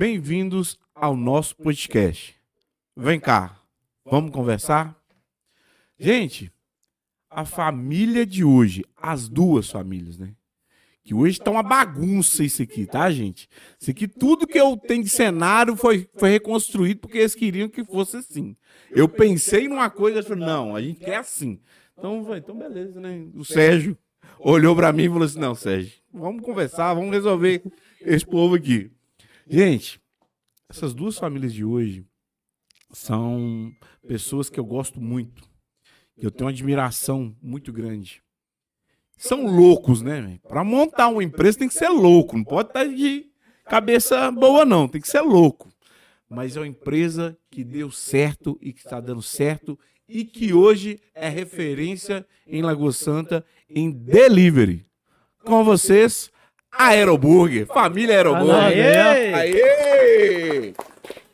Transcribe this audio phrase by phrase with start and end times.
[0.00, 2.34] Bem-vindos ao nosso podcast.
[2.96, 3.60] Vem cá,
[4.02, 4.98] vamos conversar?
[5.98, 6.50] Gente,
[7.28, 10.32] a família de hoje, as duas famílias, né?
[11.04, 13.46] Que hoje tá uma bagunça isso aqui, tá, gente?
[13.78, 17.84] Isso aqui, tudo que eu tenho de cenário foi, foi reconstruído porque eles queriam que
[17.84, 18.56] fosse assim.
[18.90, 21.60] Eu pensei numa coisa e falei, não, a gente quer assim.
[21.92, 23.26] Então, vai, então beleza, né?
[23.34, 23.98] O Sérgio
[24.38, 27.62] olhou para mim e falou assim: não, Sérgio, vamos conversar, vamos resolver
[28.00, 28.90] esse povo aqui.
[29.52, 30.00] Gente,
[30.68, 32.06] essas duas famílias de hoje
[32.92, 33.72] são
[34.06, 35.42] pessoas que eu gosto muito,
[36.16, 38.22] que eu tenho uma admiração muito grande.
[39.16, 40.38] São loucos, né?
[40.46, 43.26] Para montar uma empresa tem que ser louco, não pode estar de
[43.64, 45.68] cabeça boa, não, tem que ser louco.
[46.28, 49.76] Mas é uma empresa que deu certo e que está dando certo
[50.08, 54.86] e que hoje é referência em Lagoa Santa em delivery.
[55.44, 56.30] Com vocês,
[56.72, 58.54] Aeroburger, família Aeroburger.
[58.54, 59.34] Aê!
[59.34, 60.74] Aê!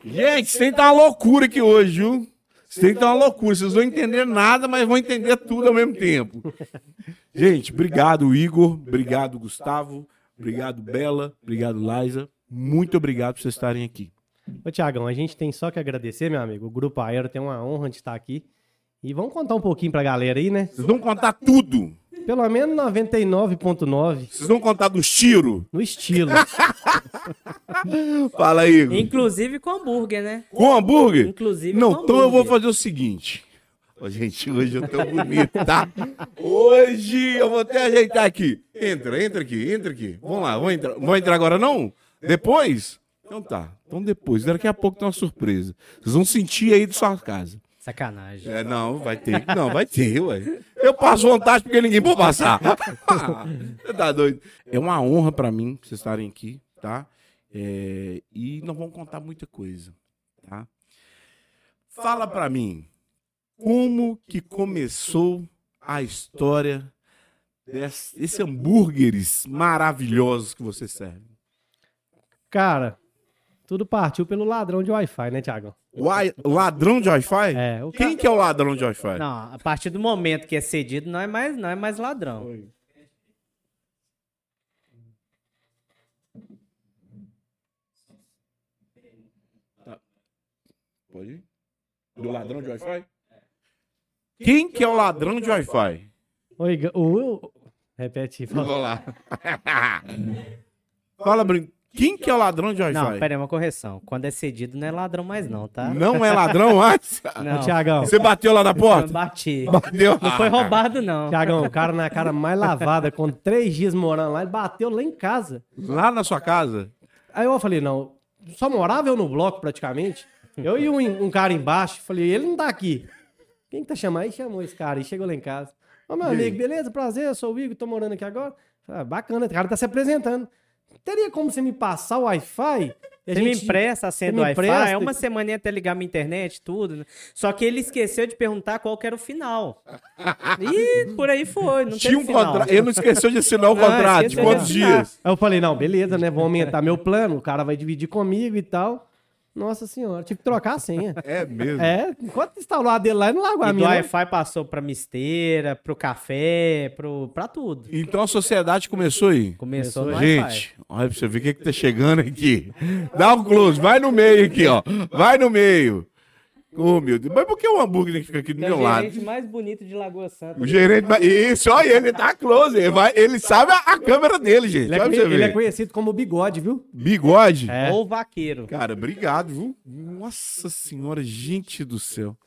[0.03, 2.27] Gente, que tá uma loucura aqui hoje, viu?
[2.69, 3.55] Que tá uma loucura.
[3.55, 6.53] Vocês vão entender nada, mas vão entender tudo ao mesmo tempo.
[7.33, 8.73] Gente, obrigado, Igor.
[8.73, 10.07] Obrigado, Gustavo.
[10.37, 11.33] Obrigado, Bela.
[11.41, 12.29] Obrigado, Liza.
[12.49, 14.11] Muito obrigado por vocês estarem aqui.
[14.63, 16.67] Ô, Tiagão, a gente tem só que agradecer, meu amigo.
[16.67, 18.45] O Grupo Aero tem uma honra de estar aqui.
[19.03, 20.69] E vamos contar um pouquinho pra galera aí, né?
[20.73, 21.93] Vocês vão contar tudo.
[22.25, 25.63] Pelo menos 99.9 Vocês vão contar dos tiros.
[25.71, 26.31] no estilo.
[28.35, 28.97] Fala aí, Igor.
[28.97, 30.43] Inclusive com hambúrguer, né?
[30.51, 31.27] Com hambúrguer?
[31.27, 33.45] Inclusive Não, com então eu vou fazer o seguinte.
[33.99, 35.87] Ô, gente, hoje eu tô bonito, tá?
[36.39, 38.61] Hoje eu vou até ajeitar aqui.
[38.75, 40.19] Entra, entra aqui, entra aqui.
[40.21, 40.93] Vamos lá, vamos entrar.
[40.93, 41.93] Vamos entrar agora não?
[42.21, 42.99] Depois?
[43.25, 43.71] Então tá.
[43.87, 44.43] Então depois.
[44.43, 45.73] Daqui a pouco tem uma surpresa.
[46.01, 47.59] Vocês vão sentir aí de sua casa.
[47.87, 48.51] Sacanagem.
[48.51, 49.45] É, não, vai ter.
[49.55, 50.61] Não, vai ter, ué.
[50.75, 52.59] Eu passo vontade porque ninguém pode passar.
[53.81, 54.41] Você tá doido?
[54.65, 57.07] É uma honra pra mim vocês estarem aqui, tá?
[57.49, 59.95] É, e nós vamos contar muita coisa,
[60.45, 60.67] tá?
[61.87, 62.85] Fala pra mim,
[63.55, 65.47] como que começou
[65.79, 66.93] a história
[67.65, 71.37] desse, desses hambúrgueres maravilhosos que você serve?
[72.49, 72.99] Cara,
[73.65, 75.73] tudo partiu pelo ladrão de Wi-Fi, né, Tiagão?
[75.97, 77.55] Wi- ladrão de Wi-Fi?
[77.55, 79.17] É, o Quem que é o ladrão de Wi-Fi?
[79.19, 82.45] Não, a partir do momento que é cedido, não é mais, não é mais ladrão.
[91.11, 91.43] Pode ir?
[92.15, 93.05] Do ladrão de Wi-Fi?
[94.39, 96.11] Quem que é o ladrão de Wi-Fi?
[96.59, 97.51] Oi, o-
[97.97, 98.63] Repete, fala.
[98.63, 99.03] Vamos lá.
[101.17, 101.71] Fala, Brin.
[101.97, 102.93] Quem que é o ladrão de Wi-Fi?
[102.93, 104.01] Não, pera aí, uma correção.
[104.05, 105.89] Quando é cedido, não é ladrão mais não, tá?
[105.93, 107.21] Não é ladrão mais?
[107.43, 107.59] Não.
[107.61, 109.11] Tiagão, Você bateu lá na porta?
[109.11, 109.65] bati.
[109.69, 110.17] Bateu.
[110.21, 111.29] Não foi roubado, não.
[111.29, 115.01] Tiagão, o cara na cara mais lavada, com três dias morando lá, ele bateu lá
[115.01, 115.63] em casa.
[115.77, 116.91] Lá na sua casa?
[117.33, 118.13] Aí eu falei, não,
[118.55, 120.25] só morava eu no bloco praticamente.
[120.55, 123.07] Eu e um, um cara embaixo, falei, ele não tá aqui.
[123.69, 124.23] Quem que tá chamando?
[124.23, 125.71] Aí chamou esse cara e chegou lá em casa.
[126.07, 126.35] Ô, meu E aí?
[126.35, 126.89] amigo, beleza?
[126.89, 128.53] Prazer, eu sou o Igor, tô morando aqui agora.
[128.85, 130.47] Falei, ah, bacana, o cara tá se apresentando.
[131.07, 132.93] Teria como você me passar o Wi-Fi?
[133.25, 136.05] Você me gente- empresta a senha do me Wi-Fi, é uma semaninha até ligar minha
[136.05, 136.97] internet, tudo.
[136.97, 137.05] né?
[137.33, 139.81] Só que ele esqueceu de perguntar qual que era o final.
[140.59, 142.69] E por aí foi, não Tinha um contrato.
[142.69, 144.27] Ele não esqueceu de assinar o Não, contrato.
[144.27, 145.17] De quantos dias?
[145.23, 146.29] Aí eu falei, não, beleza, né?
[146.29, 149.09] Vou aumentar meu plano, o cara vai dividir comigo e tal.
[149.57, 151.15] Nossa senhora, tive que trocar a senha.
[151.25, 151.81] É mesmo.
[151.81, 153.87] É, enquanto instalou a dele lá, ele não largou a E minha.
[153.87, 153.95] não.
[153.95, 157.87] Wi-Fi passou pra misteira, pro café, pro, pra tudo.
[157.91, 159.53] Então a sociedade começou aí.
[159.53, 160.27] Começou no Wi-Fi.
[160.51, 162.71] Gente, olha pra você ver o que, que tá chegando aqui.
[163.17, 164.83] Dá um close, vai no meio aqui, ó.
[165.11, 166.05] Vai no meio.
[166.77, 167.33] Ô, meu Deus.
[167.33, 169.01] Mas por que o hambúrguer tem que ficar aqui do É meu o lado?
[169.01, 170.61] gerente mais bonito de Lagoa Santa.
[170.61, 171.05] O gerente.
[171.05, 172.77] vai- Isso, olha, ele tá close.
[172.77, 174.85] Ele, vai, ele sabe a, a câmera dele, gente.
[174.85, 176.85] Ele é, conhe- ele é conhecido como bigode, viu?
[176.93, 177.69] Bigode.
[177.69, 177.89] É.
[177.91, 178.67] Ou vaqueiro.
[178.67, 179.75] Cara, obrigado, viu?
[179.85, 182.37] Nossa senhora, gente do céu.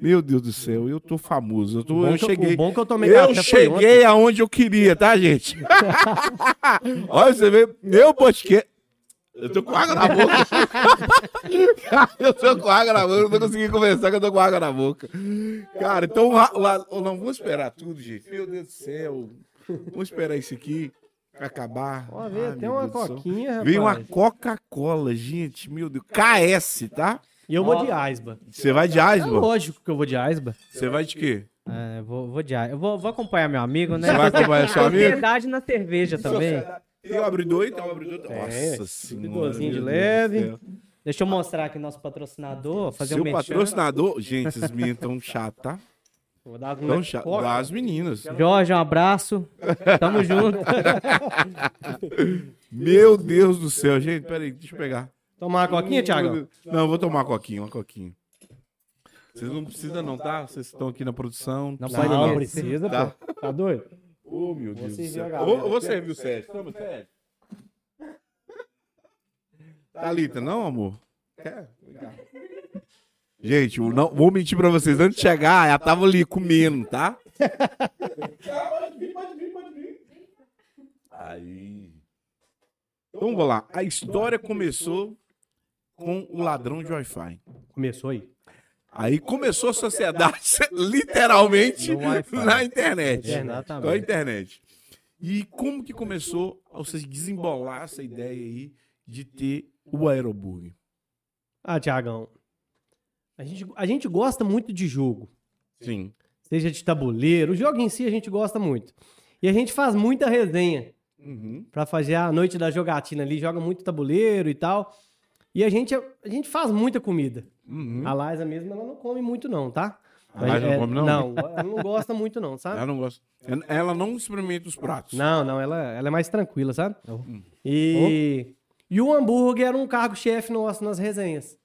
[0.00, 1.80] Meu Deus do céu, eu tô famoso.
[1.80, 2.54] Eu, tô, O bom eu cheguei.
[2.54, 5.58] o bom que eu tomei eu cheguei aonde eu queria, tá, gente?
[7.08, 8.69] Olha, você vê, meu podcast.
[9.40, 10.32] Eu tô com água na boca.
[11.88, 14.32] Cara, eu tô com água na boca, eu não tô conseguindo conversar que eu tô
[14.32, 15.08] com água na boca.
[15.78, 18.28] Cara, então lá, lá- não, vamos esperar tudo, gente.
[18.30, 19.30] Meu Deus do céu.
[19.68, 20.90] Vamos esperar isso aqui
[21.38, 22.08] acabar.
[22.12, 23.64] Ó, tem meu uma coquinha, rapaz.
[23.66, 26.04] Veio uma Coca-Cola, gente, meu Deus.
[26.08, 27.20] KS, tá?
[27.48, 28.38] E eu vou de Aisba.
[28.50, 29.30] Você vai de É Aisba?
[29.30, 30.54] lógico que eu vou de Aisba.
[30.70, 31.44] Você vai de quê?
[31.68, 34.08] É, vou, vou, de, eu vou, vou acompanhar meu amigo, né?
[34.08, 35.02] Você vai acompanhar seu amigo?
[35.04, 36.62] Sociedade na cerveja também.
[37.02, 38.18] Tem o abridor e tem o abridor.
[38.20, 38.86] Nossa Tem.
[38.86, 39.50] senhora.
[39.52, 40.58] De leve.
[41.04, 43.54] Deixa eu mostrar aqui nosso patrocinador, fazer Seu um merchan.
[43.54, 44.20] patrocinador.
[44.20, 45.78] Gente, esses meninos tão chatos, tá?
[46.44, 47.24] Vou dar Tão uma chatos.
[47.30, 47.42] coca.
[47.44, 48.22] Das meninas.
[48.36, 49.48] Jorge, um abraço.
[49.98, 50.58] Tamo junto.
[52.70, 54.26] Meu Deus do céu, gente.
[54.26, 55.10] Peraí, deixa eu pegar.
[55.38, 56.46] Tomar uma coquinha, Thiago?
[56.66, 58.12] Não, vou tomar uma coquinha, uma coquinha.
[59.34, 60.46] Vocês não precisam não, tá?
[60.46, 61.76] Vocês estão aqui na produção.
[61.80, 62.34] Não Não, pode não não.
[62.34, 63.06] precisa, Tá.
[63.06, 63.34] pô.
[63.34, 63.84] Tá doido?
[64.30, 65.42] Ô, meu Deus do céu.
[65.42, 66.52] Ô, você viu o Sérgio?
[66.52, 67.08] Toma, Sérgio.
[69.92, 71.00] Thalita, não, amor?
[71.36, 71.68] Quer?
[71.98, 72.14] Cá.
[73.42, 75.00] Gente, eu não, vou mentir pra vocês.
[75.00, 77.18] Antes de chegar, ela tava ali comendo, tá?
[77.38, 80.00] pode vir, pode vir, pode vir.
[81.10, 81.92] Aí.
[83.08, 83.66] Então vamos lá.
[83.72, 85.16] A história começou
[85.96, 87.40] com o ladrão de Wi-Fi.
[87.72, 88.30] Começou aí.
[88.92, 90.40] Aí começou a sociedade,
[90.72, 91.94] literalmente,
[92.32, 93.30] na internet.
[93.30, 93.86] Exatamente.
[93.86, 94.62] Na internet.
[95.20, 98.72] E como que começou a você desembolar essa ideia aí
[99.06, 100.74] de ter o Aeroburg?
[101.62, 102.28] Ah, Tiagão.
[103.36, 105.30] A gente, a gente gosta muito de jogo.
[105.80, 106.12] Sim.
[106.42, 107.52] Seja de tabuleiro.
[107.52, 108.92] O jogo em si a gente gosta muito.
[109.42, 111.66] E a gente faz muita resenha Uhum.
[111.70, 113.38] pra fazer a noite da jogatina ali.
[113.38, 114.90] Joga muito tabuleiro e tal.
[115.54, 117.44] E a gente, a gente faz muita comida.
[117.68, 118.02] Uhum.
[118.06, 119.98] A Liza mesmo, ela não come muito não, tá?
[120.32, 121.04] A Liza não É, come, não?
[121.06, 122.76] Não, ela não gosta muito não, sabe?
[122.76, 123.20] Ela não gosta.
[123.66, 125.18] Ela não experimenta os pratos.
[125.18, 126.94] Não, não, ela, ela é mais tranquila, sabe?
[127.64, 128.54] E,
[128.88, 131.58] e o hambúrguer era um cargo-chefe nosso nas resenhas.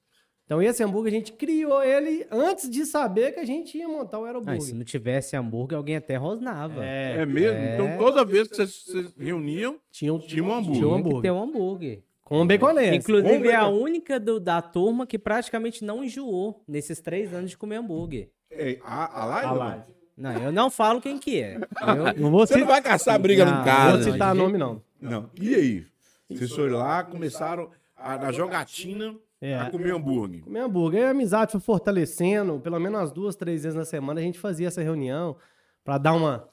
[0.44, 4.18] Então esse hambúrguer a gente criou ele antes de saber que a gente ia montar
[4.20, 4.60] o Ah, e aerobúrguer.
[4.62, 6.84] se não tivesse hambúrguer, alguém até rosnava.
[6.84, 7.58] É, É mesmo?
[7.58, 7.74] É.
[7.74, 10.76] Então toda vez que vocês se reuniam, tinha um, Tinha um hambúrguer.
[10.78, 11.32] Tinha um Tem que ter hambúrguer.
[11.34, 12.02] um hambúrguer.
[12.26, 12.96] Com baconese.
[12.96, 17.50] Inclusive, Vamos é a única do- da turma que praticamente não enjoou nesses três anos
[17.50, 18.30] de comer hambúrguer.
[18.50, 19.70] é, a, a Liza, A não?
[19.76, 19.96] Liza.
[20.16, 21.56] Não, eu não falo quem que é.
[21.56, 24.02] Eu- Não vou, Você não vai caçar briga Não, no não caso.
[24.02, 24.82] vou citar nome, não.
[25.00, 25.30] Não.
[25.40, 25.86] E aí?
[26.28, 29.56] Vocês foram lá, começaram a, na jogatina É.
[29.58, 30.42] a comer hambúrguer.
[30.42, 31.00] Comer hambúrguer.
[31.02, 32.58] Aí a amizade foi fortalecendo.
[32.58, 35.36] Pelo menos umas duas, três vezes na semana a gente fazia essa reunião
[35.84, 36.48] pra dar uma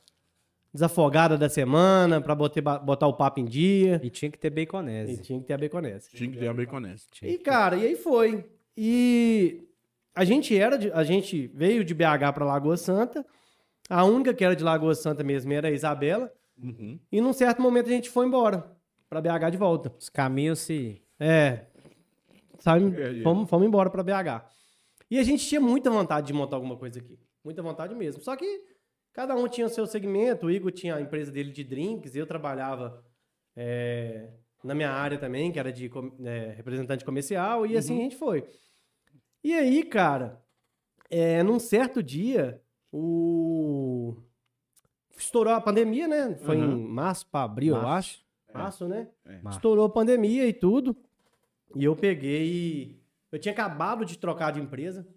[0.74, 4.00] desafogada da semana, pra botar, botar o papo em dia.
[4.04, 5.22] E tinha que ter E baconese.
[5.22, 6.10] tinha que ter a baconese.
[6.10, 7.06] Tinha que ter a baconese.
[7.22, 8.46] E, cara, e aí foi.
[8.76, 9.64] E
[10.16, 13.26] a gente era, de- a gente veio de BH pra Lagoa Santa.
[13.90, 16.32] A única que era de Lagoa Santa mesmo era a Isabela.
[16.62, 17.00] Uhum.
[17.12, 18.66] E num certo momento a gente foi embora
[19.10, 19.94] pra BH de volta.
[20.00, 21.02] Os caminhos se.
[21.20, 21.66] É.
[22.60, 22.96] Sabe?
[23.00, 23.22] É, é.
[23.22, 24.46] Fomos, fomos embora pra BH.
[25.12, 27.20] E a gente tinha muita vontade de montar alguma coisa aqui.
[27.44, 28.22] Muita vontade mesmo.
[28.24, 28.46] Só que
[29.14, 30.48] cada um tinha o seu segmento.
[30.48, 32.16] O Igor tinha a empresa dele de drinks.
[32.16, 33.04] Eu trabalhava
[33.56, 34.30] é,
[34.64, 35.90] na minha área também, que era de
[36.26, 37.66] é, representante comercial.
[37.66, 38.44] E assim a gente foi.
[39.44, 40.42] E aí, cara,
[41.10, 42.62] é, num certo dia,
[42.92, 44.16] o...
[45.18, 46.36] Estourou a pandemia, né?
[46.44, 46.74] Foi Uhum.
[46.78, 48.18] em março para abril, eu Março.
[48.18, 48.24] acho.
[48.54, 49.08] Março, né?
[49.26, 49.40] É.
[49.50, 50.96] Estourou a pandemia e tudo.
[51.76, 53.04] E eu peguei e...
[53.32, 55.08] Eu tinha acabado de trocar de empresa.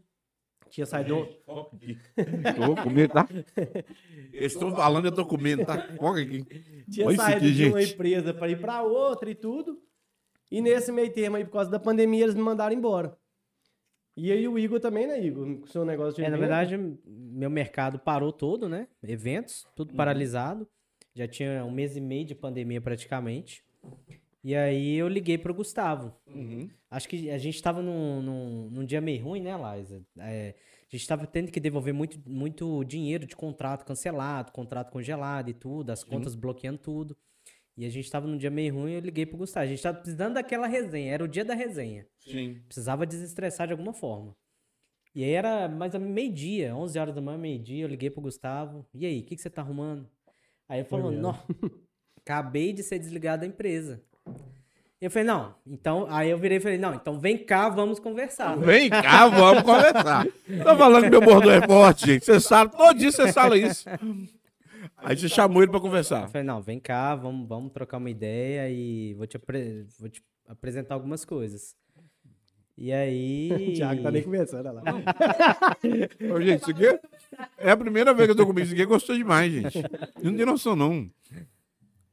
[0.70, 1.26] Tinha saído...
[1.46, 3.28] Tô comendo, tá?
[4.32, 5.78] Eu estou falando, eu tô comendo, tá?
[5.96, 6.44] Foca aqui.
[6.90, 7.94] Tinha Olha saído aqui, de uma gente.
[7.94, 9.80] empresa para ir para outra e tudo.
[10.50, 13.16] E nesse meio termo aí, por causa da pandemia, eles me mandaram embora.
[14.16, 15.44] E aí o Igor também, né, Igor?
[15.58, 18.88] Com o seu negócio de É, na verdade, meu mercado parou todo, né?
[19.02, 19.96] Eventos, tudo Uhum.
[19.96, 20.66] paralisado.
[21.14, 23.62] Já tinha um mês e meio de pandemia praticamente.
[24.44, 26.14] E aí eu liguei pro Gustavo.
[26.26, 26.68] Uhum.
[26.96, 30.02] Acho que a gente tava num, num, num dia meio ruim, né, Liza?
[30.16, 30.54] É,
[30.90, 35.52] a gente tava tendo que devolver muito, muito dinheiro de contrato cancelado, contrato congelado e
[35.52, 37.14] tudo, as contas bloqueando tudo.
[37.76, 39.66] E a gente tava num dia meio ruim, eu liguei pro Gustavo.
[39.66, 42.06] A gente tava precisando daquela resenha, era o dia da resenha.
[42.18, 42.62] Sim.
[42.66, 44.34] Precisava desestressar de alguma forma.
[45.14, 48.86] E aí era mais meio-dia, 11 horas da manhã, meio-dia, eu liguei pro Gustavo.
[48.94, 50.08] E aí, o que, que você tá arrumando?
[50.66, 51.38] Aí ele falou, não,
[52.16, 54.02] acabei de ser desligado da empresa.
[55.06, 58.56] Eu falei, não, então, aí eu virei e falei, não, então vem cá, vamos conversar.
[58.56, 60.26] Vem cá, vamos conversar.
[60.26, 62.24] Tô falando que meu bordão é forte, gente.
[62.24, 63.88] Você sabe, todo dia você fala isso.
[64.96, 66.26] Aí você chamou ele pra Eu conversar.
[66.28, 70.20] falei, não, vem cá, vamos, vamos trocar uma ideia e vou te, apre- vou te
[70.48, 71.76] apresentar algumas coisas.
[72.76, 73.52] E aí...
[73.52, 74.82] O Thiago tá nem conversando, olha lá.
[76.34, 76.98] Ô, gente, isso aqui
[77.58, 78.84] é a primeira vez que eu tô comendo isso aqui.
[78.84, 79.78] Gostou demais, gente.
[80.20, 81.08] Não tem noção, não.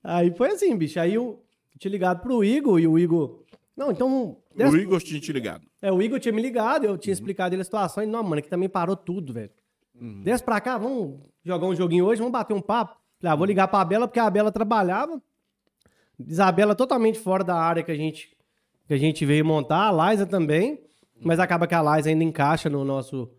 [0.04, 1.00] Aí foi assim, bicho.
[1.00, 1.44] Aí eu
[1.80, 3.44] tinha ligado pro Igor e o Igor.
[3.76, 4.38] Não, então.
[4.56, 5.66] O Igor tinha te ligado.
[5.82, 7.14] É, o Igor tinha me ligado, eu tinha Uhum.
[7.14, 8.04] explicado ele a situação.
[8.04, 9.50] E, não, mano, que também parou tudo, velho.
[10.24, 12.98] Desce pra cá, vamos jogar um joguinho hoje, vamos bater um papo.
[13.20, 15.22] Falei, ah, vou ligar pra Bela, porque a Bela trabalhava.
[16.20, 18.36] Isabela totalmente fora da área que a gente,
[18.88, 20.80] que a gente veio montar, a Liza também.
[21.22, 23.30] Mas acaba que a Liza ainda encaixa no nosso,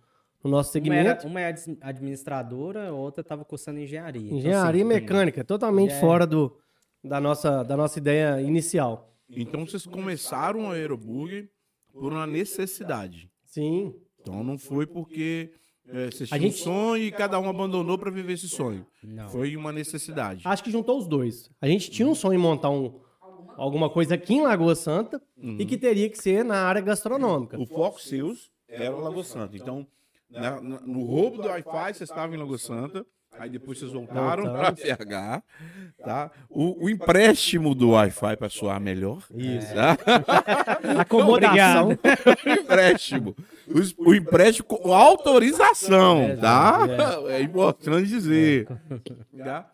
[0.42, 1.26] no nosso Uma, era, segmento.
[1.26, 4.26] uma é administradora, a outra tava cursando engenharia.
[4.26, 6.00] Então, Engenharia assim, mecânica, totalmente É.
[6.00, 6.56] fora do,
[7.04, 9.10] da, nossa, da nossa ideia inicial.
[9.28, 11.48] Então vocês começaram o Aeroburger
[11.92, 13.30] por uma necessidade.
[13.44, 13.94] Sim.
[14.20, 15.50] Então não foi porque
[15.86, 18.86] é, vocês A tinham gente- um sonho e cada um abandonou pra viver esse sonho.
[19.02, 19.28] Não.
[19.28, 20.42] Foi uma necessidade.
[20.44, 21.50] Acho que juntou os dois.
[21.60, 23.00] A gente tinha um sonho em montar um,
[23.56, 25.56] alguma coisa aqui em Lagoa Santa Uhum.
[25.58, 27.60] e que teria que ser na área gastronômica.
[27.60, 29.56] O foco seus era o Lagoa Santa.
[29.56, 29.86] Então,
[30.30, 33.04] na- na- no roubo do Wi-Fi, vocês estavam em Lagoa Santa.
[33.38, 34.80] Aí depois vocês voltaram para Voltamos.
[34.80, 35.42] FH,
[36.04, 36.30] tá?
[36.48, 39.24] O, o empréstimo do Wi-Fi para soar melhor.
[39.34, 39.74] Isso.
[39.74, 39.96] Tá?
[41.00, 41.88] Acomodação.
[41.90, 43.36] o empréstimo.
[43.66, 46.86] O, o empréstimo com autorização, tá?
[47.28, 48.68] É importante dizer.
[49.36, 49.70] Tá?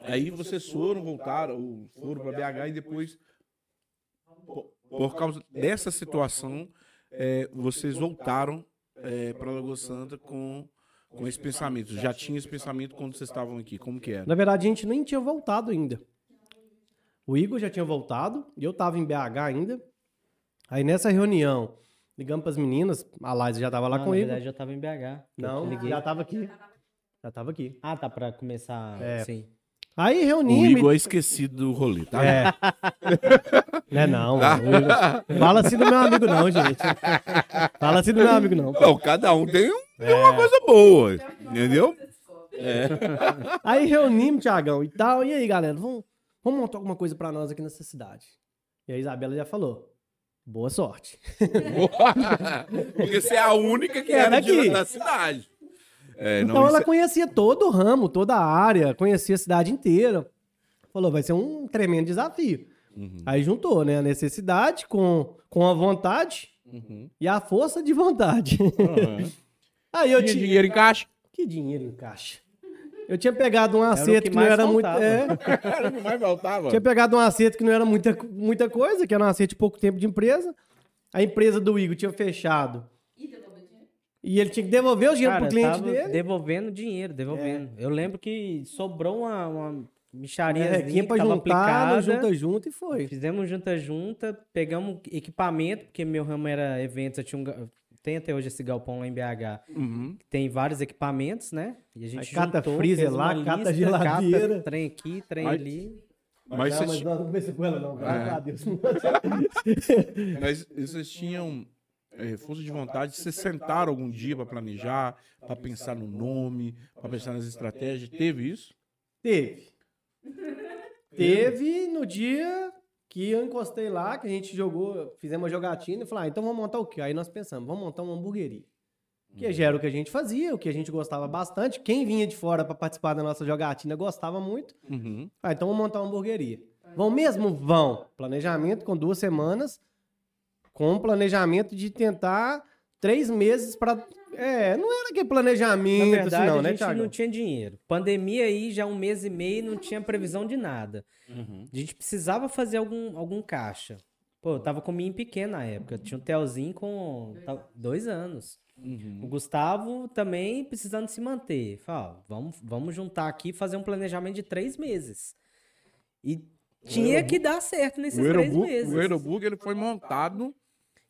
[0.00, 3.18] Aí vocês foram, voltaram, foram para BH e depois,
[4.46, 6.68] por, por causa dessa situação,
[7.12, 8.64] é, vocês voltaram
[9.38, 10.66] para Lagoa Santa com,
[11.16, 11.92] com esse pensamento.
[11.94, 13.78] Já tinha esse pensamento quando vocês estavam aqui.
[13.78, 14.26] Como que era?
[14.26, 16.00] Na verdade, a gente nem tinha voltado ainda.
[17.26, 19.80] O Igor já tinha voltado e eu tava em BH ainda.
[20.70, 21.74] Aí nessa reunião,
[22.16, 24.26] ligamos pras meninas, a Laís já tava lá Não, com na o Igor.
[24.28, 25.22] verdade, eu tava em BH.
[25.36, 25.90] Não, liguei.
[25.90, 26.48] já tava aqui.
[27.24, 27.78] Já tava aqui.
[27.82, 29.00] Ah, tá, pra começar.
[29.02, 29.24] É.
[29.24, 29.44] Sim.
[29.96, 30.78] Aí O reunimos.
[30.78, 32.22] Igor é esquecido do rolê, tá?
[32.24, 32.44] É.
[33.90, 34.36] Não é não.
[34.38, 34.40] O
[34.76, 36.78] Igor- Fala assim do meu amigo não, gente.
[37.80, 38.72] Fala assim do meu amigo não.
[38.72, 41.96] Não, cada um tem, um- tem uma coisa boa, entendeu?
[43.62, 45.24] Aí reunimos, Tiagão, e tal.
[45.24, 46.04] E aí, galera, vamos,
[46.42, 48.24] vamos montar alguma coisa pra nós aqui nessa cidade.
[48.88, 49.92] E a Isabela já falou.
[50.44, 51.18] Boa sorte.
[52.94, 54.62] Porque você é a única que É era daqui.
[54.62, 55.50] de, da cidade.
[56.16, 59.70] É, não, então ela é- conhecia todo o ramo, toda a área, conhecia a cidade
[59.72, 60.26] inteira.
[60.92, 62.66] Falou, vai ser um tremendo desafio.
[62.96, 63.18] Uhum.
[63.26, 67.08] Aí juntou, né, a necessidade com, com a vontade Uhum.
[67.20, 68.58] e a força de vontade.
[70.00, 70.44] Aí eu Tinha tinha...
[70.46, 71.06] dinheiro em caixa.
[71.32, 72.38] Que dinheiro em caixa?
[73.08, 74.86] Eu tinha pegado um acerto que que, não era muito...
[74.86, 75.26] É,
[75.62, 76.68] Era o que mais faltava.
[76.70, 79.56] tinha pegado um acerto que não era muita, muita coisa, que era um acerto de
[79.56, 80.52] pouco tempo de empresa.
[81.14, 82.84] A empresa do Igor tinha fechado.
[84.24, 85.98] E ele tinha que devolver o dinheiro Cara, pro cliente tava dele.
[85.98, 86.08] É.
[86.08, 87.70] devolvendo dinheiro, devolvendo.
[87.78, 92.02] Eu lembro que sobrou uma, uma micharia É, que tava juntar, aplicada.
[92.02, 93.06] junta junto e foi.
[93.06, 97.68] Fizemos junta-junta, pegamos equipamento, porque meu ramo era eventos, eu tinha um,
[98.06, 100.14] tem até hoje esse galpão lá em BH, Uhum.
[100.16, 101.76] que tem vários equipamentos, né?
[101.92, 104.48] E a gente Aí cata juntou, freezer lá, cata lista, geladeira.
[104.48, 106.00] cata trem aqui, trem Mas- ali.
[106.48, 107.96] Mas, não, vocês, mas nós não conversamos com ela, não.
[107.96, 108.30] Graças É.
[108.30, 108.64] a Deus.
[110.40, 111.66] mas vocês tinham
[112.12, 117.10] é, força de vontade, vocês sentaram algum dia para planejar, para pensar no nome, para
[117.10, 118.08] pensar nas estratégias.
[118.08, 118.72] Teve isso?
[119.20, 119.72] Teve.
[121.16, 122.72] Teve no dia
[123.16, 126.42] que eu encostei lá, que a gente jogou, fizemos uma jogatina e falou, ah, então
[126.42, 127.00] vamos montar o quê?
[127.00, 128.62] Aí nós pensamos, vamos montar uma hamburgueria.
[129.34, 131.80] Que já era o que a gente fazia, o que a gente gostava bastante.
[131.80, 134.74] Quem vinha de fora para participar da nossa jogatina gostava muito.
[134.90, 135.30] Uhum.
[135.42, 136.60] Ah, então vamos montar uma hamburgueria.
[136.94, 137.54] Vão mesmo?
[137.56, 138.06] Vão.
[138.18, 139.80] Planejamento com duas semanas,
[140.74, 142.62] com um planejamento de tentar
[143.00, 144.06] três meses para.
[144.36, 146.98] É, não era aquele Na planejamento, verdade, assim, não, a né, gente Thiago?
[147.00, 147.78] não tinha dinheiro.
[147.88, 151.04] Pandemia aí, já um mês e meio, não tinha previsão de nada.
[151.28, 151.66] Uhum.
[151.72, 153.98] A gente precisava fazer algum, algum caixa.
[154.40, 155.98] Pô, eu tava com o minha pequeno na época.
[155.98, 158.60] Tinha um Telzinho com tá- dois anos.
[158.78, 159.20] Uhum.
[159.24, 161.78] O Gustavo também precisando se manter.
[161.78, 165.34] Falei, ó, vamos, vamos juntar aqui e fazer um planejamento de três meses.
[166.22, 166.44] E
[166.84, 168.92] tinha que dar certo nesses O três meses.
[168.94, 170.54] o Aeroburg ele foi montado.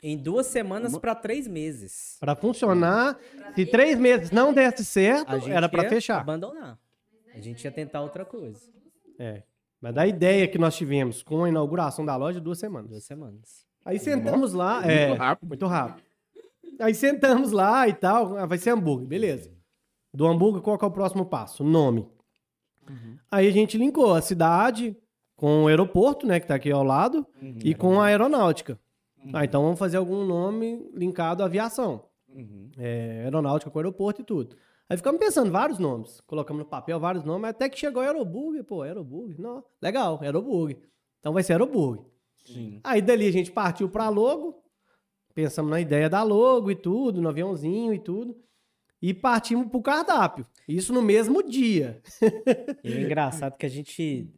[0.08, 2.16] Em duas semanas para três meses.
[2.20, 3.18] Para funcionar,
[3.56, 6.20] se três meses não desse certo, era para fechar.
[6.20, 6.78] abandonar.
[7.34, 8.60] A gente ia tentar outra coisa.
[9.18, 9.42] É.
[9.80, 12.88] Mas da ideia que nós tivemos com a inauguração da loja, duas semanas.
[12.90, 13.66] Duas semanas.
[13.84, 14.86] Aí sentamos lá.
[14.88, 15.48] É, Muito rápido.
[15.48, 16.02] Muito rápido.
[16.78, 18.36] Aí sentamos lá e tal.
[18.38, 19.50] ah, Vai ser hambúrguer, beleza.
[20.14, 21.64] Do hambúrguer, qual que é o próximo passo?
[21.64, 22.08] Nome.
[23.28, 24.96] Aí a gente linkou a cidade
[25.34, 27.26] com o aeroporto, né, que tá aqui ao lado,
[27.64, 28.78] e com a aeronáutica.
[29.32, 32.04] Ah, então vamos fazer algum nome linkado à aviação.
[32.28, 32.70] Uhum.
[32.76, 34.56] É, aeronáutica com aeroporto e tudo.
[34.88, 36.20] Aí ficamos pensando vários nomes.
[36.22, 38.62] Colocamos no papel vários nomes, até que chegou Aeroburger.
[38.62, 39.40] Pô, Aeroburger.
[39.40, 40.78] Não, legal, Aeroburger.
[41.18, 42.04] Então vai ser Aeroburger.
[42.44, 42.80] Sim.
[42.84, 44.62] Aí dali a gente partiu pra logo,
[45.34, 48.36] pensamos na ideia da logo e tudo, no aviãozinho e tudo,
[49.02, 50.46] e partimos pro cardápio.
[50.68, 52.00] Isso no mesmo dia.
[52.84, 54.32] E o engraçado é que a gente,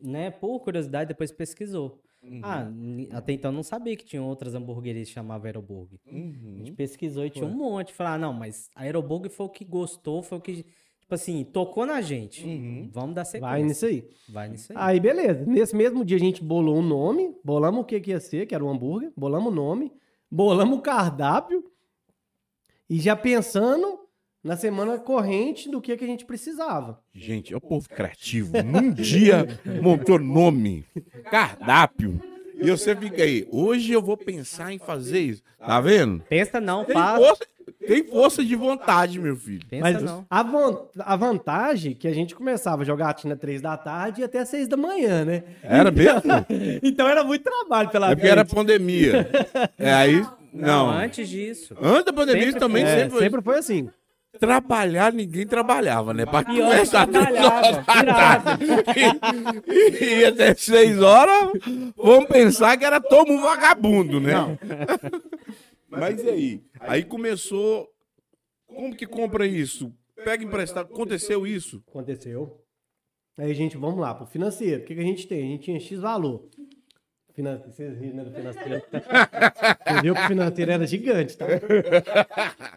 [0.00, 2.02] né, por curiosidade, depois pesquisou.
[2.26, 2.40] Uhum.
[2.42, 2.70] Ah,
[3.18, 5.98] até então não sabia que tinha outras hamburguerias que chamavam Aeroburg.
[6.06, 6.54] A Uhum.
[6.58, 7.92] gente pesquisou e tinha um monte.
[7.92, 10.64] Falar, ah, não, mas a Aeroburg foi o que gostou, foi o que,
[11.00, 12.44] tipo assim, tocou na gente.
[12.46, 12.88] Uhum.
[12.92, 13.50] Vamos dar sequência.
[13.50, 14.08] Vai nisso aí.
[14.28, 14.78] Vai nisso aí.
[14.80, 15.44] Aí, beleza.
[15.46, 18.54] Nesse mesmo dia a gente bolou um nome, bolamos o que, que ia ser, que
[18.54, 19.92] era o hambúrguer, bolamos o nome,
[20.30, 21.64] bolamos o cardápio,
[22.88, 24.00] e já pensando
[24.44, 27.00] na semana corrente do que, que a gente precisava.
[27.14, 28.52] Gente, é o povo criativo.
[28.62, 29.46] Num dia
[29.82, 30.84] montou nome,
[31.30, 32.20] cardápio.
[32.56, 35.42] E você fica aí, hoje eu vou pensar em fazer isso.
[35.58, 36.22] Tá vendo?
[36.28, 37.18] Pensa não, Tem faz.
[37.18, 37.42] força,
[37.86, 39.64] Tem força de vontade, meu filho.
[39.68, 40.24] Pensa Mas não.
[40.30, 44.20] a, von- a vantagem é que a gente começava a jogar tina três da tarde
[44.20, 45.42] e até seis da manhã, né?
[45.62, 46.22] Era mesmo?
[46.82, 49.28] Então era muito trabalho pela É porque era pandemia.
[49.78, 50.20] É aí.
[50.52, 50.90] Não, Não.
[50.90, 51.74] antes disso.
[51.82, 53.20] Antes da pandemia Sempre também É, sempre, foi.
[53.20, 53.88] sempre foi assim.
[54.38, 56.26] Trabalhar, ninguém trabalhava, né?
[56.26, 58.64] Pra começar três horas da tarde.
[60.00, 61.52] E, e até seis horas,
[61.96, 64.32] vamos pensar que era todo mundo vagabundo, né?
[65.88, 66.64] Mas e aí?
[66.80, 67.88] Aí começou.
[68.66, 69.92] Como que compra isso?
[70.24, 70.92] Pega emprestado.
[70.92, 71.82] Aconteceu isso?
[71.88, 72.60] Aconteceu.
[73.36, 74.82] Aí, gente, vamos lá, pro financeiro.
[74.82, 75.40] O que, que a gente tem?
[75.42, 76.48] A gente tinha X valor.
[77.42, 78.82] Vocês riram, né, do financeiro?
[78.90, 81.46] Você viu que o financeiro era gigante, tá?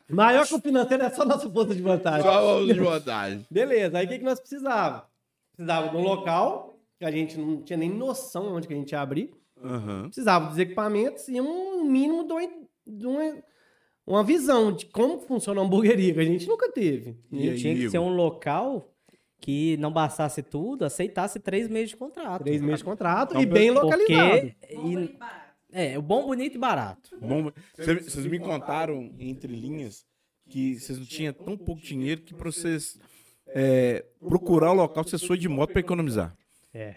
[0.09, 2.23] Maior que o financeiro é só nossa força de vantagem.
[2.23, 3.45] Só os de vantagem.
[3.51, 5.03] Beleza, aí o que, que nós precisávamos?
[5.55, 8.91] Precisava de um local, que a gente não tinha nem noção onde que a gente
[8.91, 9.31] ia abrir.
[9.63, 10.03] Aham.
[10.03, 13.43] Precisava dos equipamentos e um mínimo de uma, uma,
[14.05, 17.17] uma visão de como funciona a hamburgueria, que a gente nunca teve.
[17.31, 18.93] E E tinha que ser um local
[19.39, 22.43] que não bastasse tudo, aceitasse três meses de contrato.
[22.43, 24.51] Três meses de contrato Então, e bem localizado.
[24.69, 24.75] Porque.
[24.75, 25.15] e-
[25.71, 27.15] é, o bom, bonito e barato.
[27.21, 30.05] Bom, cê- vocês me contaram entre linhas
[30.49, 32.97] que vocês não tinham tão pouco dinheiro que pra vocês
[33.47, 36.35] é, procurar o local, vocês foi de moto pra economizar.
[36.73, 36.95] É,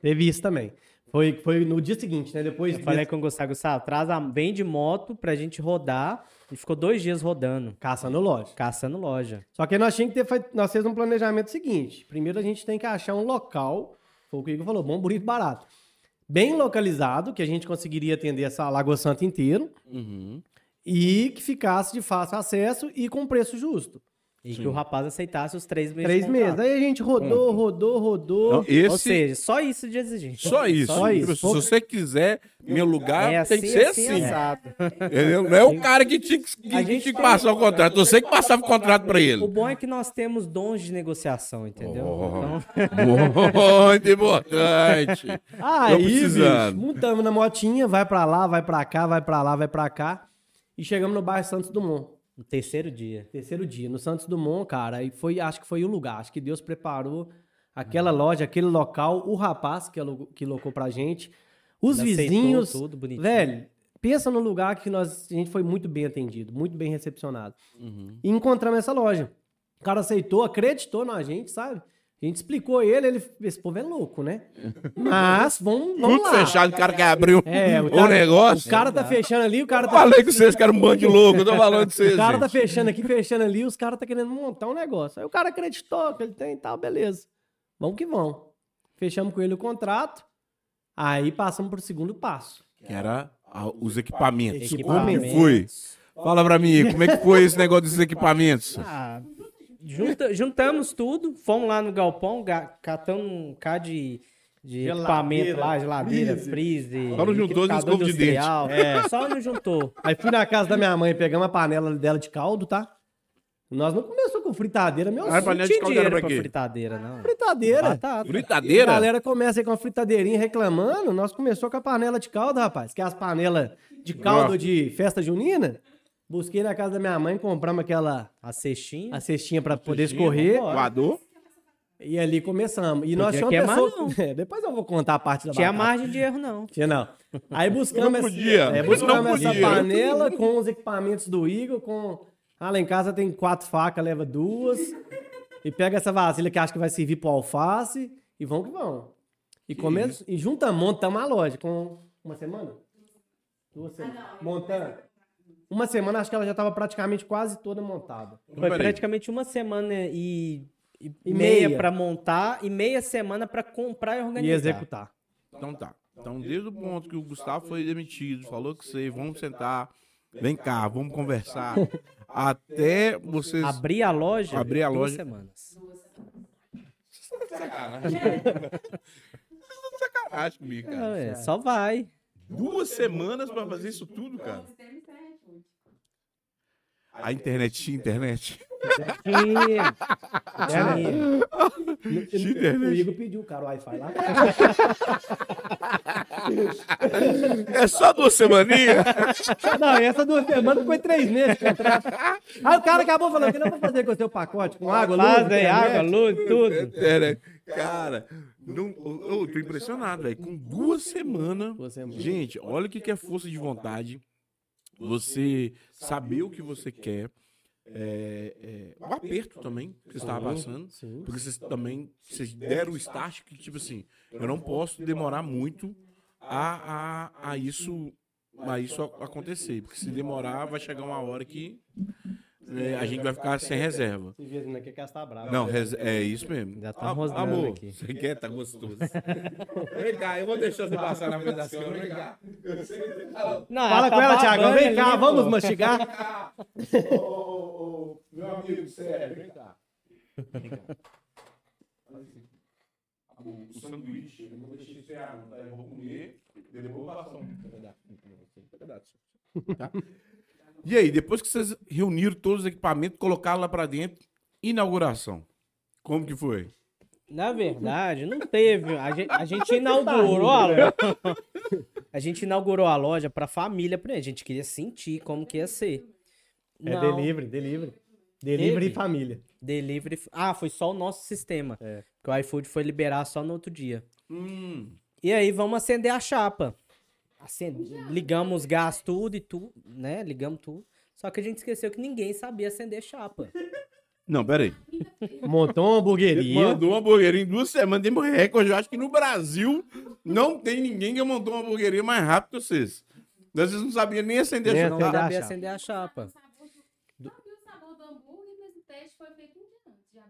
[0.00, 0.72] teve isso também.
[1.10, 2.42] Foi, foi no dia seguinte, né?
[2.42, 6.24] Depois Eu falei com o Gustavo, Gustavo, traz a, vem de moto pra gente rodar.
[6.52, 8.52] Gente ficou dois dias rodando, caçando loja.
[8.54, 9.42] caçando loja.
[9.52, 12.04] Só que nós tínhamos que ter feito, nós fizemos um planejamento seguinte.
[12.04, 13.96] Primeiro a gente tem que achar um local,
[14.30, 15.66] foi o que o Igor falou, bom, bonito, barato.
[16.28, 19.70] Bem localizado, que a gente conseguiria atender essa Lagoa Santa inteiro
[20.84, 24.02] e que ficasse de fácil acesso e com preço justo.
[24.44, 26.04] E que o rapaz aceitasse os três meses.
[26.10, 26.58] Três meses.
[26.58, 28.48] Aí a gente rodou, rodou, rodou.
[28.48, 30.48] Então, esse, Ou seja, só isso de exigente.
[30.48, 30.92] só isso.
[30.92, 31.36] só isso.
[31.36, 34.94] Se você quiser meu lugar, É tem assim, que ser assim, assim.
[35.04, 35.44] Entendeu?
[35.44, 37.56] Não é o cara que tinha que, que, A que gente tinha que passar o
[37.56, 37.94] contrato.
[37.94, 39.44] Você que passava o contrato pra ele.
[39.44, 42.04] O bom é que nós temos dons de negociação, entendeu?
[42.04, 42.80] Oh.
[42.80, 45.40] Então, Muito importante.
[45.60, 46.40] Aí, bicho,
[46.74, 50.26] montamos na motinha, vai pra lá, vai pra cá, vai pra lá, vai pra cá.
[50.76, 52.08] E chegamos no bairro Santos Dumont.
[52.36, 53.28] No terceiro dia.
[53.30, 56.18] Terceiro dia, no Santos Dumont, cara, e foi, acho que foi o lugar.
[56.18, 57.28] Acho que Deus preparou
[57.74, 61.30] aquela loja, aquele local, o rapaz que, alugou, que locou pra gente,
[61.80, 62.72] os Ele vizinhos.
[62.72, 63.22] tudo bonitinho.
[63.22, 63.66] Velho,
[64.00, 67.54] pensa no lugar que nós, a gente foi muito bem atendido, muito bem recepcionado.
[67.78, 68.18] Uhum.
[68.22, 69.32] E encontramos essa loja.
[69.80, 71.82] O cara aceitou, acreditou na gente, sabe?
[72.22, 74.42] A gente explicou ele, ele, esse povo é louco, né?
[74.94, 76.38] Mas, vamos, vamos Tudo lá.
[76.46, 78.68] fechado, o cara que abriu É, o, o, cara, negócio.
[78.68, 80.78] O cara tá fechando ali, o cara Eu tá falei com vocês que era um
[80.78, 82.14] bando de louco, eu tô falando de vocês.
[82.14, 82.60] o cara tá gente.
[82.60, 85.18] fechando aqui, fechando ali, os caras tá querendo montar um negócio.
[85.18, 87.26] Aí o cara acreditou que ele tem e tal, beleza.
[87.78, 88.36] Vamos que vamos.
[88.96, 90.24] Fechamos com ele o contrato,
[90.96, 92.64] aí passamos pro segundo passo.
[92.86, 93.32] Que era
[93.80, 94.72] os equipamentos.
[94.72, 95.32] Equipamentos.
[95.32, 95.66] Como que foi?
[96.14, 98.78] Fala pra mim, como é que foi esse negócio dos equipamentos?
[98.78, 99.20] Ah,
[99.84, 104.20] junta- juntamos tudo, fomos lá no galpão, ga- catamos um K de,
[104.62, 107.10] de Geladeira, equipamento lá, geladeira, freezer.
[107.16, 108.70] Só não juntou liquidificador escova de industrial.
[108.70, 109.94] É, só não juntou.
[110.04, 112.88] Aí fui na casa da minha mãe, pegamos a panela dela de caldo, tá?
[113.70, 116.36] Nós não começou com fritadeira, meu Ah, Não de tinha caldo dinheiro pra pra quê?
[116.36, 117.22] fritadeira, não.
[117.22, 117.82] Fritadeira.
[117.82, 118.20] Batata.
[118.20, 118.84] A Fritadeira?
[118.92, 122.92] galera começa aí com a fritadeirinha reclamando, nós começou com a panela de caldo, rapaz.
[122.92, 123.70] Que é as panelas
[124.04, 124.58] de caldo Ah.
[124.58, 125.80] de festa junina.
[126.32, 129.14] Busquei na casa da minha mãe, compramos aquela A cestinha.
[129.14, 130.58] a cestinha pra poder escorrer.
[130.58, 131.18] Coador?
[132.00, 133.06] E ali começamos.
[133.06, 134.14] E nós Podia tínhamos queimar, pessoa...
[134.30, 135.88] É, depois eu vou contar a parte da Tinha batata.
[135.88, 136.66] margem de erro, não.
[136.66, 137.06] Tinha não.
[137.50, 139.68] Aí buscamos, Não essa- podia, é, não buscamos essa podia.
[139.68, 142.24] panela com os equipamentos do Igor, com...
[142.58, 144.80] Ah, lá em casa tem quatro facas, leva duas.
[145.62, 148.10] E pega essa vasilha que acho que vai servir pro alface.
[148.40, 149.04] E vamos que vamos.
[149.68, 150.00] E, come...
[150.26, 152.72] e juntamos, montamos a loja com uma semana?
[153.74, 154.24] Duas semanas.
[154.40, 154.94] Montando.
[155.72, 158.38] Uma semana, acho que ela já estava praticamente quase toda montada.
[158.54, 160.66] Foi praticamente uma semana e,
[161.00, 161.76] e, E meia, meia.
[161.78, 164.46] pra montar e meia semana pra comprar e organizar.
[164.46, 165.10] E executar.
[165.50, 165.94] Então tá.
[166.14, 169.88] Então, desde o ponto que o Gustavo foi demitido, falou que você, vamos sentar,
[170.30, 171.74] vem cá, vamos conversar,
[172.28, 173.64] até vocês...
[173.64, 174.58] Abrir a loja.
[174.58, 175.16] Abrir a duas loja.
[175.16, 175.78] semanas.
[179.98, 181.18] Sacanagem comigo, cara.
[181.18, 182.06] É, só vai.
[182.48, 184.64] Duas semanas pra fazer isso tudo, cara.
[187.12, 188.58] A internet tinha internet.
[189.22, 189.94] Tinha.
[192.28, 192.78] Tinha.
[192.78, 194.12] O Igor pediu, cara, o Wi-Fi lá.
[197.74, 199.04] É só duas semaninhas?
[199.78, 202.08] Não, e essa duas semanas foi três meses de contrato.
[202.64, 204.76] Aí o cara acabou falando, o que nós vamos fazer com o seu pacote?
[204.78, 206.70] Com água, luz, internet?" água, luz, tudo.
[206.70, 207.36] Né?
[207.66, 208.26] Cara,
[208.66, 210.36] não, eu, eu tô impressionado, velho.
[210.36, 211.76] Com duas semanas.
[211.76, 212.20] Duas semanas.
[212.20, 214.20] Gente, olha o que que é força de vontade.
[215.08, 217.30] Você saber o que você quer.
[217.84, 220.88] é, é, o aperto também que você estava passando.
[220.90, 221.22] Sim.
[221.24, 225.94] Porque vocês também vocês deram o start que, tipo assim, eu não posso demorar muito
[226.40, 228.12] a, a, a isso
[228.58, 229.82] a isso acontecer.
[229.82, 231.80] Porque se demorar, vai chegar uma hora que
[232.68, 234.34] é, a gente vai ficar sem reserva.
[234.38, 235.50] Esse vizinho aqui quer estar bravo.
[235.50, 236.80] Não, res- é isso mesmo.
[236.80, 237.92] Já tá Ah, rosnando Amor, aqui.
[237.92, 238.34] você quer?
[238.38, 238.96] Tá gostoso.
[239.96, 241.98] vem cá, eu vou deixar você passar na frente da senhora.
[241.98, 242.38] Vem cá.
[243.68, 244.74] Não, Fala tá com ela, Thiago.
[244.74, 245.50] Vem cá, ali, vamos pô.
[245.50, 246.54] mastigar.
[247.18, 249.76] Ô, meu amigo, sério, vem cá.
[250.52, 250.96] Vem cá.
[253.44, 255.02] O, o sanduíche, eu vou deixar
[255.50, 255.56] tá?
[255.58, 258.60] Eu vou comer, depois eu vou passar um você.
[258.72, 259.18] Um pedaço.
[259.76, 259.90] Tá?
[260.84, 264.24] E aí, depois que vocês reuniram todos os equipamentos, colocaram lá pra dentro,
[264.62, 265.44] inauguração.
[266.02, 266.68] Como que foi?
[267.30, 268.96] Na verdade, não teve.
[268.96, 270.94] A gente, a gente inaugurou a loja.
[272.12, 273.96] A gente inaugurou a loja pra família.
[273.96, 274.20] primeiro.
[274.20, 276.06] A gente queria sentir como que ia ser.
[276.84, 277.92] É Não, delivery, delivery.
[278.42, 279.40] Delivery e família.
[279.62, 280.20] Delivery.
[280.30, 281.78] Ah, foi só o nosso sistema.
[281.80, 282.04] É.
[282.22, 284.04] Que o iFood foi liberar só no outro dia.
[284.28, 284.90] Hum,
[285.22, 286.74] E aí vamos acender a chapa.
[287.42, 290.22] Acende- Ligamos gás, tudo e tudo, né?
[290.22, 290.86] Ligamos tudo.
[291.16, 293.48] Só que a gente esqueceu que ninguém sabia acender chapa.
[294.26, 294.72] Não, peraí.
[295.42, 296.54] Montou uma hamburgueria.
[296.54, 298.70] Mandou uma hamburgueria em duas semanas, demos recorde.
[298.70, 299.84] Eu acho que no Brasil
[300.24, 303.04] não tem ninguém que montou uma hamburgueria mais rápido que vocês.
[303.52, 305.18] Vocês não sabiam nem acender Nem a Não chapa.
[305.18, 306.28] a sabia acender a chapa.
[307.18, 310.06] Não viu o sabor do hambúrguer, mas o teste foi feito um dia antes.
[310.14, 310.24] Já.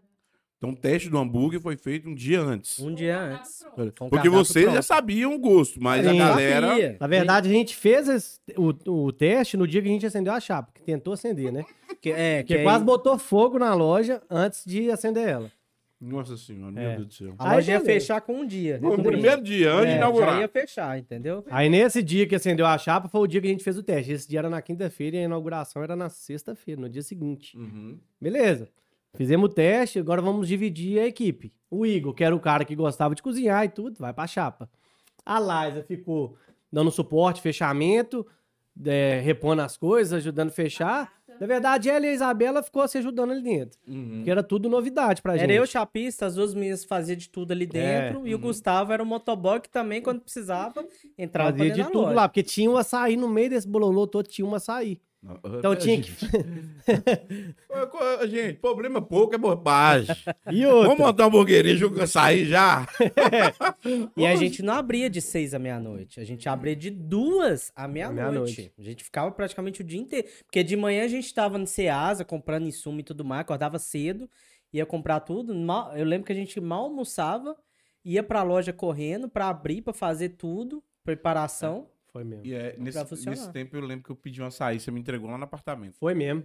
[0.62, 2.78] Então o teste do hambúrguer foi feito um dia antes.
[2.78, 3.64] Um dia antes.
[3.74, 3.92] pronto.
[3.98, 4.84] Foi um Porque vocês já pronto.
[4.84, 6.18] sabiam o gosto, mas a Sim.
[6.18, 6.68] galera.
[6.68, 6.96] Sabia.
[7.00, 8.68] Na verdade, a gente fez esse- o,
[9.06, 11.64] o teste no dia que a gente acendeu a chapa, que tentou acender, né?
[12.00, 15.50] Que, é, que aí quase botou fogo na loja antes de acender ela.
[16.00, 16.94] Nossa senhora, meu É.
[16.96, 17.34] Deus do céu.
[17.38, 18.78] a loja ia fechar com um dia.
[18.80, 20.34] No primeiro dia, antes de É, inaugurar.
[20.34, 21.44] já ia fechar, entendeu?
[21.50, 23.82] Aí nesse dia que acendeu a chapa foi o dia que a gente fez o
[23.82, 24.12] teste.
[24.12, 27.56] Esse dia era na quinta-feira e a inauguração era na sexta-feira, no dia seguinte.
[27.56, 27.98] Uhum.
[28.20, 28.68] Beleza.
[29.14, 31.52] Fizemos o teste, agora vamos dividir a equipe.
[31.70, 34.68] O Igor, que era o cara que gostava de cozinhar e tudo, vai pra chapa.
[35.24, 36.36] A Liza ficou
[36.70, 38.26] dando suporte, fechamento,
[38.84, 41.12] é, repondo as coisas, ajudando a fechar.
[41.40, 43.78] Na verdade, ela e a Isabela ficou se ajudando ali dentro.
[43.86, 44.16] Uhum.
[44.16, 45.44] Porque era tudo novidade pra gente.
[45.44, 48.26] Era eu, chapista, as duas meninas faziam de tudo ali dentro.
[48.26, 50.86] E o Gustavo era o motoboy que também, quando precisava,
[51.18, 52.14] entrava Fazia de tudo loja.
[52.14, 55.00] lá, porque tinha um açaí no meio desse bololô todo, tinha um açaí.
[55.58, 56.10] Então tinha que.
[58.28, 60.14] Gente, problema pouco é bobagem.
[60.50, 60.88] E outra.
[60.88, 62.86] Vamos montar uma hamburgueria com açaí já?
[64.16, 66.20] E a gente não abria de seis à meia-noite.
[66.20, 68.22] A gente abria de duas à meia-noite.
[68.22, 68.72] meia-noite.
[68.78, 70.26] a gente ficava praticamente o dia inteiro.
[70.44, 74.28] Porque de manhã a gente tava no Ceasa comprando insumo e tudo mais, acordava cedo,
[74.72, 75.54] ia comprar tudo.
[75.94, 77.56] Eu lembro que a gente mal almoçava,
[78.04, 81.88] ia pra loja correndo pra abrir, pra fazer tudo, preparação.
[82.12, 82.44] Foi mesmo.
[82.46, 85.30] E é, nesse, nesse tempo eu lembro que eu pedi um açaí, você me entregou
[85.30, 85.94] lá no apartamento.
[85.98, 86.44] Foi mesmo.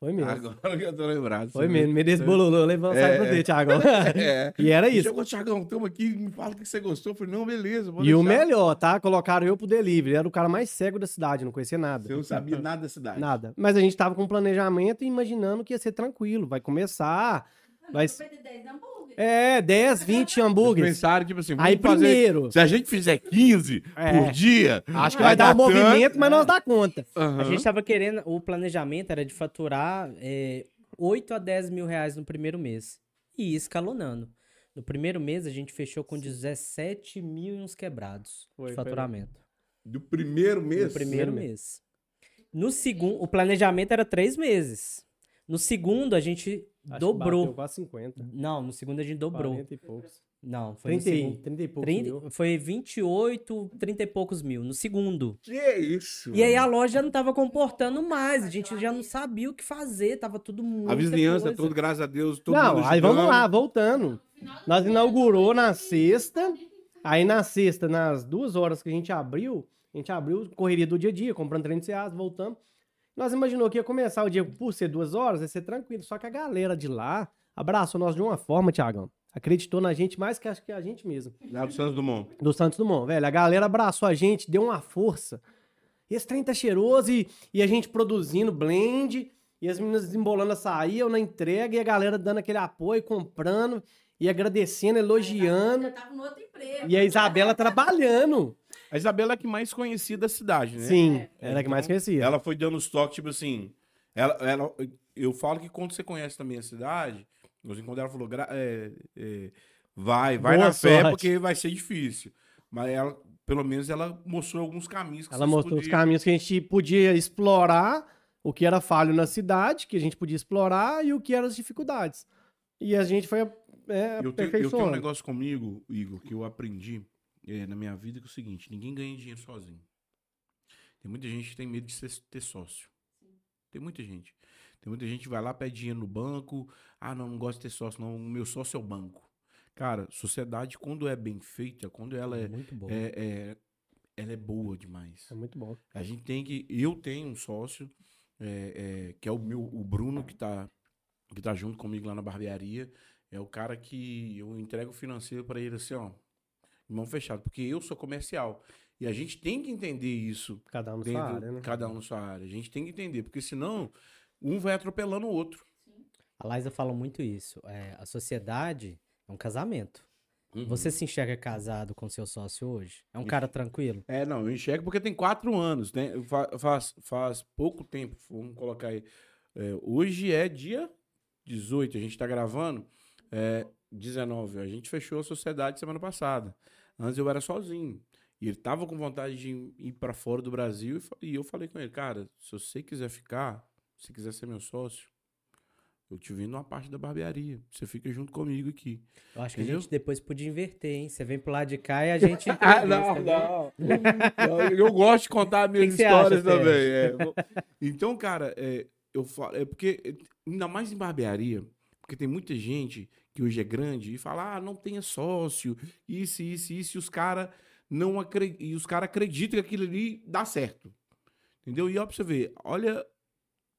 [0.00, 0.30] Foi mesmo.
[0.30, 1.50] Agora que eu tô lembrado.
[1.50, 1.94] Foi mesmo.
[1.94, 3.30] Me desse bololô, eu levei um açaí É, pra é.
[3.30, 3.70] você, Thiago.
[4.18, 4.54] É.
[4.58, 5.04] E era isso.
[5.04, 7.12] Chegou, Thiagão, tamo aqui, me fala o que você gostou.
[7.12, 7.90] Eu falei, não, beleza.
[7.92, 8.38] vou E o deixar.
[8.38, 8.98] melhor, tá?
[9.00, 10.16] Colocaram eu pro delivery.
[10.16, 12.04] Era o cara mais cego da cidade, não conhecia nada.
[12.06, 13.20] Você não sabia nada da cidade.
[13.20, 13.54] Nada.
[13.56, 16.46] Mas a gente tava com um planejamento e imaginando que ia ser tranquilo.
[16.46, 17.46] Vai começar.
[17.92, 18.06] Vai...
[18.08, 18.93] Vai ter 10 hambúrguer.
[19.16, 20.90] É, 10, 20 hambúrgueres.
[20.90, 22.06] Pensaram, tipo assim, vamos Aí fazer...
[22.06, 22.52] primeiro.
[22.52, 24.12] Se a gente fizer 15 É.
[24.12, 24.82] por dia...
[24.86, 25.72] Acho que vai, dar um tanto.
[25.74, 27.06] movimento, mas nós dá conta.
[27.16, 27.40] Aham.
[27.40, 30.66] A gente tava querendo, o planejamento era de faturar é,
[30.98, 32.98] 8 a 10 mil reais no primeiro mês.
[33.36, 34.28] E escalonando.
[34.74, 39.40] No primeiro mês a gente fechou com 17 mil e uns quebrados Foi, de faturamento.
[39.84, 40.84] Do primeiro mês?
[40.86, 41.82] No primeiro Primeiro mês.
[42.52, 45.04] No segundo, o planejamento era três meses.
[45.46, 47.40] No segundo a gente Acho que dobrou.
[47.42, 48.26] bateu quase 50.
[48.32, 49.52] Não, no segundo a gente dobrou.
[49.52, 50.22] 40 e poucos.
[50.42, 51.38] Não, foi no 30, e- segundo.
[51.42, 52.30] 30 e poucos 30 mil.
[52.30, 54.62] foi 28, 30 e poucos mil.
[54.62, 55.38] No segundo.
[55.42, 56.34] Que isso?
[56.34, 58.44] E aí a loja não tava comportando mais.
[58.44, 60.18] A gente já não sabia o que fazer.
[60.18, 60.90] Tava tudo muito.
[60.90, 64.20] A vizinhança toda, graças a Deus, todo Não, mundo aí vamos lá, voltando.
[64.66, 66.52] Nós inaugurou na sexta.
[67.02, 70.98] Aí na sexta, nas duas horas que a gente abriu, a gente abriu correria do
[70.98, 72.56] dia a dia, comprando 300 reais, voltando.
[73.16, 76.02] Nós imaginou que ia começar o dia por ser duas horas, ia ser tranquilo.
[76.02, 79.10] Só que a galera de lá abraçou nós de uma forma, Tiagão.
[79.32, 81.32] Acreditou na gente mais que acho que a gente mesmo.
[81.50, 82.28] Lá do Santos Dumont.
[82.40, 83.26] Do Santos Dumont, velho.
[83.26, 85.40] A galera abraçou a gente, deu uma força.
[86.08, 90.98] Esse trem tá cheiroso e, e a gente produzindo blend, e as meninas desembolando açaí,
[90.98, 93.82] eu na entrega, e a galera dando aquele apoio, comprando,
[94.20, 95.86] e agradecendo, elogiando.
[95.86, 96.86] Eu tava no outro emprego.
[96.88, 98.56] E a Isabela trabalhando.
[98.94, 100.84] A Isabela é a que mais conhecia da cidade, né?
[100.84, 102.22] Sim, era a que mais conhecia.
[102.22, 103.72] Ela foi dando os toques, tipo assim.
[104.14, 104.72] Ela, ela,
[105.16, 107.26] eu falo que quando você conhece também a cidade,
[107.84, 109.50] quando ela falou, é, é,
[109.96, 111.10] vai, vai Boa na fé, sorte.
[111.10, 112.30] porque vai ser difícil.
[112.70, 116.30] Mas ela, pelo menos, ela mostrou alguns caminhos que Ela mostrou os podiam- caminhos que
[116.30, 118.06] a gente podia explorar
[118.44, 121.48] o que era falho na cidade, que a gente podia explorar, e o que eram
[121.48, 122.28] as dificuldades.
[122.80, 126.44] E a gente foi é, Eu tenho, eu tenho um negócio comigo, Igor, que eu
[126.44, 127.02] aprendi
[127.46, 129.80] eh, na minha vida, que é o seguinte, ninguém ganha dinheiro sozinho.
[131.00, 132.88] Tem muita gente que tem medo de ser- ter sócio.
[133.70, 134.34] Tem muita gente.
[134.80, 136.72] Tem muita gente que vai lá, pede dinheiro no banco.
[137.00, 138.16] Ah, não, não gosto de ter sócio, não.
[138.16, 139.28] O meu sócio é o banco.
[139.74, 142.86] Cara, sociedade, quando é bem feita, quando ela é, Muito bom.
[142.88, 143.56] é, é-
[144.16, 145.26] ela é boa demais.
[145.30, 145.76] É muito bom.
[145.92, 146.64] A gente tem que.
[146.70, 147.90] Eu tenho um sócio,
[148.38, 150.70] é, é, que é o meu, o Bruno, que tá,
[151.34, 152.90] que tá junto comigo lá na barbearia.
[153.30, 156.12] É o cara que eu entrego o financeiro para ele assim, ó,
[156.94, 158.62] mão fechada, porque eu sou comercial.
[159.00, 161.60] E a gente tem que entender isso Cada um na sua área, né?
[161.60, 162.46] cada um na sua área.
[162.46, 163.92] A gente tem que entender, porque senão
[164.40, 165.66] um vai atropelando o outro.
[166.38, 167.60] A Liza fala muito isso.
[167.66, 170.04] É, a sociedade é um casamento.
[170.54, 170.66] Uhum.
[170.66, 173.02] Você se enxerga casado com seu sócio hoje?
[173.12, 174.04] É um cara tranquilo?
[174.06, 176.12] É, não, eu enxergo porque tem quatro anos, né?
[176.28, 179.02] Fa- Faz, faz pouco tempo, vamos colocar aí.
[179.56, 180.88] É, hoje é dia
[181.44, 182.86] 18, a gente tá gravando,
[183.32, 184.60] é 19.
[184.60, 186.54] A gente fechou a sociedade semana passada.
[186.98, 188.00] Antes eu era sozinho.
[188.40, 191.78] E ele tava com vontade de ir para fora do Brasil e eu falei com
[191.78, 193.64] ele, cara, se você quiser ficar,
[193.96, 195.08] se quiser ser meu sócio,
[196.10, 197.60] eu te vendo uma parte da barbearia.
[197.70, 199.02] Você fica junto comigo aqui.
[199.34, 199.80] Eu acho que a Entendeu?
[199.80, 201.08] gente depois podia inverter, hein?
[201.08, 202.50] Você vem pro lado de cá e a gente.
[202.60, 203.72] Ah, não, não.
[204.76, 207.18] Eu gosto de contar minhas Que acha, histórias Sérgio?
[207.18, 207.34] também.
[207.44, 207.64] é.
[207.80, 211.64] Então, cara, é, eu falo, é porque, ainda mais em barbearia,
[212.00, 215.76] porque tem muita gente que hoje é grande e fala, ah, não tenha sócio,
[216.08, 217.50] isso, isso, isso, e os caras
[217.90, 220.94] não acre- e os cara acreditam que aquilo ali dá certo.
[221.62, 221.90] Entendeu?
[221.90, 223.04] E ó, pra você ver, olha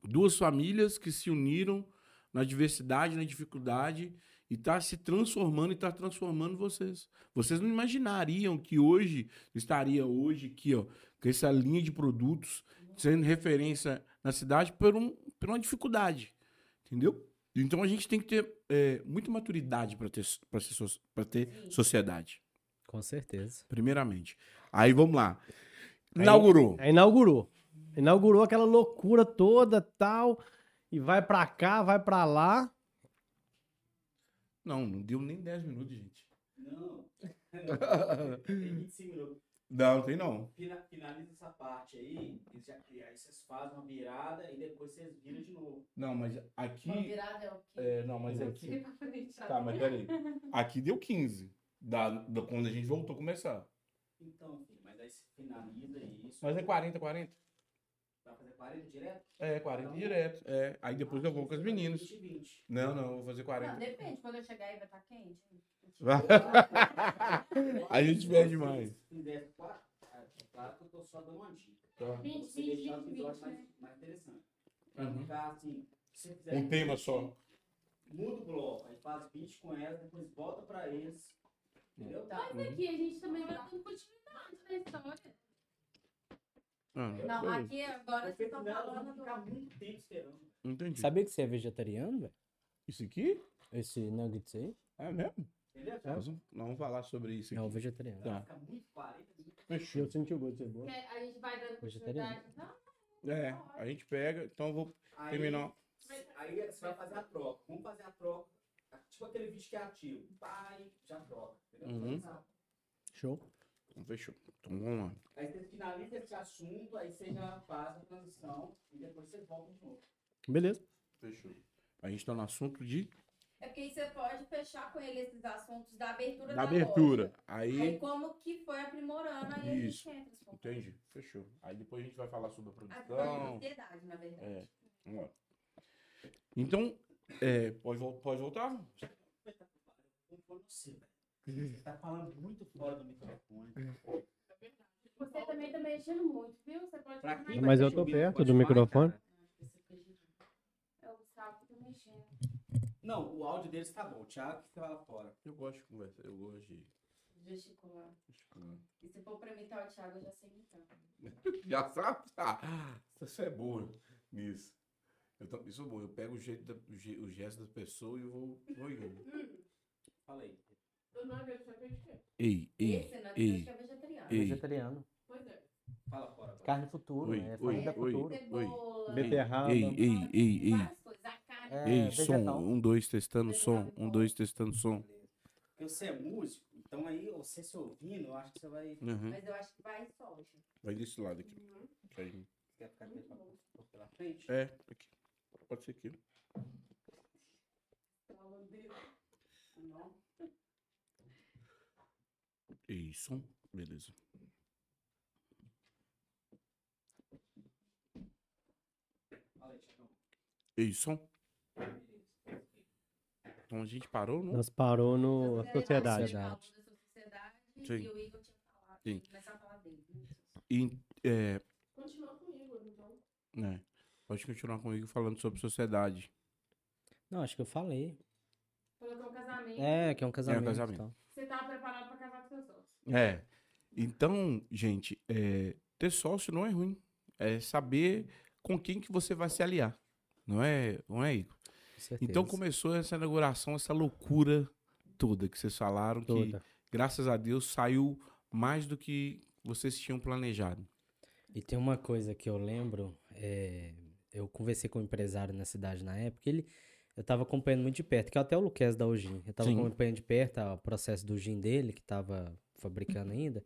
[0.04, 1.86] duas famílias que se uniram
[2.34, 4.14] na diversidade, na dificuldade,
[4.50, 7.10] e tá se transformando e tá transformando vocês.
[7.34, 10.86] Vocês não imaginariam que hoje, estaria hoje aqui, ó,
[11.20, 12.64] com essa linha de produtos
[12.98, 16.34] sendo referência na cidade por, um, por uma dificuldade.
[16.86, 17.26] Entendeu?
[17.56, 21.24] Então a gente tem que ter é, muita maturidade para ter, pra ser so- pra
[21.24, 22.42] ter sociedade,
[22.88, 23.64] Com certeza.
[23.70, 24.38] primeiramente.
[24.72, 25.40] Aí vamos lá.
[26.16, 26.76] Aí- Inaugurou.
[26.80, 27.52] Aí inaugurou.
[27.96, 30.44] Inaugurou aquela loucura toda, tal,
[30.92, 32.70] e vai pra cá, vai pra lá.
[34.66, 36.28] Não, não deu nem 10 minutos, gente.
[36.58, 37.06] Não.
[38.46, 39.42] Tem 25 minutos.
[39.70, 40.48] Não, tem não.
[40.50, 45.20] Fina- Finaliza essa parte aí, e já- aí vocês fazem uma virada e depois vocês
[45.22, 45.86] viram de novo.
[45.96, 46.90] Não, mas aqui.
[46.90, 47.66] Uma virada é o quê?
[47.78, 48.68] É, não, mas aqui.
[49.48, 50.08] Tá, mas peraí.
[50.52, 51.52] Aqui deu 15.
[51.82, 53.68] Da, da, quando a gente voltou a começar.
[54.20, 56.40] Então, filho, mas aí você finaliza isso.
[56.42, 57.32] Mas é 40, 40?
[58.26, 59.26] Vai fazer 40 direto?
[59.40, 60.42] É, 40 direto.
[60.46, 60.78] É.
[60.82, 62.02] Aí depois eu vou com as meninas.
[62.02, 62.66] 20 e 20.
[62.68, 63.76] Não, não, eu vou fazer Não, 40.
[63.76, 64.22] depende.
[64.22, 65.64] Quando eu chegar aí vai estar quente.
[67.90, 68.90] A gente perde mais.
[69.08, 71.86] Se quatro, é claro que eu tô só dando uma dica.
[71.98, 72.14] Tá.
[72.16, 73.56] 20, Você 20, deixar 20, os episódios 20, né?
[73.58, 74.46] mais, mais interessantes.
[74.94, 75.22] Pra Uhum.
[75.22, 77.38] ficar assim, se você fizer Um tema só.
[78.08, 81.34] Muda o bloco, aí faz 20 com elas, depois volta pra eles.
[81.98, 82.28] Entendeu?
[82.28, 85.36] Mas aqui a gente também vai dando continuidade na história.
[86.96, 89.20] Ah, Não, aqui agora vocês estão falando do...
[89.20, 90.40] ficar muito tempo esperando.
[90.64, 91.00] Entendi.
[91.00, 92.34] Sabia que você é vegetariano, velho?
[92.88, 93.42] Isso aqui?
[93.72, 94.76] Esse nuggets aí?
[94.98, 95.48] É mesmo?
[95.76, 96.00] Entendeu?
[96.06, 97.74] Nós vamos, nós vamos falar sobre isso É o aqui.
[97.74, 98.24] vegetariano.
[98.24, 98.42] Tá.
[98.42, 99.66] Fica muito 40 minutos.
[99.66, 100.02] Fechou.
[100.02, 100.90] Eu senti o gosto de cebola.
[100.92, 102.42] A gente vai dando Vegetariano.
[103.24, 105.74] Não, É, a gente pega, então eu vou Aí, terminar.
[106.38, 107.62] aí você vai fazer a troca.
[107.68, 108.50] Vamos fazer a troca.
[109.10, 110.28] Tipo aquele vídeo que é ativo.
[110.40, 111.58] Pai, já troca.
[111.74, 112.08] Entendeu?
[112.08, 112.22] Uhum.
[113.14, 113.40] Show.
[113.92, 114.34] Então, fechou.
[114.66, 115.16] Então vamos lá.
[115.36, 119.72] Aí você finaliza esse assunto, aí você já faz a transição e depois você volta
[119.74, 120.02] de novo.
[120.48, 120.84] Beleza.
[121.20, 121.56] Fechou.
[122.02, 123.10] A gente tá no assunto de
[123.60, 127.24] É porque aí você pode fechar com ele esses assuntos da abertura da da abertura.
[127.24, 127.40] loja.
[127.48, 127.82] Aí.
[127.82, 130.10] Aí como que foi aprimorando, aí Isso.
[130.10, 130.38] a gente entra.
[130.46, 130.54] for.
[130.56, 130.96] Entendi.
[131.14, 131.46] Fechou.
[131.64, 133.54] Aí depois a gente vai falar sobre a A produção.
[133.54, 134.46] sociedade, na verdade.
[134.46, 134.68] É.
[135.06, 135.30] Vamos lá.
[136.58, 136.98] Então,
[137.42, 138.70] é, pode, pode voltar?
[140.68, 143.74] Você tá falando muito fora do microfone.
[145.18, 146.80] Você também tá mexendo muito, viu?
[146.82, 149.12] Você pode Pra quem Mas eu tô perto do microfone.
[149.12, 149.24] cara,
[151.02, 152.26] É o Gustavo que tá mexendo.
[153.02, 154.22] Não, o áudio deles tá bom.
[154.22, 155.34] O Thiago que fica lá fora.
[155.46, 156.86] Eu gosto de conversa, eu gosto de.
[157.46, 158.12] Gesticular.
[159.04, 160.82] E se for pra imitar o Thiago, eu já sei imitar.
[161.66, 162.30] Já sabe?
[162.38, 163.88] Ah, você é boa
[164.32, 164.76] nisso.
[165.40, 166.02] Eu, tam- isso é bom.
[166.02, 168.92] Eu pego o jeito da, o, ge- o gesto da pessoa e eu vou, vou
[168.92, 169.26] indo.
[170.28, 170.58] Fala aí.
[171.14, 172.20] Eu não acredito é quê?
[172.38, 173.66] Ei, ei, Esse, na ei.
[174.26, 174.38] É vegetariano.
[174.38, 174.40] Ei.
[174.40, 175.06] Vegetariano.
[175.28, 175.62] Pois é.
[176.10, 176.64] Fala fora agora.
[176.66, 177.58] Carne futuro, Oi, né?
[177.60, 177.94] oi, oi.
[177.94, 178.30] futuro.
[178.30, 179.72] Cebola, Beterraba.
[179.74, 181.06] ei, ei, ei, ei.
[181.72, 182.26] É, Ei, som.
[182.34, 182.60] vegetal.
[182.60, 183.92] Um, dois, testando som.
[183.98, 185.02] Um, dois, testando som.
[185.02, 188.98] Porque você é músico, então aí você se ouvindo, eu acho que você vai.
[189.02, 189.30] Uhum.
[189.32, 190.46] Mas eu acho que vai soja.
[190.84, 191.62] Vai desse lado aqui.
[192.18, 192.46] Aí-
[192.78, 193.08] Quer ficar
[193.92, 194.50] pela frente?
[194.52, 195.08] É, aqui.
[195.68, 196.12] Pode ser aqui.
[202.88, 203.42] Isso,
[203.76, 204.14] beleza.
[210.78, 211.20] Isso.
[213.66, 214.54] Então a gente parou, não?
[214.54, 216.32] Nós parou no a sociedade.
[216.32, 216.66] Sociedade.
[216.66, 217.58] sociedade.
[217.86, 217.94] Sim.
[217.96, 219.02] E o Igor tinha falado.
[219.02, 219.20] Sim.
[219.20, 220.06] Começar a falar dele.
[220.70, 221.62] E, é,
[221.96, 223.20] Continua comigo, então.
[223.54, 223.82] né,
[224.28, 226.32] pode continuar comigo falando sobre sociedade.
[227.30, 228.18] Não, acho que eu falei.
[229.00, 229.82] Falou que é um casamento.
[229.82, 230.66] É, que é um casamento.
[230.66, 230.96] casamento.
[230.96, 231.16] e tal.
[231.32, 232.86] Você tava preparado pra casar com seus sócios.
[233.08, 233.44] É.
[233.96, 236.98] Então, gente, é, ter sócio não é ruim.
[237.38, 238.28] É saber
[238.62, 239.98] com quem que você vai se aliar.
[240.46, 241.56] Não é, não é, Igor?
[242.10, 242.18] Com.
[242.22, 244.70] Então começou essa inauguração, essa loucura
[245.18, 246.64] toda que vocês falaram, que Toda.
[246.92, 248.20] graças a Deus saiu
[248.52, 250.88] mais do que vocês tinham planejado.
[251.54, 253.94] E tem uma coisa que eu lembro, é,
[254.34, 256.68] eu conversei com um empresário na cidade na época, ele,
[257.16, 259.70] eu tava acompanhando muito de perto, que é até o Luquez da Ugin, eu tava
[259.70, 259.80] Sim.
[259.80, 263.66] acompanhando de perto o processo do gin dele, que tava fabricando ainda,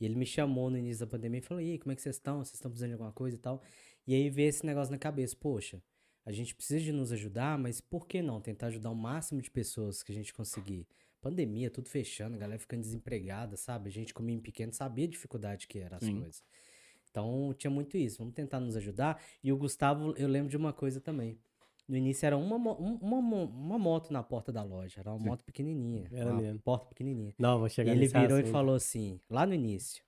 [0.00, 2.02] e ele me chamou no início da pandemia e falou, e aí, como é que
[2.02, 2.38] vocês estão?
[2.38, 3.62] Vocês estão precisando de alguma coisa e tal?
[4.06, 5.82] E aí veio esse negócio na cabeça, poxa,
[6.24, 9.50] a gente precisa de nos ajudar, mas por que não tentar ajudar o máximo de
[9.50, 10.86] pessoas que a gente conseguir?
[11.20, 13.88] Pandemia, tudo fechando, a galera ficando desempregada, sabe?
[13.88, 16.20] A gente comia em pequeno, sabia a dificuldade que era as Sim.
[16.20, 16.42] coisas.
[17.10, 19.22] Então tinha muito isso, vamos tentar nos ajudar.
[19.42, 21.38] E o Gustavo, eu lembro de uma coisa também.
[21.88, 25.44] No início era uma, um- uma, uma moto na porta da loja, era uma moto
[25.44, 26.60] pequenininha, Era uma mesmo.
[26.60, 27.32] porta pequenininha.
[27.38, 28.52] Não, vou E chegar ele nesse virou e assunto.
[28.52, 30.02] falou assim, lá no início,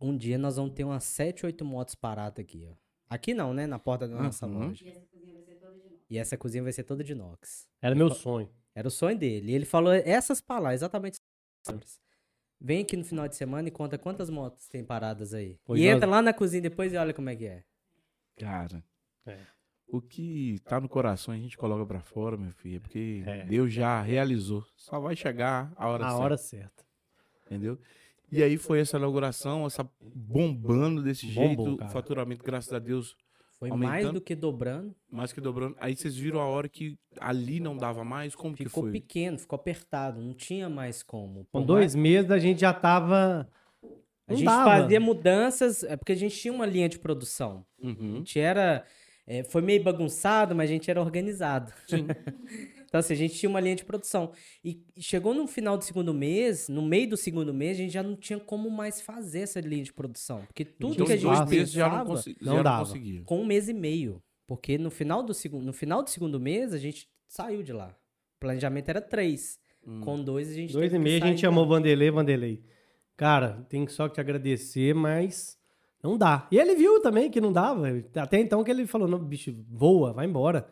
[0.00, 2.74] um dia nós vamos ter umas 7, 8 motos paradas aqui, ó.
[3.08, 3.66] Aqui não, né?
[3.66, 4.68] Na porta da nossa Uhum.
[4.68, 4.82] loja.
[4.86, 6.00] E essa cozinha vai ser toda de novo.
[6.08, 7.68] E essa cozinha vai ser toda de inox.
[7.82, 8.48] Era meu sonho.
[8.74, 9.52] Era o sonho dele.
[9.52, 12.00] E ele falou essas palavras, exatamente essas palavras.
[12.58, 15.58] Vem aqui no final de semana e conta quantas motos tem paradas aí.
[15.64, 17.64] Pois e nós- entra lá na cozinha depois e olha como é que é.
[18.36, 18.82] Cara,
[19.26, 19.38] É.
[19.92, 23.44] o que tá no coração a gente coloca pra fora, meu filho, porque É.
[23.44, 24.64] Deus já realizou.
[24.74, 26.84] Só vai chegar a hora A certa, hora certa.
[27.46, 27.78] entendeu?
[28.30, 31.90] E aí foi essa inauguração, essa bombando desse Bombou, jeito, cara.
[31.90, 33.14] o faturamento, graças a Deus,
[33.58, 34.94] Foi mais do que dobrando.
[35.10, 35.76] mais que dobrando.
[35.78, 38.92] Aí vocês viram a hora que ali não dava mais, como que Ficou foi?
[38.92, 40.20] pequeno, ficou apertado.
[40.22, 41.46] Não tinha mais como.
[41.52, 43.46] Com dois mais- meses a gente já tava.
[44.26, 44.64] A gente dava.
[44.80, 47.66] fazia mudanças, é porque a gente tinha uma linha de produção.
[47.82, 48.16] A Uhum.
[48.16, 48.84] gente era.
[49.26, 51.72] É, foi meio bagunçado, mas a gente era organizado.
[51.86, 52.06] Sim.
[52.84, 54.32] então, assim, a gente tinha uma linha de produção.
[54.64, 58.02] E chegou no final do segundo mês, no meio do segundo mês, a gente já
[58.02, 60.42] não tinha como mais fazer essa linha de produção.
[60.46, 62.84] Porque tudo Então, que a gente dois meses já não, pensava, consi- não já dava.
[62.86, 63.22] conseguia.
[63.24, 64.22] com um mês e meio.
[64.46, 67.88] Porque no final do segundo, no final do segundo mês, a gente saiu de lá.
[68.36, 69.58] O planejamento era três.
[69.86, 70.00] Hum.
[70.00, 72.62] Com dois, a gente Dois teve e meio a gente chamou Vanderlei, Vanderlei.
[73.16, 75.56] Cara, tem só que te agradecer, mas
[76.02, 76.46] não dá.
[76.50, 77.86] E ele viu também que não dava.
[78.16, 80.68] Até então que ele falou, não, bicho, voa, vai embora.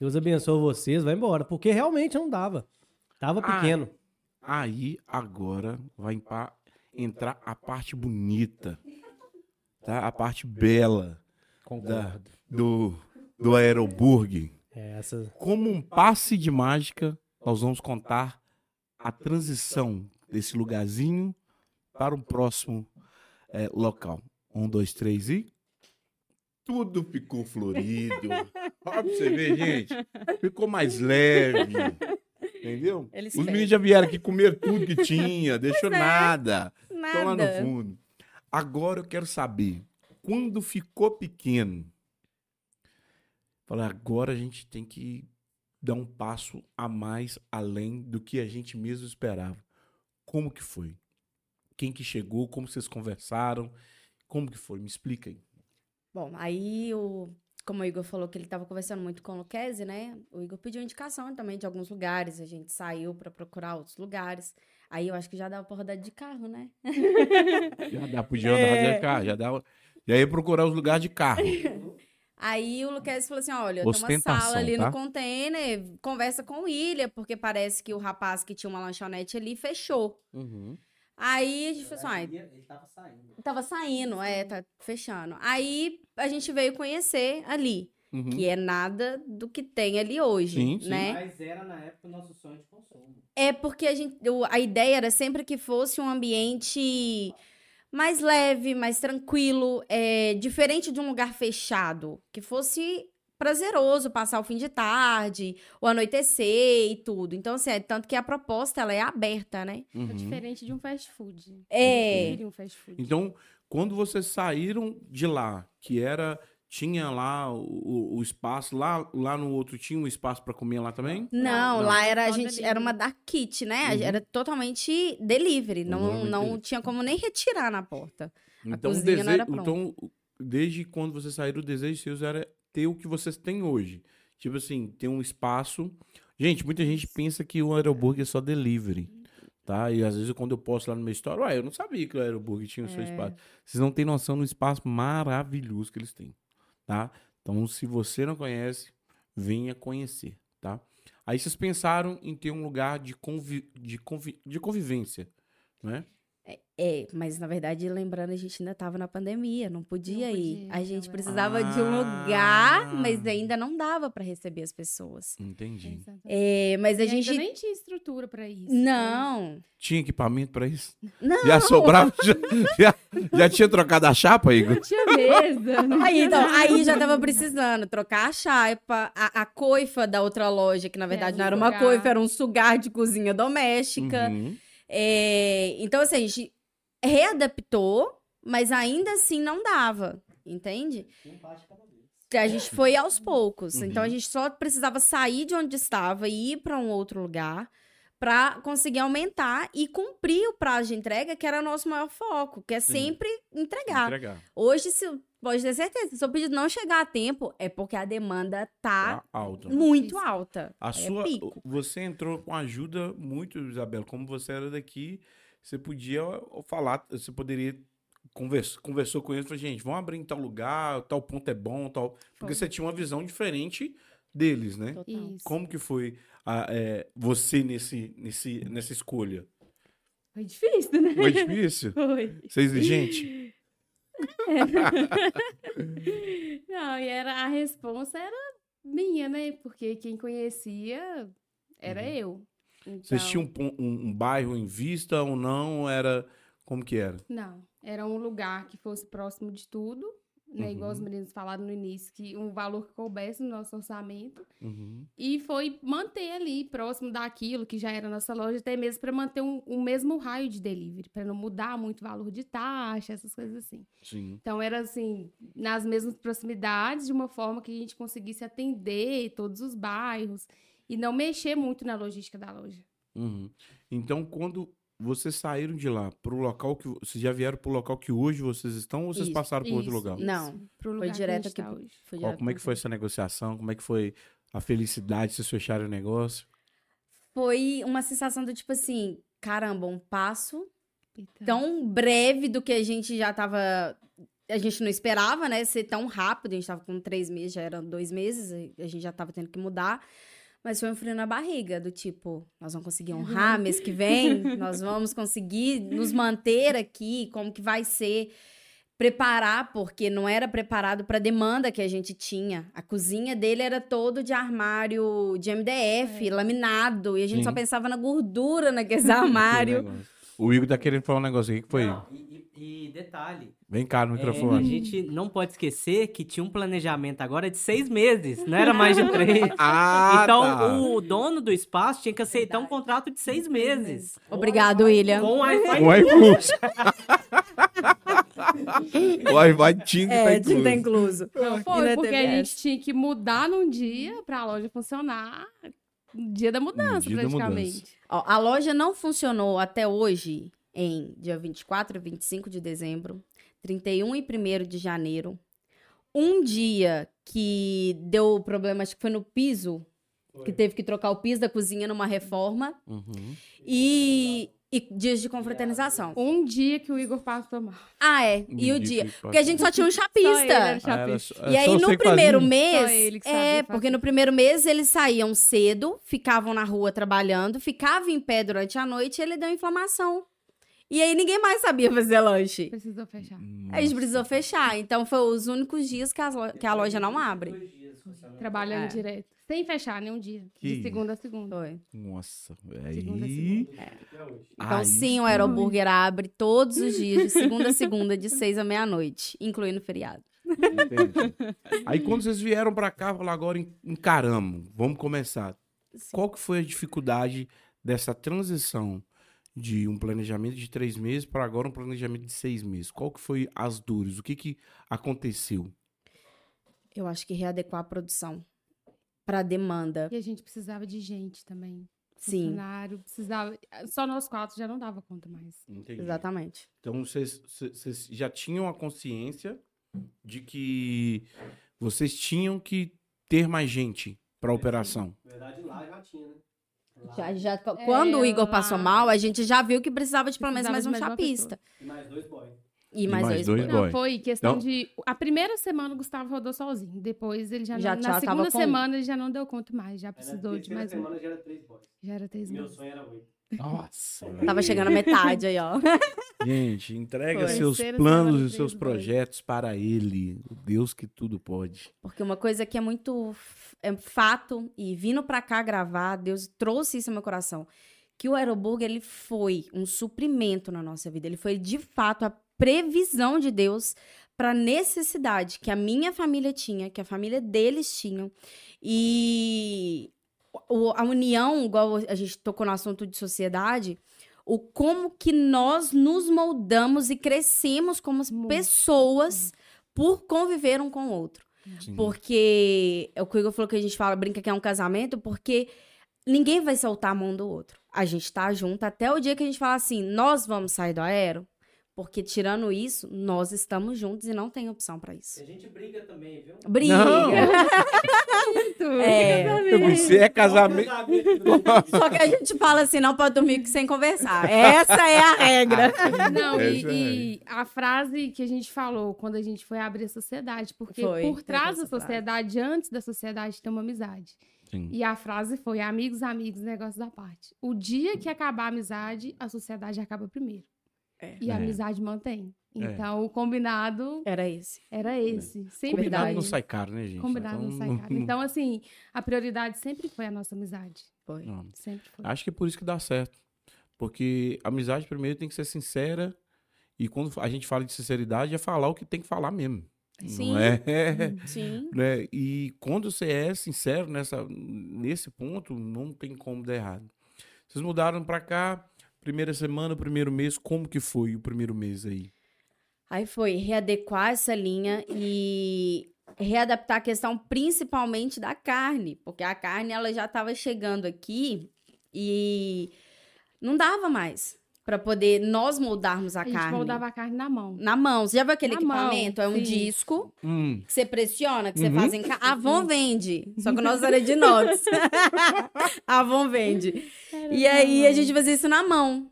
[0.00, 1.44] Deus abençoe vocês, vai embora.
[1.44, 2.66] Porque realmente não dava.
[3.18, 3.88] Tava Ah, pequeno.
[4.40, 6.20] Aí agora vai
[6.92, 8.76] entrar a parte bonita,
[9.82, 10.00] tá?
[10.06, 11.20] A parte bela da,
[11.64, 12.30] Concordo.
[12.50, 12.94] do,
[13.38, 14.52] do Aeroburg.
[14.74, 15.32] É, essa...
[15.38, 18.42] Como um passe de mágica, nós vamos contar
[18.98, 21.32] a transição desse lugarzinho
[21.92, 22.84] para o próximo
[23.50, 24.20] eh, local.
[24.54, 25.52] Um, dois, três e.
[26.64, 28.30] Tudo ficou florido.
[28.30, 28.46] Olha
[28.80, 29.94] pra você ver, gente.
[30.40, 31.74] Ficou mais leve.
[32.56, 33.08] Entendeu?
[33.12, 35.98] Eles Os meninos já vieram aqui comer tudo que tinha, deixou é.
[35.98, 36.72] nada.
[36.88, 37.62] Estão lá no Nada.
[37.62, 37.98] fundo.
[38.50, 39.84] Agora eu quero saber,
[40.20, 41.90] quando ficou pequeno,
[43.66, 45.28] falei, agora a gente tem que
[45.80, 49.64] dar um passo a mais além do que a gente mesmo esperava.
[50.24, 50.96] Como que foi?
[51.76, 52.46] Quem que chegou?
[52.46, 53.72] Como vocês conversaram?
[54.32, 54.80] Como que foi?
[54.80, 55.38] Me explica aí.
[56.14, 57.28] Bom, aí o.
[57.66, 60.18] Como o Igor falou que ele estava conversando muito com o Luquezzi, né?
[60.32, 62.40] O Igor pediu indicação também de alguns lugares.
[62.40, 64.54] A gente saiu para procurar outros lugares.
[64.88, 66.70] Aí eu acho que já dava pra rodar de carro, né?
[67.92, 68.94] Já dá, podia andar É.
[68.94, 69.62] de carro, já dava.
[70.08, 71.42] Já ia procurar os lugares de carro.
[72.38, 74.86] Aí o Luquezzi falou assim: olha, tem uma sala ali tá?
[74.86, 79.36] no container, conversa com o William, porque parece que o rapaz que tinha uma lanchonete
[79.36, 80.18] ali fechou.
[80.32, 80.78] Uhum.
[81.24, 83.42] Aí a gente falou assim: ah, Ele tava saindo.
[83.44, 85.36] tava saindo, é, tá fechando.
[85.40, 88.28] Aí a gente veio conhecer ali, Uhum.
[88.28, 90.88] que é nada do que tem ali hoje, Sim, sim.
[90.88, 91.12] né?
[91.14, 93.14] Mas era na época o nosso sonho de consumo.
[93.34, 94.18] É porque a gente,
[94.50, 97.32] a ideia era sempre que fosse um ambiente
[97.90, 103.06] mais leve, mais tranquilo, é, diferente de um lugar fechado, que fosse
[103.42, 107.34] prazeroso passar o fim de tarde, o anoitecer e tudo.
[107.34, 109.84] Então, assim, é, tanto que a proposta ela é aberta, né?
[109.92, 110.10] Uhum.
[110.10, 111.64] É diferente de um fast food.
[111.68, 112.36] É.
[112.40, 113.02] Um fast food.
[113.02, 113.34] Então,
[113.68, 116.38] quando vocês saíram de lá, que era
[116.68, 120.92] tinha lá o, o espaço lá lá no outro tinha um espaço para comer lá
[120.92, 121.28] também?
[121.32, 121.82] Não, Não.
[121.82, 123.88] lá era a gente era uma dark kit, né?
[123.88, 124.02] Uhum.
[124.02, 126.62] Era totalmente delivery, não Totalmente não delivery.
[126.62, 128.32] tinha como nem retirar na porta.
[128.64, 129.94] Então, o cozinha não era desejo, então,
[130.38, 134.02] desde quando vocês saíram, o desejo seus era ter o que vocês têm hoje.
[134.38, 135.90] Tipo assim, ter um espaço.
[136.38, 139.08] Gente, muita gente pensa que o Aeroburger é só delivery.
[139.64, 139.92] Tá?
[139.92, 142.16] E às vezes quando eu posto lá no meu story, ué, eu não sabia que
[142.16, 142.92] o Aeroburger tinha o É.
[142.92, 143.36] seu espaço.
[143.64, 146.34] Vocês não têm noção do espaço maravilhoso que eles têm.
[146.84, 147.10] Tá?
[147.40, 148.92] Então, se você não conhece,
[149.36, 150.36] venha conhecer.
[150.60, 150.80] Tá?
[151.24, 155.28] Aí vocês pensaram em ter um lugar de, convi de, convi de convivência.
[155.80, 156.04] Né?
[156.84, 160.56] É, mas na verdade, lembrando, a gente ainda tava na pandemia, não podia Não ir.
[160.62, 161.12] podia, A gente não, é.
[161.12, 162.22] precisava de um Ah.
[162.24, 165.36] lugar, mas ainda não dava pra receber as pessoas.
[165.38, 165.88] Entendi.
[165.94, 166.22] Exatamente.
[166.26, 168.72] É, mas a E ainda gente nem tinha estrutura pra isso.
[168.72, 169.58] não.
[169.78, 170.96] Tinha equipamento pra isso?
[171.20, 171.44] Não.
[171.44, 172.12] Já sobrava?
[172.24, 172.34] Já,
[172.78, 172.94] já,
[173.34, 174.76] já tinha trocado a chapa, Igor?
[174.76, 175.82] Não tinha mesa.
[175.82, 180.48] não Aí, então, aí já tava precisando trocar a chapa, a, a coifa da outra
[180.48, 184.28] loja, que na verdade um não era uma coifa, era um sugar de cozinha doméstica.
[184.30, 184.56] Uhum.
[184.94, 186.54] É, então, assim, a gente
[187.02, 191.06] readaptou, mas ainda assim não dava, entende?
[192.34, 193.76] A gente foi aos poucos.
[193.76, 193.86] Uhum.
[193.86, 197.70] Então, a gente só precisava sair de onde estava e ir para um outro lugar
[198.18, 202.62] para conseguir aumentar e cumprir o prazo de entrega, que era o nosso maior foco,
[202.62, 202.92] que é Sim.
[202.92, 204.06] sempre entregar.
[204.06, 204.42] Entregar.
[204.54, 205.06] Hoje, se,
[205.42, 208.66] pode ter certeza, se o seu pedido não chegar a tempo, é porque a demanda
[208.80, 209.68] tá Tá alto.
[209.70, 210.18] muito Isso.
[210.18, 210.74] alta.
[210.80, 211.60] A é sua, pico.
[211.64, 214.04] você entrou com ajuda muito, Isabela.
[214.04, 215.20] Como você era daqui,
[215.62, 216.22] você podia
[216.68, 217.78] falar, você poderia
[218.32, 221.88] conversar, conversou com eles, falou, gente, vamos abrir em tal lugar, tal ponto é bom,
[221.88, 222.10] tal.
[222.38, 222.54] Porque Foi.
[222.54, 223.94] você tinha uma visão diferente
[224.34, 224.94] deles, né?
[225.44, 226.16] Como que foi
[226.46, 229.44] a- é, você nesse, nesse, nessa escolha?
[230.32, 231.14] Foi difícil, né?
[231.14, 231.92] Foi difícil?
[231.92, 232.40] Foi.
[232.48, 233.41] Ser exigente?
[236.68, 238.36] Não, e era, a resposta era
[238.84, 239.52] minha, né?
[239.52, 241.28] Porque quem conhecia
[241.78, 242.42] era eu.
[242.80, 243.02] Então, Uhum.
[243.02, 245.88] Vocês tinham um, pon- um- um bairro em vista ou não?
[245.88, 246.26] Era.
[246.64, 247.16] Como que era?
[247.28, 250.04] Não, era um lugar que fosse próximo de tudo,
[250.54, 250.72] né?
[250.72, 251.04] Igual os Uhum.
[251.04, 254.44] meninos falaram no início, que um valor que coubesse no nosso orçamento.
[254.60, 255.04] Uhum.
[255.16, 259.40] E foi manter ali, próximo daquilo que já era nossa loja, até mesmo para manter
[259.40, 263.34] um, o mesmo raio de delivery, para não mudar muito o valor de taxa, essas
[263.34, 263.86] coisas assim.
[264.02, 264.38] Sim.
[264.40, 269.60] Então era assim, nas mesmas proximidades, de uma forma que a gente conseguisse atender todos
[269.60, 270.46] os bairros
[270.88, 272.82] e não mexer muito na logística da loja.
[273.14, 273.50] Uhum.
[273.90, 274.72] Então, quando
[275.02, 276.88] vocês saíram de lá pro local que.
[276.88, 279.92] Vocês já vieram pro local que hoje vocês estão ou vocês Isso, passaram para outro
[279.92, 280.18] lugar?
[280.18, 281.62] Não, pro lugar Foi direto aqui.
[281.62, 281.90] tá hoje.
[282.04, 283.56] foi Ó, direto como é que foi essa negociação?
[283.56, 284.14] Como é que foi
[284.52, 286.46] a felicidade de vocês fecharem o negócio?
[287.34, 290.66] Foi uma sensação do tipo assim, caramba, um passo
[291.16, 293.58] Então, tão breve do que a gente já tava.
[294.50, 295.64] A gente não esperava, né?
[295.64, 296.52] Ser tão rápido.
[296.52, 299.32] A gente tava com três meses, já eram dois meses, e a gente já tava
[299.32, 300.04] tendo que mudar.
[300.64, 304.42] Mas foi um frio na barriga, do tipo, nós vamos conseguir honrar mês que vem,
[304.56, 308.32] nós vamos conseguir nos manter aqui, como que vai ser.
[308.96, 312.70] Preparar, porque não era preparado para a demanda que a gente tinha.
[312.72, 317.54] A cozinha dele era todo de armário de MDF, laminado, e a gente só Sim.
[317.56, 319.84] pensava na gordura naqueles Aquele armários.
[320.42, 321.60] O Igor tá querendo falar um negócio aqui.
[321.60, 321.86] O que foi?
[321.86, 324.64] Não, e, e- detalhe, Vem cá no é, a microfone.
[324.64, 328.96] gente não pode esquecer que tinha um planejamento agora de seis meses, não era mais
[328.96, 329.48] de três.
[329.58, 330.76] Ah, então, tá.
[330.76, 334.18] o dono do espaço tinha que aceitar um contrato de seis meses.
[334.30, 335.20] Obrigado, William.
[335.20, 335.80] Com Wi-Fi.
[339.30, 341.24] O Wi-Fi tinha que É, tá tinha que tá incluso.
[341.24, 341.30] incluso.
[341.34, 345.46] Não, foi porque a gente tinha que mudar num dia para a loja funcionar
[346.14, 347.84] dia da mudança, dia da praticamente.
[348.12, 353.24] Ó, a loja não funcionou até hoje em dia 24 e 25 de dezembro,
[353.62, 355.38] 31 e 1 de janeiro.
[356.14, 359.84] Um dia que deu problema, acho que foi no piso,
[360.44, 362.74] que teve que trocar o piso da cozinha numa reforma.
[362.86, 363.34] Uhum.
[363.64, 366.14] E, e dias de confraternização.
[366.16, 367.74] Um dia que o Igor passou mal.
[368.00, 368.46] Ah, é.
[368.48, 369.12] E o dia.
[369.20, 370.54] Porque a gente só tinha um Só ele era chapista.
[370.56, 371.34] Ah, era chapista.
[371.34, 372.48] só- E aí, no primeiro fazia?
[372.48, 372.80] mês.
[372.80, 373.62] Só ele que sabia É, fazer.
[373.64, 378.78] porque no primeiro mês eles saíam cedo, ficavam na rua trabalhando, ficavam em pé durante
[378.78, 380.24] a noite e ele deu inflamação.
[380.90, 382.66] E aí ninguém mais sabia fazer lanche.
[382.68, 383.38] Precisou fechar.
[383.72, 384.78] A gente precisou fechar.
[384.78, 387.72] Então, foi os únicos dias que, lo- que a loja não abre.
[388.38, 388.88] Trabalhando É.
[388.88, 389.26] direto.
[389.46, 390.46] Sem fechar nenhum dia.
[390.54, 391.56] Que De segunda a segunda.
[391.56, 391.80] Foi.
[391.92, 392.56] Nossa,
[392.94, 393.68] Segunda a aí.
[393.72, 398.56] Então, Aí sim, o Aeroburger abre todos os dias, de segunda a segunda, de seis
[398.56, 400.22] à meia-noite, incluindo feriado.
[400.46, 401.34] Entendi.
[401.86, 405.56] Aí quando vocês vieram pra cá, falaram agora en- encaramos, vamos começar.
[406.12, 407.48] Qual que foi a dificuldade
[407.84, 409.02] dessa transição
[409.54, 412.90] de um planejamento de três meses para agora um planejamento de seis meses.
[412.90, 414.18] Qual que foi as dores?
[414.18, 414.56] O que que
[414.88, 415.70] aconteceu?
[416.96, 418.42] Eu acho que readequar a produção
[419.24, 420.08] para a demanda.
[420.10, 421.88] E a gente precisava de gente também.
[422.16, 423.58] Sim, Funcionário, precisava.
[423.88, 425.64] Só nós quatro já não dava conta mais.
[425.68, 426.00] Entendi.
[426.00, 426.68] exatamente.
[426.78, 427.40] Então vocês,
[428.10, 429.58] já tinham a consciência
[430.24, 431.24] de que
[431.80, 432.94] vocês tinham que
[433.28, 435.16] ter mais gente para a operação.
[435.24, 436.34] Na verdade, lá já tinha, né?
[436.96, 437.14] Lá.
[437.16, 440.38] Já, já, quando o Igor lá- passou mal, a gente já viu que precisava de
[440.38, 441.58] pelo menos mais um mais chapista.
[441.80, 442.52] E mais dois boys.
[442.92, 443.46] E E mais, mais dois.
[443.46, 443.84] dois boys.
[443.84, 444.88] Não, foi questão Então- de.
[445.06, 447.00] A primeira semana o Gustavo rodou sozinho.
[447.00, 448.02] Depois ele já, Já- não.
[448.02, 450.00] Na segunda com- semana ele já não deu conta mais.
[450.00, 450.96] Já na precisou de mais um.
[450.96, 451.80] semana já era três boys.
[452.02, 453.26] Já era três Meu sonho era oito.
[453.52, 454.26] Nossa.
[454.44, 455.78] Tava chegando a metade aí, ó.
[456.44, 457.48] Gente, entrega Foi.
[457.56, 460.42] seus Terceira planos e seus projetos para ele.
[460.50, 461.92] O Deus que tudo pode.
[462.00, 463.34] Porque uma coisa que é muito
[463.82, 467.66] é fato, e vindo pra cá gravar, Deus trouxe isso ao meu coração.
[468.18, 471.26] Que o Aeroburger, ele foi um suprimento na nossa vida.
[471.26, 472.30] Ele foi, de fato, a
[472.62, 473.96] previsão de Deus
[474.36, 478.30] para necessidade que a minha família tinha, que a família deles tinham.
[478.80, 480.12] E
[480.94, 483.98] a união, igual a gente tocou no assunto de sociedade,
[484.46, 488.48] o como que nós nos moldamos e crescemos como Muito.
[488.48, 489.52] pessoas
[489.92, 491.44] por conviver um com o outro.
[491.80, 491.96] Sim.
[491.96, 494.60] Porque é o que o Igor falou que a gente fala, brinca que é um
[494.60, 495.68] casamento, porque
[496.24, 497.80] ninguém vai soltar a mão do outro.
[497.92, 500.94] A gente tá junto até o dia que a gente fala assim, nós vamos sair
[500.94, 501.46] do aero,
[501.94, 505.40] porque tirando isso, nós estamos juntos e não tem opção pra isso.
[505.40, 506.54] E a gente briga também, viu?
[506.68, 507.04] Briga.
[507.04, 507.32] Não.
[509.00, 510.90] É, Você é casamento.
[511.88, 514.50] só que a gente fala assim, não pode dormir sem conversar.
[514.50, 515.92] Essa é a regra.
[516.32, 520.04] Não, Essa e, e a frase que a gente falou quando a gente foi abrir
[520.04, 522.02] a sociedade, porque Foi, por trás da essa frase.
[522.02, 524.36] sociedade, antes da sociedade, tem uma amizade.
[524.70, 524.88] Sim.
[524.90, 527.54] E a frase foi: amigos, amigos, negócio da parte.
[527.60, 530.64] O dia que acabar a amizade, a sociedade acaba primeiro.
[531.22, 531.36] É.
[531.40, 531.56] E a É.
[531.56, 532.54] amizade mantém.
[532.74, 532.84] É.
[532.84, 534.80] Então, o combinado Era esse.
[534.90, 535.68] era esse.
[535.70, 536.34] Sempre Combinado foi.
[536.34, 537.20] não sai caro, né, gente?
[537.20, 538.12] Combinado não sai caro.
[538.14, 538.80] Então, assim,
[539.12, 541.02] a prioridade sempre foi a nossa amizade.
[541.26, 541.44] Foi.
[541.44, 541.66] não.
[541.74, 542.24] Sempre foi.
[542.24, 543.38] Acho que é por isso que dá certo.
[543.98, 546.34] Porque amizade primeiro tem que ser sincera.
[546.98, 549.84] E quando a gente fala de sinceridade, é falar o que tem que falar mesmo.
[550.26, 550.52] Sim.
[550.52, 550.80] Não é?
[551.46, 551.90] Sim.
[551.94, 552.26] né?
[552.32, 557.10] E quando você é sincero nessa, nesse ponto, não tem como dar errado.
[557.66, 558.88] Vocês mudaram pra cá,
[559.22, 562.30] primeira semana, primeiro mês, como que foi o primeiro mês aí?
[563.08, 569.92] Aí foi readequar essa linha e readaptar a questão principalmente da carne, porque a carne
[569.92, 571.70] ela já estava chegando aqui
[572.12, 572.90] e
[573.60, 577.48] não dava mais para poder nós moldarmos a, A gente carne moldava a carne na
[577.48, 577.76] mão.
[577.78, 578.26] na mão.
[578.26, 579.40] Você já viu aquele Na mão, equipamento?
[579.40, 579.62] é um sim.
[579.62, 581.94] disco Hum, que você pressiona, que você Uhum.
[581.94, 582.40] faz em casa.
[582.42, 584.82] A Avon vende, só que o nosso era de inox.
[586.06, 587.08] a Avon vende.
[587.50, 589.30] E aí a gente fazia isso na mão.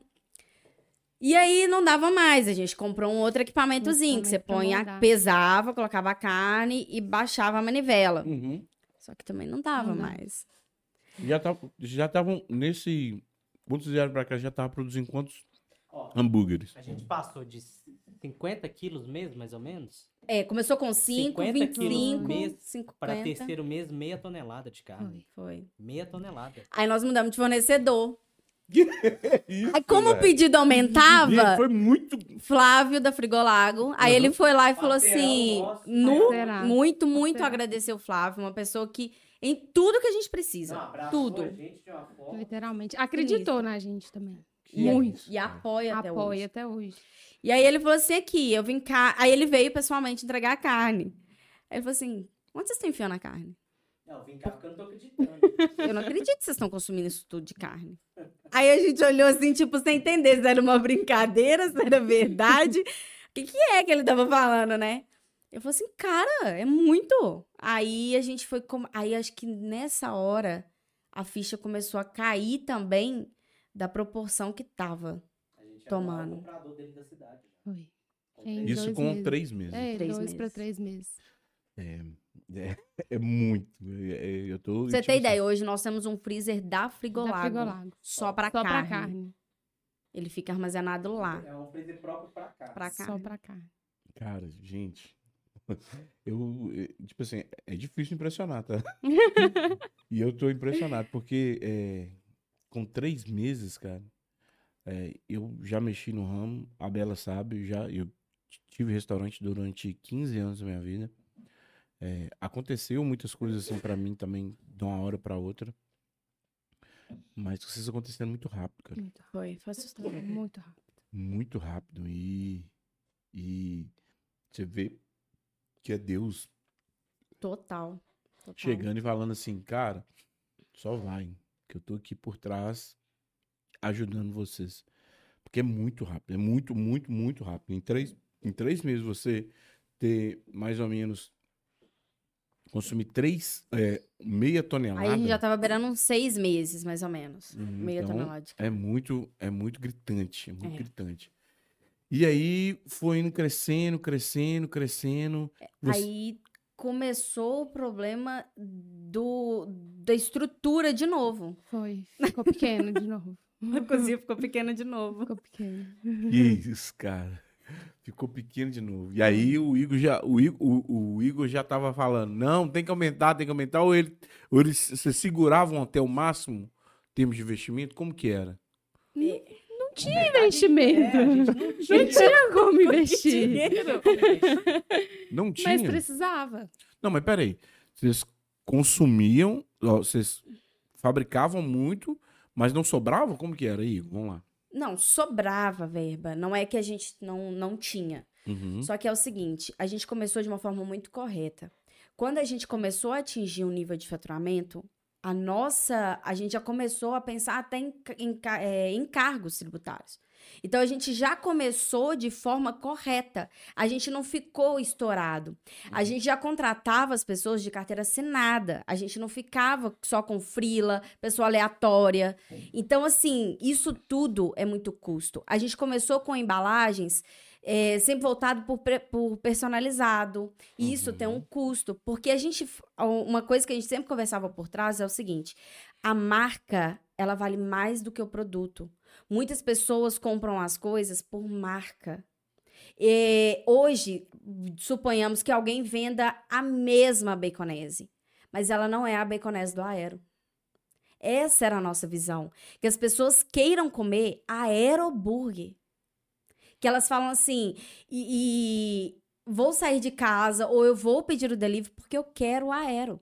[1.21, 4.99] E aí não dava mais, a gente comprou um outro equipamentozinho que você põe, a,
[4.99, 8.25] pesava, colocava a carne e baixava a manivela.
[8.27, 8.65] uhum.
[8.99, 10.03] Só que também não dava Não dá.
[10.03, 10.47] mais.
[11.25, 13.23] Já estavam já estavam nesse.
[13.71, 15.45] Quando vocês vieram pra cá, já estavam produzindo quantos
[15.93, 16.73] Ó, hambúrgueres?
[16.77, 17.61] a gente passou de
[18.21, 22.95] 50 quilos mês, mais ou menos, É, começou com 5, 50 quilos 25, mês 50.
[23.01, 25.27] para terceiro mês, meia tonelada de carne.
[25.35, 25.67] Foi.
[25.79, 26.63] Meia tonelada.
[26.73, 28.19] Aí nós mudamos de fornecedor.
[29.49, 32.17] Isso, Aí como o pedido aumentava, Foi muito.
[32.41, 33.93] Flávio da Frigolago.
[33.99, 36.69] Aí ele foi lá e falou Parceirão assim: nu, parceiraço.
[36.69, 39.13] muito, muito agradecer o Flávio, uma pessoa que
[39.43, 41.43] em tudo que a gente Não, precisa, abraçou tudo.
[41.43, 42.39] a gente de uma forma.
[42.39, 42.97] Literalmente.
[42.97, 44.45] Acreditou na gente também.
[44.73, 45.23] E, Muito.
[45.29, 46.45] e apoia até Apoia hoje.
[46.45, 46.97] até hoje.
[47.43, 49.15] E aí ele falou assim: aqui, eu vim cá.
[49.19, 51.13] Aí ele veio pessoalmente entregar a carne.
[51.69, 53.57] Aí ele falou assim: onde vocês estão enfiando a carne?
[54.07, 55.31] Não, vem cá porque eu não tô acreditando.
[55.79, 57.97] Eu não acredito que vocês estão consumindo isso tudo de carne.
[58.51, 62.83] Aí a gente olhou assim, tipo, sem entender se era uma brincadeira, se era verdade.
[63.31, 65.05] O que, que é que ele tava falando, né?
[65.53, 67.45] Eu falei assim, cara, é muito.
[67.59, 68.61] Aí a gente foi.
[68.61, 68.85] Com...
[68.93, 70.65] Aí acho que nessa hora
[71.11, 73.31] a ficha começou a cair também
[73.75, 75.23] da proporção que tava.
[75.89, 76.37] Tomando.
[76.37, 77.41] comprador dele da cidade.
[78.45, 79.25] Isso com meses.
[79.25, 79.75] três meses.
[79.75, 80.55] É, Três dois para meses.
[80.55, 81.19] três meses.
[81.77, 82.01] É,
[82.55, 82.77] é,
[83.11, 83.67] é muito.
[83.83, 86.83] É, é, eu tô, você tipo ter assim, ideia, hoje nós temos um freezer da
[86.85, 87.41] Da Frigolago.
[87.41, 87.93] Frigolago.
[88.01, 88.69] Só pra Só carne.
[88.69, 89.35] pra carne.
[90.15, 91.43] Ele fica armazenado lá.
[91.45, 92.69] É um freezer próprio pra cá.
[92.71, 93.23] Pra Só carne.
[93.23, 93.71] pra carne.
[94.15, 95.17] Cara, gente.
[96.25, 98.75] Eu, eh, tipo assim, é difícil impressionar, tá?
[100.11, 102.11] e eu tô impressionado, porque é,
[102.69, 104.05] com três meses, cara,
[104.85, 108.07] é, eu já mexi no ramo, a Bela sabe, já, eu
[108.69, 111.11] tive restaurante durante 15 anos da minha vida.
[112.01, 115.75] É, aconteceu muitas coisas assim pra mim também, de uma hora pra outra.
[117.35, 119.01] Mas vocês acontecendo muito rápido, cara.
[119.01, 119.33] Muito rápido.
[119.33, 120.13] Foi, foi assustador.
[120.13, 120.93] Muito rápido.
[121.13, 122.09] Muito rápido.
[122.09, 122.65] E,
[123.35, 123.87] e
[124.51, 124.99] você vê
[125.83, 126.49] que é Deus
[127.39, 127.99] Total.
[128.39, 128.55] total.
[128.57, 130.05] chegando e falando assim, cara,
[130.75, 131.35] só vai,
[131.69, 132.97] que eu tô aqui por trás
[133.83, 134.85] ajudando vocês.
[135.43, 137.73] Porque é muito rápido, é muito, muito, muito rápido.
[137.75, 139.49] Em três, em três meses você
[139.99, 141.33] ter mais ou menos
[142.71, 145.07] consumir três, é, meia tonelada.
[145.07, 147.53] Aí a gente já tava beirando uns seis meses, mais ou menos.
[147.55, 150.79] Uhum, Meia então, tonelada É muito, é muito gritante, é muito É.
[150.79, 151.33] gritante.
[152.11, 155.51] E aí foi indo crescendo, crescendo, crescendo.
[155.83, 156.41] Você- Aí
[156.77, 159.67] começou o problema do,
[160.03, 161.57] da estrutura de novo.
[161.65, 162.05] Foi.
[162.25, 163.37] Ficou pequeno de novo.
[163.77, 165.21] A cozinha ficou pequena de novo.
[165.21, 165.87] Ficou pequeno.
[166.03, 166.37] Que
[166.71, 167.43] isso, cara.
[168.03, 169.13] Ficou pequeno de novo.
[169.13, 172.83] E aí o Igor já, o Igor, o, o Igor já tava falando, não, tem
[172.83, 173.83] que aumentar, tem que aumentar.
[173.83, 174.17] Ou ele,
[174.51, 176.71] ou eles se seguravam até o máximo em
[177.15, 177.95] termos de investimento?
[177.95, 178.59] Como que era?
[179.15, 179.43] Não
[180.05, 181.17] tinha investimento.
[181.17, 182.07] É, a gente não Não tinha.
[182.07, 183.49] tinha como investir.
[183.49, 184.03] Dinheiro.
[185.31, 185.69] Não tinha.
[185.69, 186.71] Mas precisava.
[187.03, 187.59] Não, mas peraí.
[187.95, 188.25] Vocês
[188.65, 190.43] consumiam, vocês
[190.95, 192.19] fabricavam muito,
[192.55, 193.37] mas não sobrava?
[193.37, 194.11] Como que era, Igor?
[194.11, 194.43] Vamos lá.
[194.73, 196.35] Não, sobrava verba.
[196.35, 198.27] Não é que a gente não, não tinha.
[198.47, 198.83] Uhum.
[198.83, 201.73] Só que é o seguinte, a gente começou de uma forma muito correta.
[202.17, 204.85] Quando a gente começou a atingir um nível de faturamento,
[205.23, 210.19] a nossa, a gente já começou a pensar até em, em é, encargos tributários.
[210.63, 213.49] Então a gente já começou de forma correta.
[213.75, 215.57] A gente não ficou estourado.
[215.91, 218.83] A gente já contratava as pessoas de carteira assinada.
[218.87, 222.37] A gente não ficava só com frila, pessoa aleatória.
[222.73, 225.43] Então, assim, isso tudo é muito custo.
[225.47, 227.23] A gente começou com embalagens
[227.63, 228.79] é, sempre voltado por,
[229.11, 230.53] por personalizado.
[230.79, 231.95] E isso tem um custo.
[232.05, 232.69] Porque a gente.
[232.99, 235.55] Uma coisa que a gente sempre conversava por trás é o seguinte:
[236.03, 238.91] a marca, ela vale mais do que o produto.
[239.29, 242.25] Muitas pessoas compram as coisas por marca.
[242.99, 244.27] E hoje,
[244.77, 248.11] suponhamos que alguém venda a mesma baconese,
[248.53, 250.21] mas ela não é a baconese do Aero.
[251.21, 252.51] Essa era a nossa visão.
[252.81, 255.75] Que as pessoas queiram comer aeroburger.
[256.81, 257.75] Que elas falam assim,
[258.11, 262.67] e, e vou sair de casa ou eu vou pedir o delivery porque eu quero
[262.67, 263.21] o aero.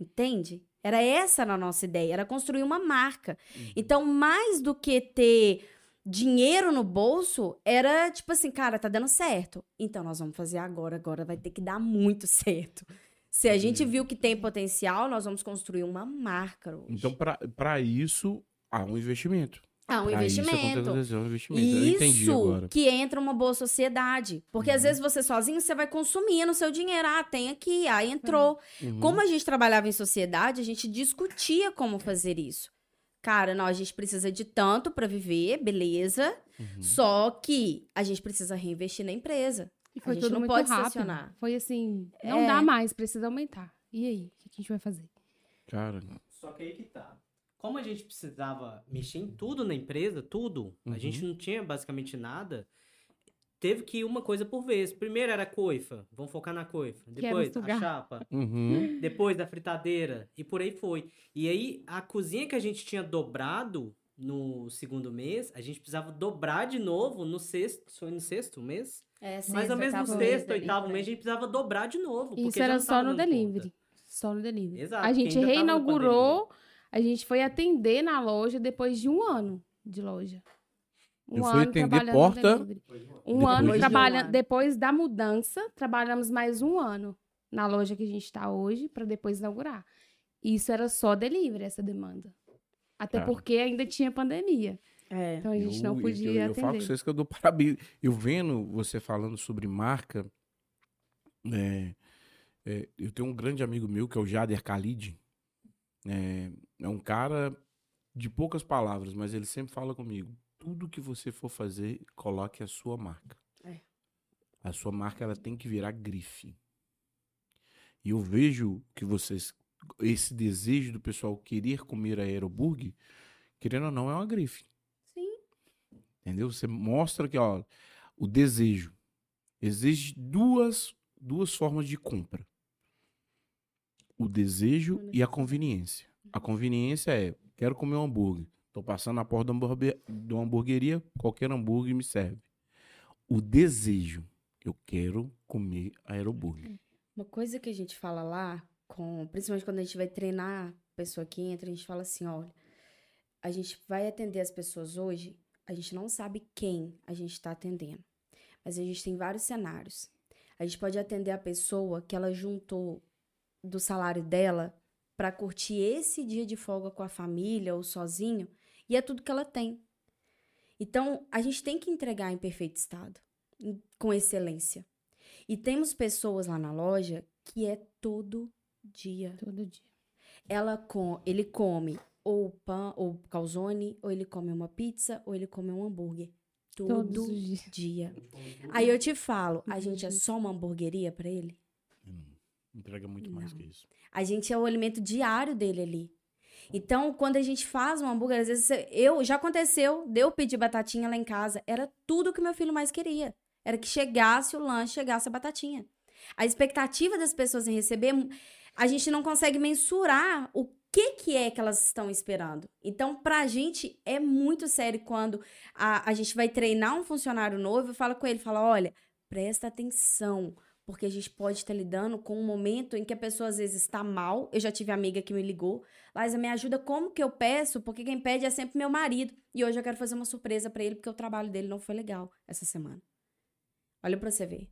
[0.00, 0.62] Entende?
[0.82, 3.38] Era essa a nossa ideia, era construir uma marca.
[3.76, 5.64] Então, mais do que ter
[6.04, 9.64] dinheiro no bolso, era tipo assim, cara, tá dando certo.
[9.78, 12.84] Então, nós vamos fazer agora, agora vai ter que dar muito certo.
[13.30, 16.94] Se a gente viu que tem potencial, nós vamos construir uma marca hoje.
[16.94, 17.16] Então,
[17.56, 19.62] para isso, há um investimento.
[19.94, 20.80] Ah, um isso investimento.
[20.90, 21.76] acontecer, um investimento.
[21.76, 22.62] Eu entendi Isso agora.
[22.62, 22.68] Uhum.
[22.68, 24.44] que entra uma boa sociedade.
[24.50, 27.06] Porque às vezes você sozinho, você vai consumindo o seu dinheiro.
[27.08, 28.58] Ah, tem aqui, aí entrou.
[28.82, 29.00] Uhum.
[29.00, 32.70] Como a gente trabalhava em sociedade, a gente discutia como fazer isso.
[33.20, 36.34] Cara, não, a gente precisa de tanto para viver, beleza.
[36.58, 36.82] Uhum.
[36.82, 39.70] Só que a gente precisa reinvestir na empresa.
[39.94, 40.86] E foi a gente tudo não muito pode rápido.
[40.88, 41.34] estacionar.
[41.38, 42.46] Foi assim, não É.
[42.46, 43.72] dá mais, precisa aumentar.
[43.92, 45.04] E aí, o que que a gente vai fazer?
[45.68, 47.16] Cara, Só que aí que tá.
[47.62, 50.92] Como a gente precisava mexer em tudo na empresa, tudo, Uhum.
[50.92, 52.66] a gente não tinha basicamente nada,
[53.60, 54.92] teve que ir uma coisa por vez.
[54.92, 57.08] Primeiro era a coifa, vamos focar na coifa.
[57.08, 58.98] Depois a chapa, uhum.
[59.00, 61.08] depois da fritadeira, e por aí foi.
[61.34, 66.10] E aí, a cozinha que a gente tinha dobrado no segundo mês, a gente precisava
[66.10, 69.04] dobrar de novo no sexto, foi no sexto mês?
[69.20, 72.30] É, Mais ou menos no sexto, oitavo mês, a gente precisava dobrar de novo.
[72.30, 73.70] porque Isso era só no delivery.
[73.70, 73.74] conta.
[74.08, 74.82] Só no delivery.
[74.82, 76.50] Exato, a gente reinaugurou,
[76.92, 80.40] a gente foi atender na loja depois de um ano de loja.
[81.28, 82.56] Um Eu fui ano atender porta.
[82.56, 83.02] Um depois
[83.58, 84.30] ano de um trabalhando.
[84.30, 87.18] Depois da mudança, trabalhamos mais um ano
[87.50, 89.84] na loja que a gente está hoje, para depois inaugurar.
[90.42, 92.32] Isso era só delivery, essa demanda.
[92.98, 93.24] Até Ah.
[93.24, 94.78] porque ainda tinha pandemia.
[95.10, 95.36] É.
[95.36, 96.60] Então a gente Eu- não eu- podia eu, eu atender.
[96.60, 97.76] falo com vocês que eu dou parabéns.
[98.02, 100.24] Eu vendo você falando sobre marca,
[101.52, 101.94] é,
[102.64, 105.18] é, eu tenho um grande amigo meu que é o Jader Khalid.
[106.06, 106.50] É,
[106.82, 107.56] é um cara
[108.14, 110.36] de poucas palavras, mas ele sempre fala comigo.
[110.58, 113.36] Tudo que você for fazer, coloque a sua marca.
[113.64, 113.80] É.
[114.62, 116.56] A sua marca ela tem que virar grife.
[118.04, 119.54] E eu vejo que vocês
[120.00, 122.94] esse desejo do pessoal querer comer a Aeroburg,
[123.58, 124.64] querendo ou não, é uma grife.
[125.12, 125.36] Sim.
[126.20, 126.50] Entendeu?
[126.50, 127.64] Você mostra que, ó,
[128.16, 128.94] o desejo.
[129.60, 132.46] Existe duas, duas formas de compra.
[134.16, 136.11] O desejo e a conveniência.
[136.32, 138.46] A conveniência é, quero comer um hambúrguer.
[138.72, 139.52] Tô passando na porta
[140.08, 142.38] de uma hamburgueria, qualquer hambúrguer me serve.
[143.28, 144.26] O desejo,
[144.64, 146.78] eu quero comer aeroburger.
[147.14, 150.96] Uma coisa que a gente fala lá, com, principalmente quando a gente vai treinar a
[150.96, 152.50] pessoa que entra, a gente fala assim, olha,
[153.42, 157.50] a gente vai atender as pessoas hoje, a gente não sabe quem a gente está
[157.50, 158.02] atendendo.
[158.64, 160.08] Mas a gente tem vários cenários.
[160.58, 163.02] A gente pode atender a pessoa que ela juntou
[163.62, 164.74] do salário dela
[165.16, 168.48] para curtir esse dia de folga com a família ou sozinho,
[168.88, 169.82] e é tudo que ela tem.
[170.78, 173.20] Então, a gente tem que entregar em perfeito estado,
[173.98, 174.84] com excelência.
[175.48, 178.52] E temos pessoas lá na loja que é todo
[178.82, 179.36] dia.
[179.38, 179.82] Todo dia.
[180.48, 185.46] Ela com, ele come ou pão, ou calzone, ou ele come uma pizza, ou ele
[185.46, 186.32] come um hambúrguer.
[186.74, 187.70] Todos Todo os dias.
[187.70, 188.14] dia.
[188.72, 191.58] Aí eu te falo, a gente é só uma hamburgueria pra ele?
[192.74, 193.86] Entrega muito mais que isso.
[194.10, 196.10] A gente é o alimento diário dele ali.
[196.72, 201.08] Então, quando a gente faz um hambúrguer, às vezes eu já aconteceu, deu pedir batatinha
[201.08, 203.34] lá em casa, era tudo que meu filho mais queria.
[203.64, 205.84] Era que chegasse o lanche, chegasse a batatinha.
[206.36, 208.14] A expectativa das pessoas em receber,
[208.74, 212.68] a gente não consegue mensurar o que que é que elas estão esperando.
[212.82, 215.42] Então, pra gente é muito sério quando
[215.74, 218.94] a, a gente vai treinar um funcionário novo e fala com ele, fala, olha,
[219.28, 220.54] presta atenção,
[220.92, 223.80] porque a gente pode estar lidando com um momento em que a pessoa às vezes
[223.80, 224.50] está mal.
[224.52, 225.82] Eu já tive amiga que me ligou,
[226.14, 227.80] Liza, me ajuda como que eu peço?
[227.80, 229.32] Porque quem pede é sempre meu marido.
[229.54, 231.94] E hoje eu quero fazer uma surpresa pra ele porque o trabalho dele não foi
[231.94, 233.00] legal essa semana.
[234.02, 234.68] Olha pra você ver.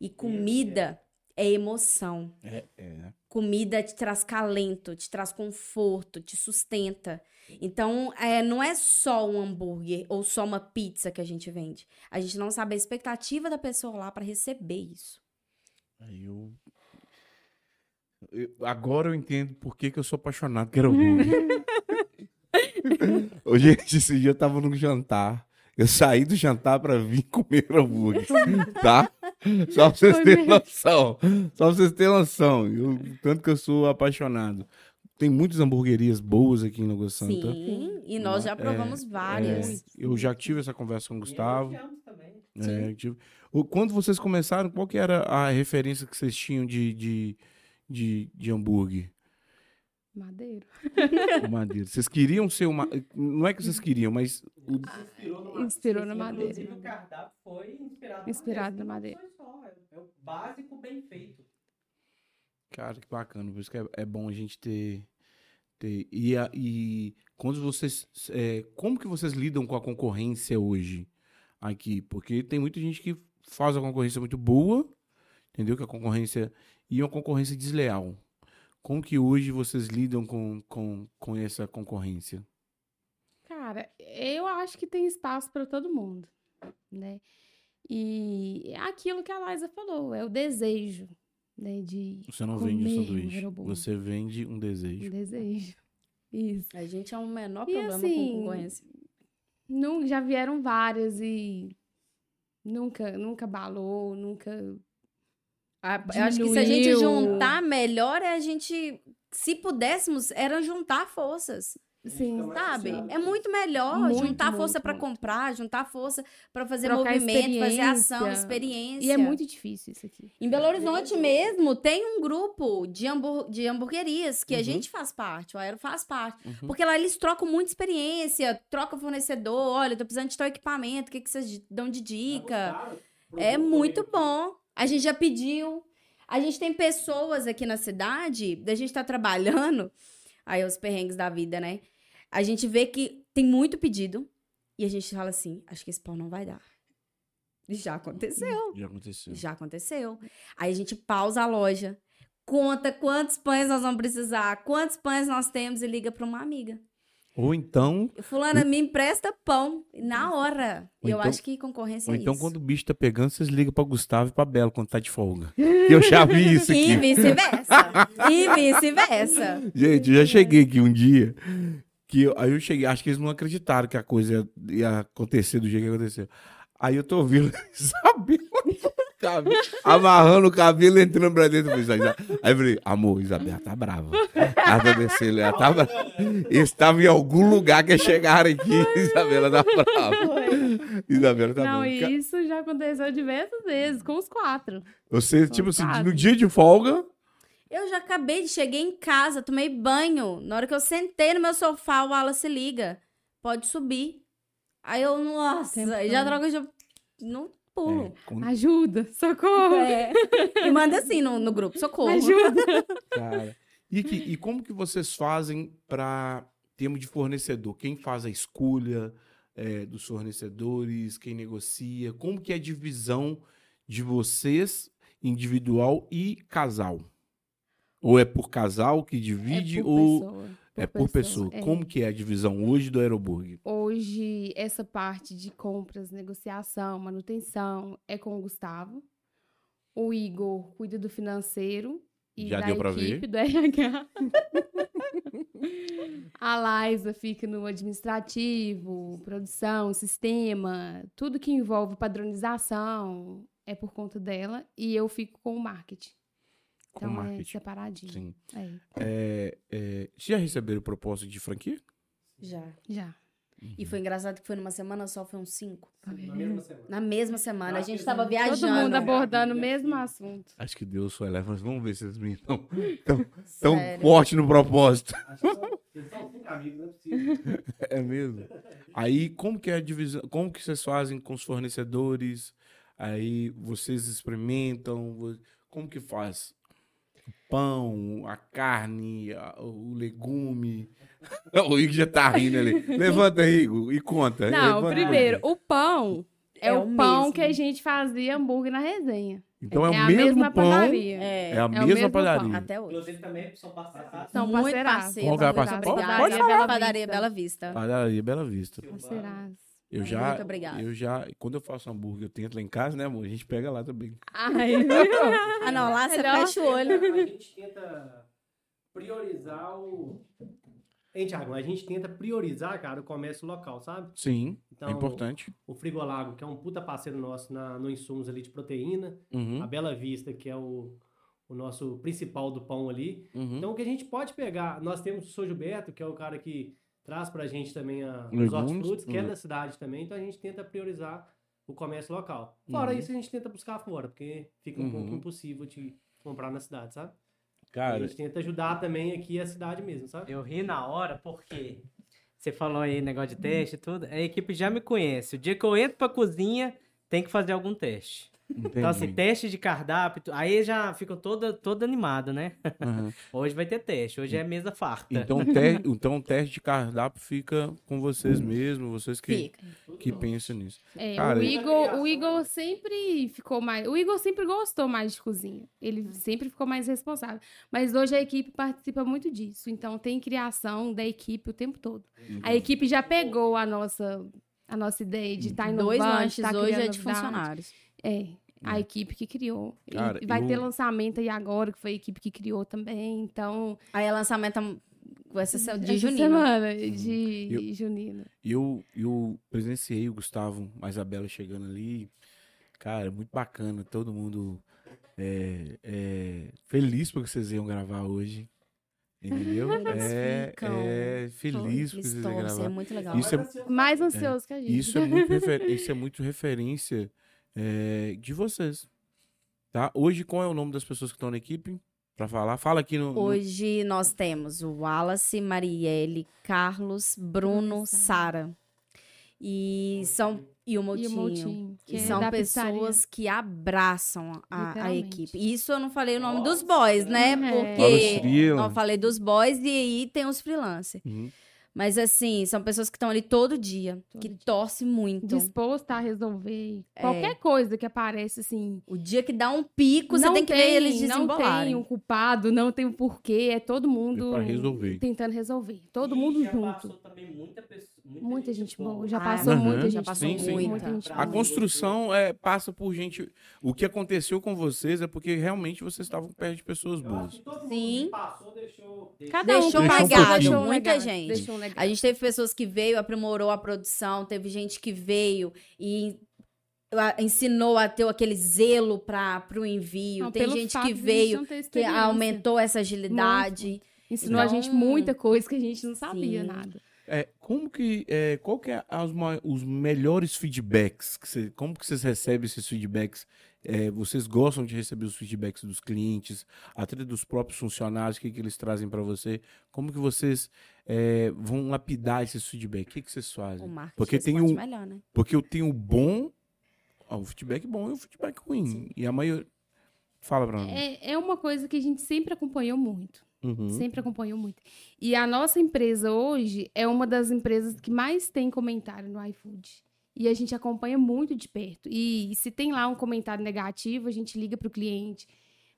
[0.00, 1.00] E comida
[1.36, 2.36] é emoção.
[2.42, 3.12] É, é.
[3.28, 7.22] Comida te traz calento, te traz conforto, te sustenta.
[7.60, 11.86] Então, é, não é só um hambúrguer ou só uma pizza que a gente vende.
[12.10, 15.21] A gente não sabe a expectativa da pessoa lá pra receber isso.
[16.06, 16.50] Aí eu...
[18.32, 21.64] eu- Agora eu entendo por que, que eu sou apaixonado por hambúrguer.
[23.44, 25.46] Ô, gente, esse dia eu tava num jantar.
[25.76, 28.26] Eu saí do jantar pra vir comer hambúrguer,
[28.82, 29.10] tá?
[29.70, 31.18] Só pra vocês terem noção.
[31.54, 32.66] Só pra vocês terem noção.
[32.68, 34.66] Eu- tanto que eu sou apaixonado.
[35.18, 37.52] Tem muitas hamburguerias boas aqui em Lagoa Santa.
[37.52, 39.80] Sim, e nós já É, provamos várias.
[39.80, 41.72] É, eu já tive essa conversa com o Gustavo.
[42.04, 42.42] também.
[42.58, 43.18] É, eu tive- O-
[43.70, 47.36] Quando vocês começaram, qual que era a referência que vocês tinham de, de,
[47.88, 49.12] de, de hambúrguer?
[50.14, 50.66] Madeiro.
[51.46, 51.86] O madeira.
[51.86, 52.86] Vocês queriam ser uma.
[53.14, 54.42] Não é que vocês queriam, mas.
[54.58, 56.50] o- Inspirou na madeira.
[56.52, 59.18] Inclusive, o cardápio foi inspirado, Inspirado na Não madeira.
[59.20, 61.42] foi só, é- É o básico bem feito.
[62.70, 63.50] Cara, que bacana.
[63.50, 65.02] Por isso que é, é bom a gente ter.
[65.78, 68.06] ter e, a- e quando vocês.
[68.30, 71.08] é, como que vocês lidam com a concorrência hoje
[71.60, 72.02] aqui?
[72.02, 74.88] Porque tem muita gente que faz a concorrência muito boa,
[75.50, 75.76] entendeu?
[75.76, 76.52] Que a concorrência.
[76.88, 78.16] E uma concorrência desleal.
[78.82, 82.44] Como que hoje vocês lidam com, com, com essa concorrência?
[83.44, 86.28] Cara, eu acho que tem espaço para todo mundo,
[86.90, 87.20] né?
[87.88, 91.08] E é aquilo que a Liza falou, é o desejo,
[91.56, 91.82] né?
[91.82, 93.46] De Você não vende um sanduíche.
[93.46, 95.10] Você vende um um desejo.
[95.10, 95.76] desejo.
[96.32, 96.68] Isso.
[96.74, 98.86] A gente é o menor E problema assim, com concorrência.
[99.68, 101.76] Não, já vieram várias e
[102.64, 104.50] nunca, nunca balou, nunca.
[105.82, 109.02] A- Eu acho que se a gente juntar melhor, é a gente.
[109.32, 111.76] Se pudéssemos, era juntar forças.
[112.04, 112.90] Sim, Sabe?
[113.08, 115.00] É muito melhor Muito, juntar muito, força pra muito.
[115.02, 119.06] comprar, juntar força pra fazer Trocar movimento, fazer ação, experiência.
[119.06, 120.28] E é muito difícil isso aqui.
[120.40, 124.64] Em Belo Horizonte mesmo, tem um grupo de, hambur de hamburguerias que a Uhum.
[124.64, 126.36] gente faz parte, o Aero faz parte.
[126.44, 126.66] Uhum.
[126.66, 131.12] Porque lá eles trocam muita experiência, troca fornecedor, olha, tô precisando de tal equipamento, o
[131.12, 132.80] que, que vocês dão de dica?
[133.36, 134.54] É muito bom.
[134.74, 135.84] A gente já pediu.
[136.26, 139.90] A gente tem pessoas aqui na cidade, da gente tá trabalhando,
[140.44, 141.78] aí os perrengues da vida, né?
[142.32, 144.28] A gente vê que tem muito pedido
[144.78, 146.60] e a gente fala assim, acho que esse pão não vai dar.
[147.68, 148.72] Já aconteceu.
[148.74, 149.34] Já aconteceu.
[149.34, 150.18] Já aconteceu.
[150.56, 151.96] Aí a gente pausa a loja,
[152.44, 156.78] conta quantos pães nós vamos precisar, quantos pães nós temos e liga para uma amiga.
[157.34, 160.90] Ou então, Fulana, me empresta pão na hora.
[161.00, 162.42] Ou eu então- acho que concorrência ou é então isso.
[162.42, 165.10] quando o bicho tá pegando, vocês ligam pra Gustavo e pra Bela quando tá de
[165.10, 165.50] folga.
[165.56, 166.96] Eu já vi isso E aqui.
[166.98, 168.08] vice-versa.
[168.30, 169.72] e vice-versa.
[169.74, 171.34] Gente, eu já cheguei aqui um dia.
[172.12, 174.98] Que eu- aí eu cheguei, acho que eles não acreditaram que a coisa ia, ia
[175.00, 176.28] acontecer do jeito que aconteceu.
[176.78, 178.52] Aí eu tô ouvindo Isabela
[179.18, 181.70] cabelo, amarrando o cabelo e entrando pra dentro.
[181.72, 184.10] Aí eu falei, amor, Isabela tá brava.
[184.34, 185.90] Ela tá descendo, ela tá brava.
[186.50, 188.84] Eles estavam em algum lugar que chegaram aqui.
[188.96, 190.16] Isabela tá brava.
[191.08, 192.10] Isabela tá não, brava.
[192.12, 194.82] isso já aconteceu diversas vezes, com os quatro.
[195.10, 197.04] Você, tipo assim, no dia de folga,
[197.72, 200.40] Eu já acabei de cheguei em casa, tomei banho.
[200.40, 203.00] Na hora que eu sentei no meu sofá, o Wallace liga.
[203.42, 204.22] Pode subir.
[204.82, 206.66] Aí eu, nossa, Tempo já droga, já
[207.20, 208.06] não pulo.
[208.06, 210.12] é, quando- Ajuda, socorro, É.
[210.66, 212.10] E manda assim no, no grupo, socorro.
[212.10, 212.62] ajuda.
[213.10, 213.56] Cara.
[213.90, 216.46] E, que- e como que vocês fazem pra
[216.76, 219.14] termos de fornecedor, quem faz a escolha
[219.54, 223.40] é, dos fornecedores, quem negocia, como que é a divisão
[223.86, 224.90] de vocês,
[225.22, 227.00] individual e casal?
[228.02, 231.50] Ou é por casal que divide é por ou pessoa, é por pessoa?
[231.52, 231.60] é.
[231.60, 233.60] Como que é a divisão hoje do Aeroburg?
[233.64, 239.02] Hoje, essa parte de compras, negociação, manutenção é com o Gustavo.
[239.94, 242.02] O Igor cuida do financeiro
[242.36, 243.10] e Já da deu pra ver.
[243.10, 244.06] equipe do RH.
[246.40, 254.66] A Liza fica no administrativo, produção, sistema, tudo que envolve padronização é por conta dela.
[254.76, 256.10] E eu fico com o marketing.
[256.92, 257.50] Com Então é marketing.
[257.52, 258.12] separadinho.
[258.12, 258.34] Sim.
[258.54, 258.68] É,
[258.98, 261.78] É, é, vocês já receberam proposta de franquia?
[262.40, 262.62] Já.
[262.88, 263.14] já.
[263.78, 265.88] E foi engraçado que foi numa semana só, foi uns cinco.
[266.04, 266.84] Na mesma semana.
[266.88, 267.76] Na mesma semana.
[267.76, 268.60] A Acho gente que tava todo viajando.
[268.60, 270.52] Todo mundo abordando o mesmo assunto.
[270.58, 272.58] Acho que Deus só eleva, mas vamos ver se eles me estão
[273.06, 273.24] tão,
[273.60, 275.14] tão forte no propósito.
[275.28, 277.64] Acho que são- Eles são cinco amigos, não é possível.
[277.88, 278.48] É mesmo.
[278.94, 280.22] Aí, como que é a divisão?
[280.22, 282.52] Como que vocês fazem com os fornecedores?
[282.98, 285.16] Aí, vocês experimentam?
[285.70, 286.52] Como que faz?
[287.52, 290.88] O pão, a carne, a- o legume.
[291.70, 292.72] O Igor já tá rindo ali.
[292.96, 294.50] Levanta, Igor, e conta.
[294.50, 294.94] Não, Levanta.
[294.94, 296.24] primeiro, o pão
[296.60, 297.32] é, É o o pão mesmo.
[297.34, 299.40] que a gente fazia hambúrguer na resenha.
[299.62, 300.68] Então é, é o a mesmo mesma pão.
[300.70, 301.22] padaria.
[301.22, 302.48] É, É a o mesma mesmo padaria.
[302.48, 302.54] pão.
[302.58, 302.90] até hoje.
[302.90, 304.32] Inclusive também são parceirados.
[304.32, 304.60] São Muito.
[304.62, 305.28] Qual que é a parceira?
[305.32, 305.54] obrigada.
[306.18, 306.66] Pode falar.
[306.66, 307.66] Padaria Bela Bela Vista.
[307.68, 307.72] Vista.
[307.72, 308.82] Padaria Bela Vista.
[308.82, 309.61] Parceiraços.
[309.92, 310.80] Eu já, Muito obrigada.
[310.80, 313.26] eu já, quando eu faço hambúrguer, eu tento lá em casa, né, amor?
[313.26, 314.16] A gente pega lá também.
[314.32, 314.72] Ai,
[315.64, 316.38] Ah, não, lá você Melhor.
[316.46, 316.92] fecha o olho.
[317.14, 318.26] A gente tenta
[318.92, 320.24] priorizar o.
[321.14, 321.52] Hein, Thiago?
[321.52, 324.10] A gente tenta priorizar, cara, o comércio local, sabe?
[324.18, 325.52] Sim, Então, é importante.
[325.66, 329.18] O Frigolago, que é um puta parceiro nosso na, no insumos ali de proteína.
[329.30, 330.96] Uhum, A Bela Vista, que é o,
[331.50, 333.28] o nosso principal do pão ali.
[333.34, 333.58] uhum.
[333.58, 334.80] Então, o que a gente pode pegar...
[334.80, 336.74] Nós temos o Sou Gilberto, que é o cara que
[337.04, 339.28] traz pra gente também a, os hortifrutos, que é uhum.
[339.28, 340.04] da cidade também.
[340.04, 341.32] Então, a gente tenta priorizar
[341.66, 342.58] o comércio local.
[342.70, 342.98] Fora Uhum.
[342.98, 345.16] isso, a gente tenta buscar fora, porque fica um pouco Uhum.
[345.18, 347.12] impossível de comprar na cidade, sabe?
[347.12, 350.30] a Cara, gente tenta ajudar também aqui a cidade mesmo, sabe?
[350.32, 351.82] Eu ri na hora porque
[352.38, 354.04] você falou aí negócio de teste e tudo.
[354.06, 355.36] A equipe já me conhece.
[355.36, 356.76] O dia que eu entro pra cozinha,
[357.08, 358.31] tem que fazer algum teste.
[358.54, 359.14] Então, assim, entendi.
[359.14, 362.52] teste de cardápio, aí já ficam toda, toda animado, né?
[362.84, 363.10] Uhum.
[363.32, 365.06] Hoje vai ter teste, hoje é mesa farta.
[365.10, 369.58] Então, o te- então, o teste de cardápio fica com vocês mesmos, vocês que, Fica.
[369.98, 370.80] que pensam nisso.
[370.96, 373.88] É, Cara, o, Igor, o Igor sempre ficou mais.
[373.88, 375.64] O Igor sempre gostou mais de cozinha.
[375.80, 377.40] Ele sempre ficou mais responsável.
[377.70, 379.70] Mas hoje a equipe participa muito disso.
[379.70, 382.04] Então tem criação da equipe o tempo todo.
[382.42, 384.24] A equipe já pegou a nossa,
[384.68, 385.86] a nossa ideia de estar inovando.
[385.86, 387.72] Dois de lanches tá hoje criando é de funcionários.
[388.02, 388.26] É.
[388.64, 389.76] A equipe que criou.
[389.88, 393.20] E Cara, vai ter eu- lançamento aí agora, que foi a equipe que criou também.
[393.22, 393.76] Então.
[393.92, 394.80] Aí é lançamento
[395.34, 396.18] essa de essa junino.
[396.18, 398.24] semana de Eu- junino.
[398.44, 402.08] Eu, eu presenciei o Gustavo, a Isabela chegando ali.
[402.78, 403.82] Cara, muito bacana.
[403.82, 404.62] Todo mundo
[405.18, 408.48] é, é, feliz porque vocês iam gravar hoje.
[409.20, 409.68] Entendeu?
[409.96, 410.52] É,
[411.26, 412.68] é feliz porque vocês iam é gravar.
[412.68, 413.18] muito legal.
[413.18, 414.78] Isso é, Mais ansioso que a gente.
[414.78, 417.10] Isso é muito, refer- isso é muito referência
[417.56, 418.88] é, de vocês.
[419.72, 419.90] Tá?
[419.94, 421.80] Hoje, qual é o nome das pessoas que estão na equipe?
[422.16, 422.56] Pra falar.
[422.58, 423.12] Fala aqui no.
[423.14, 428.50] no- Hoje nós temos o Wallace, Marielle, Carlos, Bruno, Sara.
[429.40, 431.10] E são e o E o Moutinho.
[431.10, 432.72] Moutinho, que E é são pizzaria.
[432.74, 435.36] pessoas que abraçam a, a equipe.
[435.36, 437.32] Isso eu não falei o nome dos boys, né?
[437.32, 437.36] É.
[437.76, 438.62] Porque Cirila.
[438.62, 441.02] não falei dos boys e aí tem os freelancers.
[441.04, 441.30] Uhum.
[441.74, 444.38] Mas assim, são pessoas que estão ali todo dia, Todo que dia.
[444.44, 445.26] torcem muito.
[445.26, 447.00] disposto a resolver É.
[447.00, 448.82] qualquer coisa que aparece assim.
[448.86, 452.52] O dia que dá um pico, você tem que ver eles não tem um culpado,
[452.52, 454.98] não tem um porquê, é todo mundo pra resolver.
[454.98, 455.82] tentando resolver.
[455.92, 456.72] Todo E mundo já junto.
[456.74, 460.38] passou também muita, pessoa, muita, Muita gente boa, já passou muita Já gente passou boa,
[460.38, 460.68] Sim, sim.
[460.68, 463.30] muita gente A construção é, passa por gente.
[463.60, 467.34] O que aconteceu com vocês é porque realmente vocês estavam perto de pessoas boas.
[467.34, 468.04] que todo mundo Sim.
[468.04, 469.16] que passou deixou...
[469.30, 471.28] Cada Deixou um passou, legado, deixou um muita legado, gente.
[471.28, 471.78] deixou um legado.
[471.78, 476.18] A gente teve pessoas que veio, aprimorou a produção, teve gente que veio e
[477.18, 480.24] ensinou a ter aquele zelo para o envio.
[480.24, 483.80] Não, Tem gente que veio, que aumentou essa agilidade.
[484.10, 486.46] Ensinou a gente Então, muita coisa que a gente não sabia sim.
[486.46, 486.82] nada.
[487.14, 488.06] É, como que.
[488.08, 489.10] É, qual que é as
[489.44, 491.18] os melhores feedbacks?
[491.18, 493.26] Que cê- como que vocês recebem esses feedbacks?
[493.62, 498.30] É, vocês gostam de receber os feedbacks dos clientes, até dos próprios funcionários, o que,
[498.30, 499.40] que eles trazem para você?
[499.70, 500.50] Como que vocês
[500.86, 502.90] é, vão lapidar esses feedbacks?
[502.90, 503.68] O que, que vocês fazem?
[503.94, 504.98] Porque tem um- melhor, né?
[505.12, 506.32] Porque eu tenho o bom,
[507.08, 508.90] ó, o feedback bom e o feedback ruim.
[508.96, 509.46] E a maioria.
[510.18, 510.70] Fala pra mim.
[510.70, 513.24] É, é uma coisa que a gente sempre acompanhou muito.
[513.42, 513.68] Uhum.
[513.70, 514.62] Sempre acompanhou muito.
[515.00, 519.68] E a nossa empresa hoje é uma das empresas que mais tem comentário no iFood.
[520.14, 521.88] E a gente acompanha muito de perto.
[521.90, 525.26] E se tem lá um comentário negativo, a gente liga para o cliente,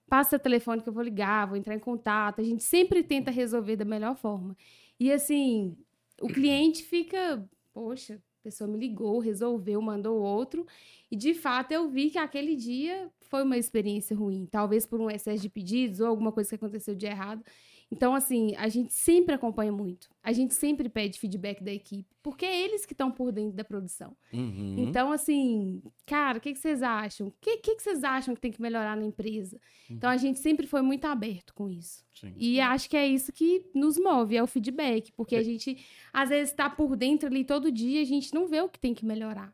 [0.08, 2.40] passa o telefone que eu vou ligar, vou entrar em contato.
[2.40, 4.56] A gente sempre tenta resolver da melhor forma.
[4.98, 5.76] E assim,
[6.20, 10.66] o cliente fica, poxa, a pessoa me ligou, resolveu, mandou outro.
[11.10, 15.10] E de fato eu vi que aquele dia foi uma experiência ruim, talvez por um
[15.10, 17.42] excesso de pedidos ou alguma coisa que aconteceu de errado.
[17.90, 20.08] Então, assim, a gente sempre acompanha muito.
[20.22, 23.64] A gente sempre pede feedback da equipe, porque é eles que estão por dentro da
[23.64, 24.16] produção.
[24.32, 24.76] Uhum.
[24.78, 27.26] Então, assim, cara, o que, que vocês acham?
[27.26, 29.60] O que, que, que vocês acham que tem que melhorar na empresa?
[29.90, 32.04] Então, a gente sempre foi muito aberto com isso.
[32.14, 32.32] Sim.
[32.36, 35.10] E acho que é isso que nos move, é o feedback.
[35.10, 38.60] Porque a gente, às vezes, está por dentro ali todo dia, a gente não vê
[38.60, 39.52] o que tem que melhorar.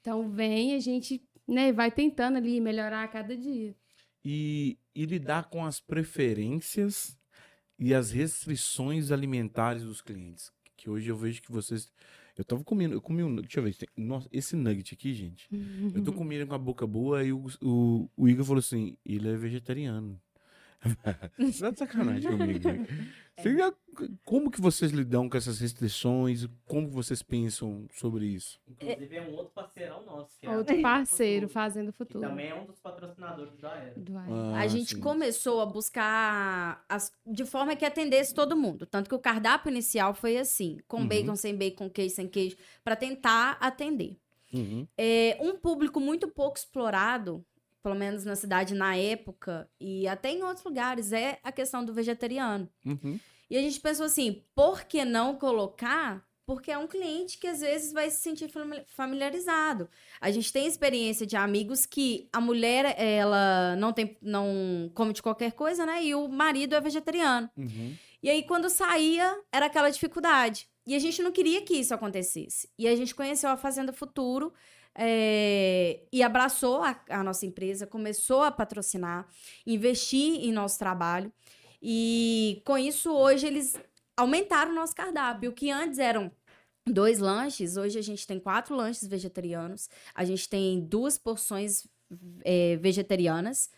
[0.00, 3.74] Então, vem, a gente né, vai tentando ali melhorar a cada dia.
[4.24, 7.16] E, e lidar com as preferências
[7.78, 10.50] e as restrições alimentares dos clientes.
[10.76, 11.92] Que hoje eu vejo que vocês.
[12.36, 13.36] Eu tava comendo, eu comi um.
[13.36, 13.76] Deixa eu ver.
[13.96, 15.48] nossa, esse nugget aqui, gente.
[15.94, 19.28] Eu tô comendo com a boca boa e o, o, o Igor falou assim: ele
[19.28, 20.20] é vegetariano.
[21.38, 22.68] Você tá de sacanagem comigo.
[22.68, 22.86] né?
[23.42, 23.72] Já-
[24.24, 26.48] Como que vocês lidam com essas restrições?
[26.66, 28.58] Como vocês pensam sobre isso?
[28.68, 30.30] Inclusive, é um outro parceirão nosso.
[30.40, 32.20] Que é Outro a- parceiro fazendo o Que futuro.
[32.28, 33.92] também é um dos patrocinadores da Ai.
[34.54, 35.00] Ah, a gente sim.
[35.00, 38.84] começou a buscar as- de forma que atendesse todo mundo.
[38.86, 41.08] Tanto que o cardápio inicial foi assim: com Uhum.
[41.08, 44.16] bacon, sem bacon, queijo, sem queijo, para tentar atender.
[44.52, 44.86] Uhum.
[44.98, 47.44] É um público muito pouco explorado,
[47.84, 51.92] pelo menos na cidade na época, e até em outros lugares, é a questão do
[51.92, 52.66] vegetariano.
[52.84, 53.20] Uhum.
[53.50, 56.26] E a gente pensou assim: por que não colocar?
[56.46, 59.88] Porque é um cliente que às vezes vai se sentir fami- familiarizado.
[60.20, 65.22] A gente tem experiência de amigos que a mulher, ela não tem não come de
[65.22, 66.04] qualquer coisa, né?
[66.04, 67.50] E o marido é vegetariano.
[67.56, 67.94] Uhum.
[68.22, 70.66] E aí, quando saía, era aquela dificuldade.
[70.86, 72.68] E a gente não queria que isso acontecesse.
[72.78, 74.52] E a gente conheceu a Fazenda Futuro
[74.96, 79.26] é, e abraçou a, a nossa empresa, começou a patrocinar,
[79.66, 81.32] investir em nosso trabalho.
[81.82, 83.76] E com isso, hoje, eles
[84.16, 85.50] aumentaram o nosso cardápio.
[85.50, 86.30] O que antes eram
[86.86, 89.88] dois lanches, hoje a gente tem quatro lanches vegetarianos.
[90.14, 91.86] A gente tem duas porções
[92.44, 93.70] é, vegetarianas.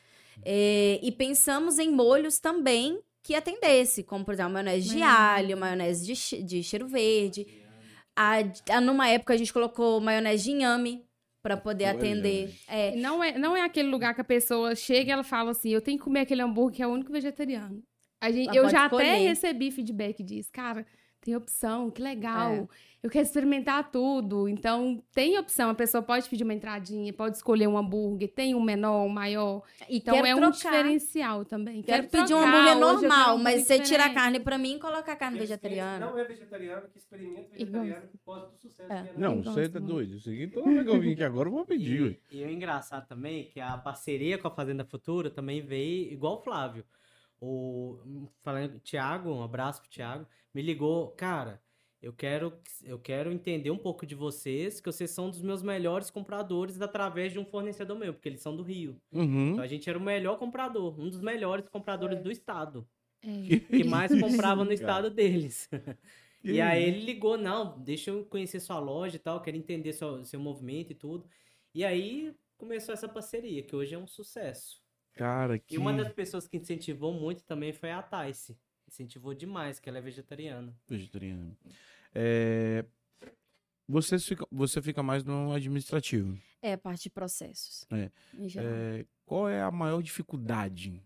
[0.44, 6.06] É, e pensamos em molhos também que atendesse, como, por exemplo, maionese de alho, maionese
[6.06, 7.65] de, de cheiro verde.
[8.16, 8.36] A,
[8.70, 11.04] a- numa época, a gente colocou maionese de inhame
[11.42, 12.54] para poder Olha, atender.
[12.66, 15.68] É, Não é, não é aquele lugar que a pessoa chega e ela fala assim,
[15.70, 17.82] eu tenho que comer aquele hambúrguer que é o único vegetariano.
[18.20, 19.28] A gente, eu já até escolher.
[19.28, 20.48] recebi feedback disso.
[20.52, 20.86] Cara,
[21.20, 22.52] tem opção, que legal.
[22.52, 22.66] É.
[23.06, 24.48] Eu quero experimentar tudo.
[24.48, 25.70] Então, tem opção.
[25.70, 29.62] A pessoa pode pedir uma entradinha, pode escolher um hambúrguer, tem um menor, um maior.
[29.88, 30.56] e Então, quero é um trocar.
[30.56, 31.82] diferencial também.
[31.82, 34.14] Quero pedir um hambúrguer quero um normal, mas hambúrguer você tira a diferente.
[34.14, 36.04] carne pra mim e coloca a carne Aqueles vegetariana.
[36.04, 38.92] Não é vegetariano, que experimenta vegetariano, que pode do sucesso.
[38.92, 38.96] É.
[38.96, 40.16] é Não, você tá doido.
[40.16, 42.20] Isso aqui, toda vez que eu vim aqui agora, eu vou pedir.
[42.28, 46.12] E, e o engraçado também é que a parceria com a Fazenda Futura também veio
[46.12, 46.84] igual o Flávio.
[47.40, 51.60] O falando Thiago, um abraço pro Thiago, me ligou, cara,
[52.06, 52.52] eu quero
[52.84, 57.32] eu quero entender um pouco de vocês, que vocês são dos meus melhores compradores através
[57.32, 58.96] de um fornecedor meu, porque eles são do Rio.
[59.10, 59.52] Uhum.
[59.52, 62.86] Então a gente era o melhor comprador, um dos melhores compradores do estado,
[63.24, 63.58] É.
[63.58, 64.74] que mais comprava no Cara.
[64.74, 65.68] estado deles.
[66.42, 69.92] Que E aí ele ligou, não, deixa eu conhecer sua loja e tal, quero entender
[69.92, 71.26] seu, seu movimento e tudo.
[71.74, 74.80] E aí começou essa parceria, que hoje é um sucesso.
[75.14, 75.74] Cara, que...
[75.74, 78.52] E uma das pessoas que incentivou muito também foi a Thais.
[78.86, 80.72] Incentivou demais, que ela é vegetariana.
[80.86, 81.56] Vegetariano.
[82.18, 82.82] É...
[83.86, 86.36] Você, fica, você fica mais no administrativo.
[86.62, 87.84] É a parte de processos.
[87.92, 88.10] É.
[88.56, 91.00] É, qual é a maior dificuldade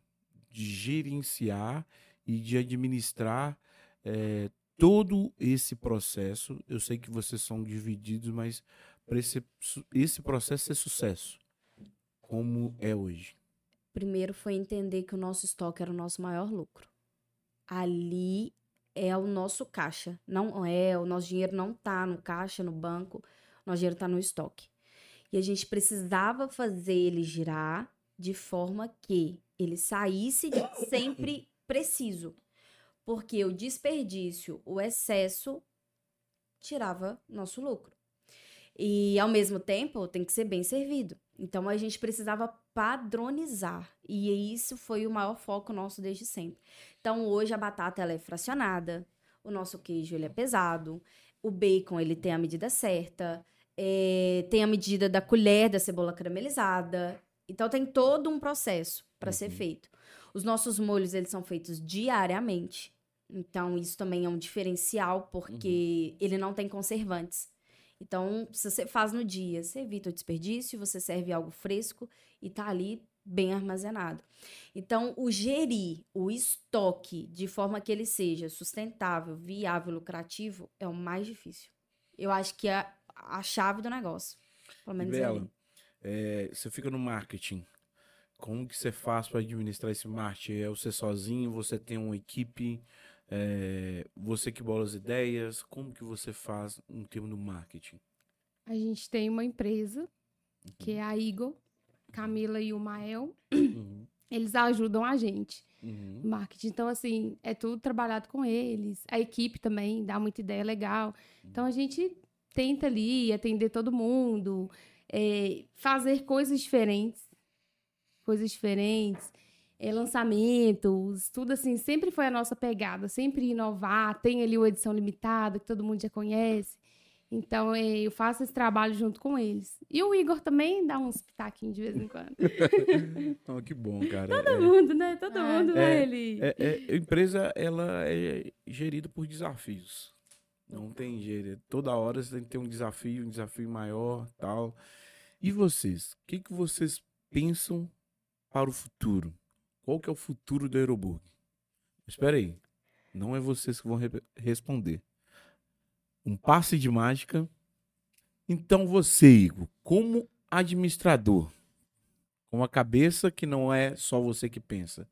[0.50, 1.84] de gerenciar
[2.24, 3.58] e de administrar
[4.04, 4.48] é,
[4.78, 6.62] todo esse processo?
[6.68, 8.62] Eu sei que vocês são divididos, mas
[9.04, 9.44] para esse,
[9.92, 11.38] esse processo ser sucesso,
[12.22, 13.36] como é hoje?
[13.92, 16.88] Primeiro foi entender que o nosso estoque era o nosso maior lucro.
[17.66, 18.54] Ali
[18.94, 20.18] é o nosso caixa.
[20.26, 23.18] Não é, o nosso dinheiro não tá no caixa, no banco,
[23.64, 24.68] o nosso dinheiro tá no estoque.
[25.32, 30.50] E a gente precisava fazer ele girar de forma que ele saísse
[30.88, 32.36] sempre preciso.
[33.04, 35.62] Porque o desperdício, o excesso,
[36.60, 37.92] tirava nosso lucro.
[38.78, 41.16] E ao mesmo tempo tem que ser bem servido.
[41.38, 42.48] Então a gente precisava
[42.80, 43.86] padronizar.
[44.08, 46.58] E isso foi o maior foco nosso desde sempre.
[46.98, 49.06] Então hoje a batata ela é fracionada,
[49.44, 51.02] o nosso queijo ele é pesado,
[51.42, 53.44] o bacon ele tem a medida certa,
[53.76, 57.20] é, tem a medida da colher da cebola caramelizada.
[57.46, 59.56] Então tem todo um processo para ser Uhum.
[59.56, 59.90] feito.
[60.32, 62.94] Os nossos molhos, eles são feitos diariamente.
[63.28, 67.49] Então, isso também é um diferencial, porque ele não tem conservantes.
[68.00, 72.08] Então, se você faz no dia, você evita o desperdício, você serve algo fresco
[72.40, 74.24] e tá ali bem armazenado.
[74.74, 80.94] Então, o gerir o estoque de forma que ele seja sustentável, viável, lucrativo é o
[80.94, 81.70] mais difícil.
[82.16, 84.38] Eu acho que é a chave do negócio.
[84.84, 85.50] Pelo menos é Bela,
[86.02, 87.64] é, você fica no marketing.
[88.36, 90.60] Como que você faz para administrar esse marketing?
[90.60, 91.52] É você sozinho?
[91.52, 92.82] Você tem uma equipe?
[93.30, 95.62] É, você que bola as ideias?
[95.62, 98.00] Como que você faz em termos do marketing?
[98.66, 100.08] A gente tem uma empresa,
[100.78, 101.54] que é a Igor,
[102.10, 103.34] Camila e o Mael.
[103.52, 106.20] Uhum, Eles ajudam a gente uhum.
[106.22, 106.68] no marketing.
[106.68, 109.04] Então, assim, é tudo trabalhado com eles.
[109.10, 111.14] A equipe também dá muita ideia legal.
[111.44, 112.16] Então, a gente
[112.52, 114.70] tenta ali atender todo mundo,
[115.08, 117.28] é, fazer coisas diferentes.
[118.24, 119.32] Coisas diferentes.
[119.80, 124.20] É, lançamentos, tudo assim, sempre foi a nossa pegada, sempre inovar.
[124.20, 126.78] Tem ali o edição limitada, que todo mundo já conhece.
[127.32, 129.78] Então, é, eu faço esse trabalho junto com eles.
[129.88, 132.34] E o Igor também dá uns pitaquinhos de vez em quando.
[133.48, 134.42] Oh, que bom, cara.
[134.42, 135.16] Todo mundo, né?
[135.16, 135.58] Todo É.
[135.58, 136.40] mundo, É, ele.
[136.42, 140.12] É, é, a empresa ela é gerida por desafios.
[140.68, 141.60] Não tem jeito.
[141.68, 144.76] Toda hora você tem que ter um desafio, um desafio maior, tal.
[145.40, 146.12] E vocês?
[146.12, 147.00] O que, que vocês
[147.30, 147.88] pensam
[148.52, 149.32] para o futuro?
[149.90, 151.20] Qual que é o futuro do Aeroburg?
[152.06, 152.54] Espera aí.
[153.12, 155.02] Não é vocês que vão re- responder.
[156.24, 157.48] Um passe de mágica.
[158.48, 161.52] Então você, Igor, como administrador,
[162.52, 165.08] com a cabeça que não é só você que pensa,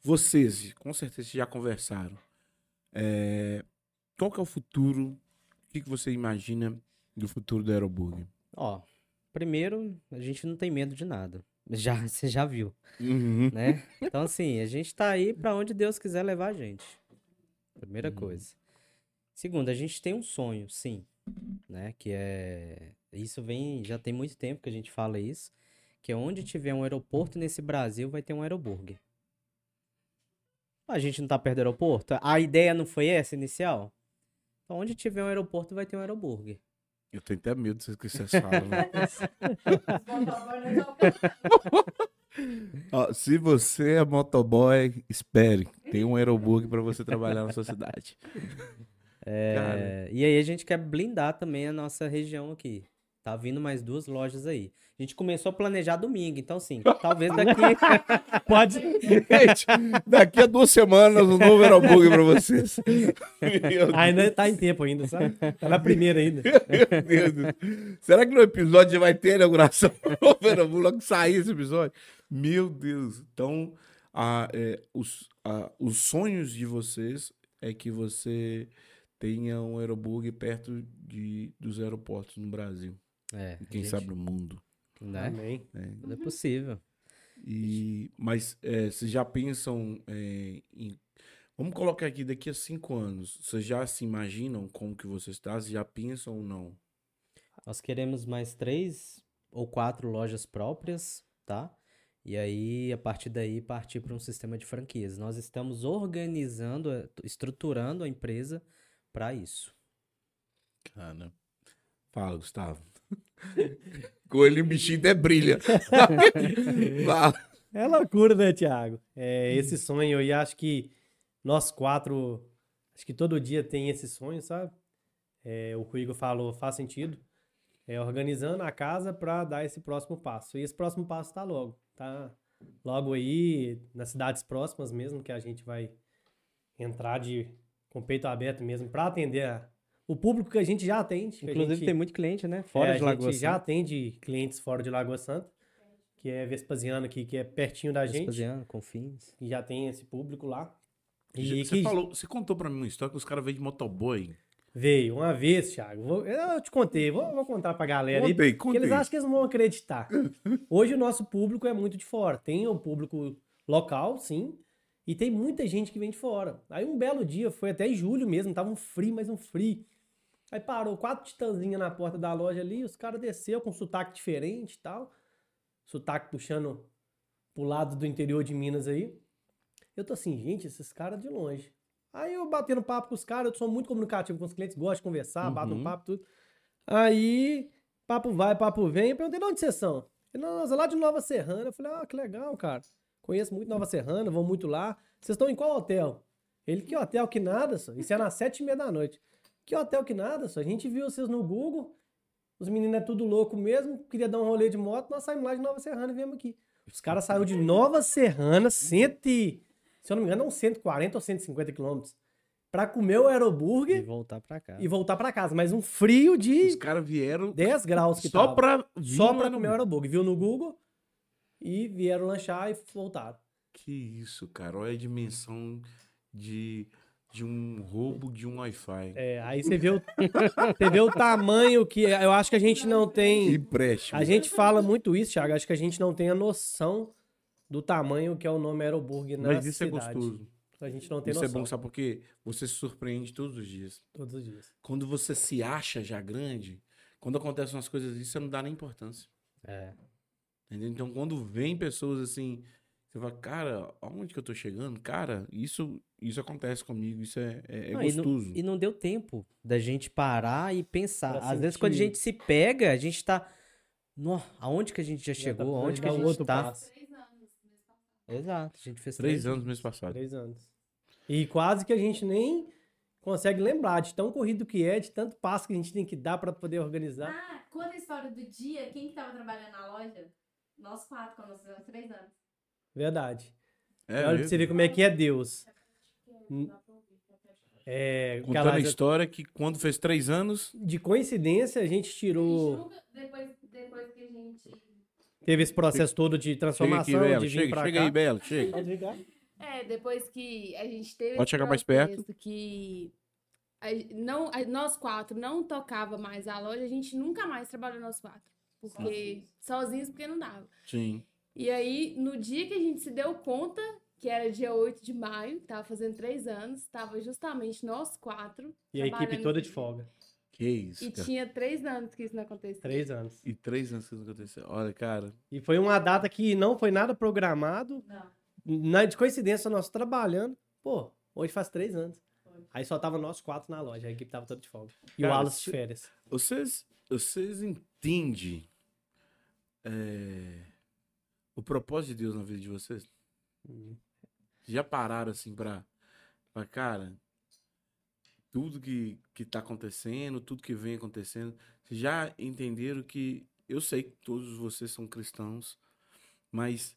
[0.00, 2.16] vocês, com certeza, já conversaram.
[2.92, 3.64] É,
[4.16, 5.06] qual que é o futuro?
[5.08, 5.18] O
[5.68, 6.80] que, que você imagina
[7.16, 8.24] do futuro do Aeroburg?
[8.52, 8.82] Ó,
[9.32, 11.44] primeiro, a gente não tem medo de nada.
[11.70, 13.50] Já, você já viu, Uhum.
[13.52, 13.82] né?
[14.00, 16.84] Então, assim, a gente tá aí pra onde Deus quiser levar a gente.
[17.78, 18.14] Primeira Uhum.
[18.14, 18.54] coisa.
[19.34, 21.04] Segundo, a gente tem um sonho, sim,
[21.68, 21.94] né?
[21.98, 22.92] Que é.
[23.12, 23.84] Isso vem.
[23.84, 25.50] Já tem muito tempo que a gente fala isso.
[26.02, 29.00] Que é onde tiver um aeroporto nesse Brasil, vai ter um aeroburger.
[30.88, 32.14] A gente não tá perto do aeroporto?
[32.20, 33.92] A ideia não foi essa inicial?
[34.64, 36.58] Então, onde tiver um aeroporto, vai ter um aeroburger.
[37.12, 38.70] Eu tenho até medo disso que vocês falam.
[42.90, 45.68] Ó, se você é motoboy, espere.
[45.90, 48.16] Tem um Aeroburg para você trabalhar na sua cidade.
[49.24, 49.78] Cara.
[49.80, 52.84] É, e aí a gente quer blindar também a nossa região aqui.
[53.24, 54.72] Tá vindo mais duas lojas aí.
[54.98, 57.60] A gente começou a planejar domingo, então sim, talvez daqui.
[58.46, 58.80] Pode.
[58.80, 59.66] Gente,
[60.06, 62.80] daqui a duas semanas um novo Aeroburg para vocês.
[63.94, 65.30] Ainda tá em tempo ainda, sabe?
[65.58, 66.42] Tá na primeira ainda.
[66.42, 67.32] Meu Deus.
[67.32, 67.54] do céu.
[68.00, 69.90] Será que no episódio já vai ter a inauguração?
[70.40, 71.92] Vamos logo sair esse episódio.
[72.30, 73.22] Meu Deus.
[73.32, 73.72] Então,
[74.12, 78.68] a, é, os, a- os sonhos de vocês é que você
[79.18, 82.94] tenha um aeroburg perto de, dos aeroportos no Brasil.
[83.32, 84.62] É, E quem gente- sabe no mundo.
[85.00, 85.26] Né?
[85.26, 85.66] Amém.
[85.72, 85.96] né?
[86.02, 86.80] Não é possível.
[87.44, 90.98] E, mas é, vocês já pensam é, em.
[91.56, 93.38] Vamos colocar aqui daqui a cinco anos.
[93.42, 95.54] Vocês já se imaginam como que você está?
[95.54, 96.76] Vocês já pensam ou não?
[97.66, 101.74] Nós queremos mais três ou quatro lojas próprias, tá?
[102.24, 105.18] E aí, a partir daí, partir para um sistema de franquias.
[105.18, 108.62] Nós estamos organizando, eh, estruturando a empresa
[109.12, 109.74] para isso.
[110.94, 111.32] Cara.
[112.12, 112.82] Fala, Gustavo.
[114.28, 115.58] Com ele o bichinho até brilha.
[117.74, 119.00] É loucura, né, Thiago?
[119.16, 120.90] É, esse sonho, e acho que
[121.42, 122.44] nós quatro,
[122.94, 124.70] acho que todo dia tem esse sonho, sabe?
[125.42, 127.16] É, o que o Igor falou faz sentido.
[127.86, 130.58] É organizando a casa para dar esse próximo passo.
[130.58, 132.30] E esse próximo passo tá logo, tá?
[132.84, 135.90] Logo aí, nas cidades próximas mesmo, que a gente vai
[136.78, 137.48] entrar de
[137.88, 139.68] com o peito aberto mesmo para atender a-
[140.12, 141.38] o público que a gente já atende.
[141.46, 142.58] a Inclusive, gente- tem muito cliente, né?
[142.58, 143.62] é, Fora a de Lagoa gente já Santa.
[143.62, 145.48] atende clientes fora de Lagoa Santa,
[146.20, 148.18] que é Vespasiano aqui, que é pertinho da gente.
[148.26, 149.34] Vespasiano, Confins.
[149.40, 150.74] E já tem esse público lá.
[151.34, 153.62] E Você, que falou, você contou pra mim uma história que os caras veio de
[153.62, 154.34] motoboy.
[154.74, 156.02] veio uma vez, Thiago.
[156.02, 158.32] vou- eu te contei, vou, vou contar pra galera aí.
[158.32, 158.92] Contei, Porque eles contei.
[158.92, 160.08] acham que eles não vão acreditar.
[160.70, 162.36] Hoje o nosso público é muito de fora.
[162.38, 163.34] Tem o público
[163.66, 164.54] local, sim.
[165.06, 166.60] E tem muita gente que vem de fora.
[166.70, 169.84] Aí um belo dia, foi até julho mesmo, tava um frio, mas um frio.
[170.52, 174.74] Aí parou quatro titãzinhas na porta da loja ali, os caras desceu com sotaque diferente
[174.74, 175.10] e tal.
[175.86, 176.84] Sotaque puxando
[177.54, 179.18] pro lado do interior de Minas aí.
[179.96, 181.72] Eu tô assim, gente, esses caras de longe.
[182.12, 184.96] Aí eu batendo papo com os caras, eu sou muito comunicativo com os clientes, gosto
[184.98, 185.84] de conversar, bato um Uhum.
[185.84, 186.24] papo, tudo.
[186.86, 187.72] Aí,
[188.06, 189.10] papo vai, papo vem.
[189.10, 190.06] Eu perguntei, de onde vocês são?
[190.34, 191.64] Ele, nós é lá de Nova Serrana.
[191.70, 192.82] Eu falei, ah, que legal, cara.
[193.22, 194.96] conheço muito Nova Serrana, vou muito lá.
[195.20, 196.22] Vocês estão em qual hotel?
[196.66, 197.92] Ele, que hotel que nada, só.
[197.94, 199.18] Isso é nas sete e meia da noite.
[199.64, 200.60] Que hotel que nada, só.
[200.60, 201.96] A gente viu vocês no Google,
[202.58, 205.54] os meninos é tudo louco mesmo, queria dar um rolê de moto, nós saímos lá
[205.54, 206.56] de Nova Serrana e viemos aqui.
[206.92, 209.62] Os caras saíram de Nova Serrana, cento e,
[210.02, 212.14] se eu não me engano, é uns 140 ou 150 quilômetros,
[212.72, 214.76] pra comer o E aeroburger voltar pra cá.
[214.80, 215.54] e voltar pra casa.
[215.54, 218.54] Mas um frio Os de caras vieram 10 graus que só tava.
[218.56, 220.10] pra Só pra comer o aeroburger.
[220.10, 220.78] Viu no Google
[221.60, 223.36] e vieram lanchar e voltaram.
[223.74, 224.78] Que isso, cara.
[224.78, 225.80] Olha a dimensão
[226.32, 226.86] de,
[227.32, 229.14] de um roubo de um Wi-Fi.
[229.16, 230.00] É, aí você vê, o,
[230.78, 233.54] você vê o tamanho que eu acho que a gente não tem.
[233.54, 234.20] Empréstimo.
[234.20, 235.54] A gente fala muito isso, Thiago.
[235.54, 237.14] Acho que a gente não tem a noção
[237.70, 240.10] do tamanho que é o nome Aeroburger na Mas isso cidade.
[240.10, 240.46] é gostoso.
[240.78, 241.60] A gente não tem Isso é noção.
[241.60, 242.22] bom, sabe por quê?
[242.44, 244.02] Você se surpreende todos os dias.
[244.12, 244.72] Todos os dias.
[244.82, 246.82] Quando você se acha já grande,
[247.20, 249.28] quando acontecem umas coisas assim, você não dá nem importância.
[249.64, 249.92] É.
[250.68, 250.88] Entendeu?
[250.88, 252.64] Então, quando vem pessoas assim,
[253.12, 254.98] você fala, cara, aonde que eu tô chegando?
[255.00, 258.52] Cara, isso, isso acontece comigo, isso é, é, é Não, e, não, gostoso.
[258.56, 261.38] e não deu tempo da gente parar e pensar.
[261.38, 262.06] Pra Às vezes, quando a sentir.
[262.06, 263.46] gente se pega, a gente tá.
[264.16, 265.76] Nó, aonde que a gente já Já tá chegou?
[265.76, 266.64] Aonde que a gente outro tá?
[266.64, 266.90] passo.
[266.90, 267.28] Três anos.
[267.38, 267.98] mês passado.
[268.28, 270.12] Exato, a gente fez Três anos mês passado.
[270.12, 270.70] Três anos.
[271.28, 272.66] E quase que a gente nem
[273.20, 276.16] consegue lembrar de tão corrido que é, de tanto passo que a gente tem que
[276.16, 277.30] dar pra poder organizar.
[277.30, 278.90] Ah, conta a história do dia.
[278.90, 280.32] Quem que tava trabalhando na loja?
[280.78, 282.41] Nós quatro, quando nós fizemos três anos.
[282.94, 283.52] Verdade.
[284.08, 285.64] É, Olha pra você ver como é que é Deus.
[287.84, 292.14] É, Contando a história que quando fez três anos, de coincidência, a gente A gente
[292.16, 292.76] tirou.
[292.78, 294.70] nunca- depois, depois que a gente.
[295.44, 298.04] Teve esse processo todo de chega aqui, transformação, Bela, de vir chega, pra chega cá.
[298.04, 298.70] aí, Bela, chega.
[298.72, 299.16] Pode vir cá.
[299.58, 301.36] É, depois que a gente teve.
[301.36, 302.24] Pode chegar mais perto.
[302.34, 303.12] Que
[303.80, 308.00] a- não, a- nós quatro não tocava mais a loja, a gente nunca mais trabalhou
[308.00, 308.42] nós quatro.
[308.80, 309.42] Porque.
[309.60, 310.68] Sozinhos, porque não dava.
[310.86, 311.24] Sim.
[311.54, 313.82] E aí, no dia que a gente se deu conta,
[314.18, 318.74] que era dia 8 de maio, tava fazendo três anos, tava justamente nós quatro.
[318.94, 320.08] E a equipe toda de folga.
[320.50, 321.24] Que isso, E cara.
[321.24, 322.80] tinha três anos que isso não acontecia.
[322.82, 323.40] Três anos.
[323.44, 324.64] E três anos que isso aconteceu.
[324.68, 325.34] Olha, cara.
[325.50, 328.04] E foi uma data que não foi nada programado.
[328.06, 328.30] Não.
[328.64, 330.56] Na, de coincidência, nós trabalhando.
[330.82, 332.20] Pô, hoje faz três anos.
[332.72, 334.92] Aí só tava nós quatro na loja, a equipe tava toda de folga.
[335.18, 336.08] E o Cara, Wallace de se- férias.
[336.26, 338.68] Vocês, vocês entendem
[339.84, 340.60] é,
[341.54, 343.08] o propósito de Deus na vida de vocês?
[343.68, 343.96] Hum.
[344.64, 345.84] Já pararam assim pra,
[346.52, 347.12] pra cara,
[348.52, 354.02] tudo que, que tá acontecendo, tudo que vem acontecendo, vocês já entenderam que, eu sei
[354.02, 355.78] que todos vocês são cristãos,
[356.50, 356.96] mas,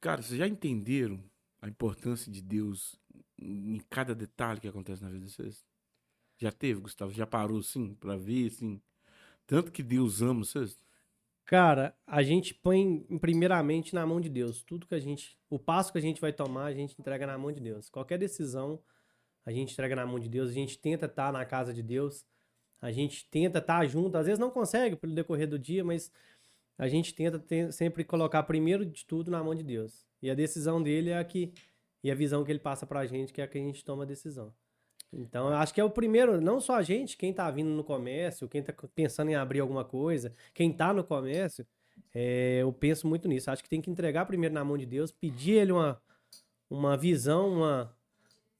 [0.00, 1.22] cara, vocês já entenderam
[1.60, 2.98] a importância de Deus
[3.38, 5.64] em cada detalhe que acontece na vida de vocês?
[6.38, 7.12] Já teve, Gustavo?
[7.12, 8.80] Já parou, sim, pra ver, assim,
[9.46, 10.78] tanto que Deus ama vocês?
[11.50, 14.62] Cara, a gente põe primeiramente na mão de Deus.
[14.62, 15.36] Tudo que a gente.
[15.50, 17.90] O passo que a gente vai tomar, a gente entrega na mão de Deus.
[17.90, 18.80] Qualquer decisão,
[19.44, 20.48] a gente entrega na mão de Deus.
[20.48, 22.24] A gente tenta estar na casa de Deus.
[22.80, 24.16] A gente tenta estar junto.
[24.16, 26.12] Às vezes não consegue pelo decorrer do dia, mas
[26.78, 30.06] a gente tenta ter- sempre colocar primeiro de tudo na mão de Deus.
[30.22, 31.52] E a decisão dele é a que.
[32.04, 34.04] E a visão que ele passa pra gente, que é a que a gente toma
[34.04, 34.54] a decisão.
[35.12, 37.82] Então, eu acho que é o primeiro, não só a gente, quem tá vindo no
[37.82, 41.66] comércio, quem tá pensando em abrir alguma coisa, quem tá no comércio,
[42.14, 43.50] é, eu penso muito nisso.
[43.50, 46.00] Acho que tem que entregar primeiro na mão de Deus, pedir ele uma,
[46.68, 47.96] uma visão, uma,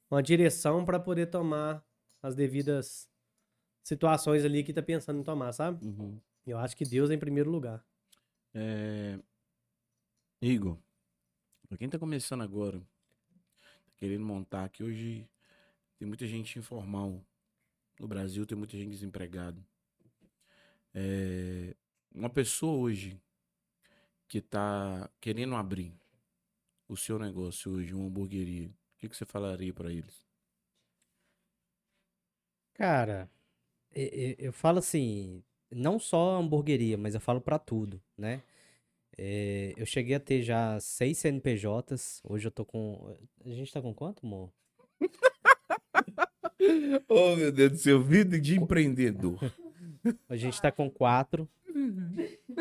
[0.09, 1.83] uma direção para poder tomar
[2.21, 3.09] as devidas
[3.83, 5.79] situações ali que tá pensando em tomar, sabe?
[6.45, 7.83] Eu acho que Deus é em primeiro lugar.
[8.53, 9.17] É...
[10.41, 10.77] Igor,
[11.67, 15.29] pra quem tá começando agora, tá querendo montar aqui, hoje
[16.01, 17.23] tem muita gente informal
[17.99, 19.63] no Brasil, tem muita gente desempregada.
[20.93, 21.75] É...
[22.13, 23.19] Uma pessoa hoje
[24.27, 25.93] que tá querendo abrir
[26.87, 30.25] o seu negócio hoje, uma hamburgueria, o que, que você falaria pra eles?
[32.73, 33.29] Cara,
[33.95, 38.43] e- e- eu falo assim, não só hamburgueria, mas eu falo pra tudo, né?
[39.17, 43.15] É, eu cheguei a ter já seis CNPJs, hoje eu tô com...
[43.45, 44.51] A gente tá com quanto, amor?
[47.09, 49.39] Oh, meu Deus do céu, vida de empreendedor.
[50.29, 51.47] A gente tá com quatro.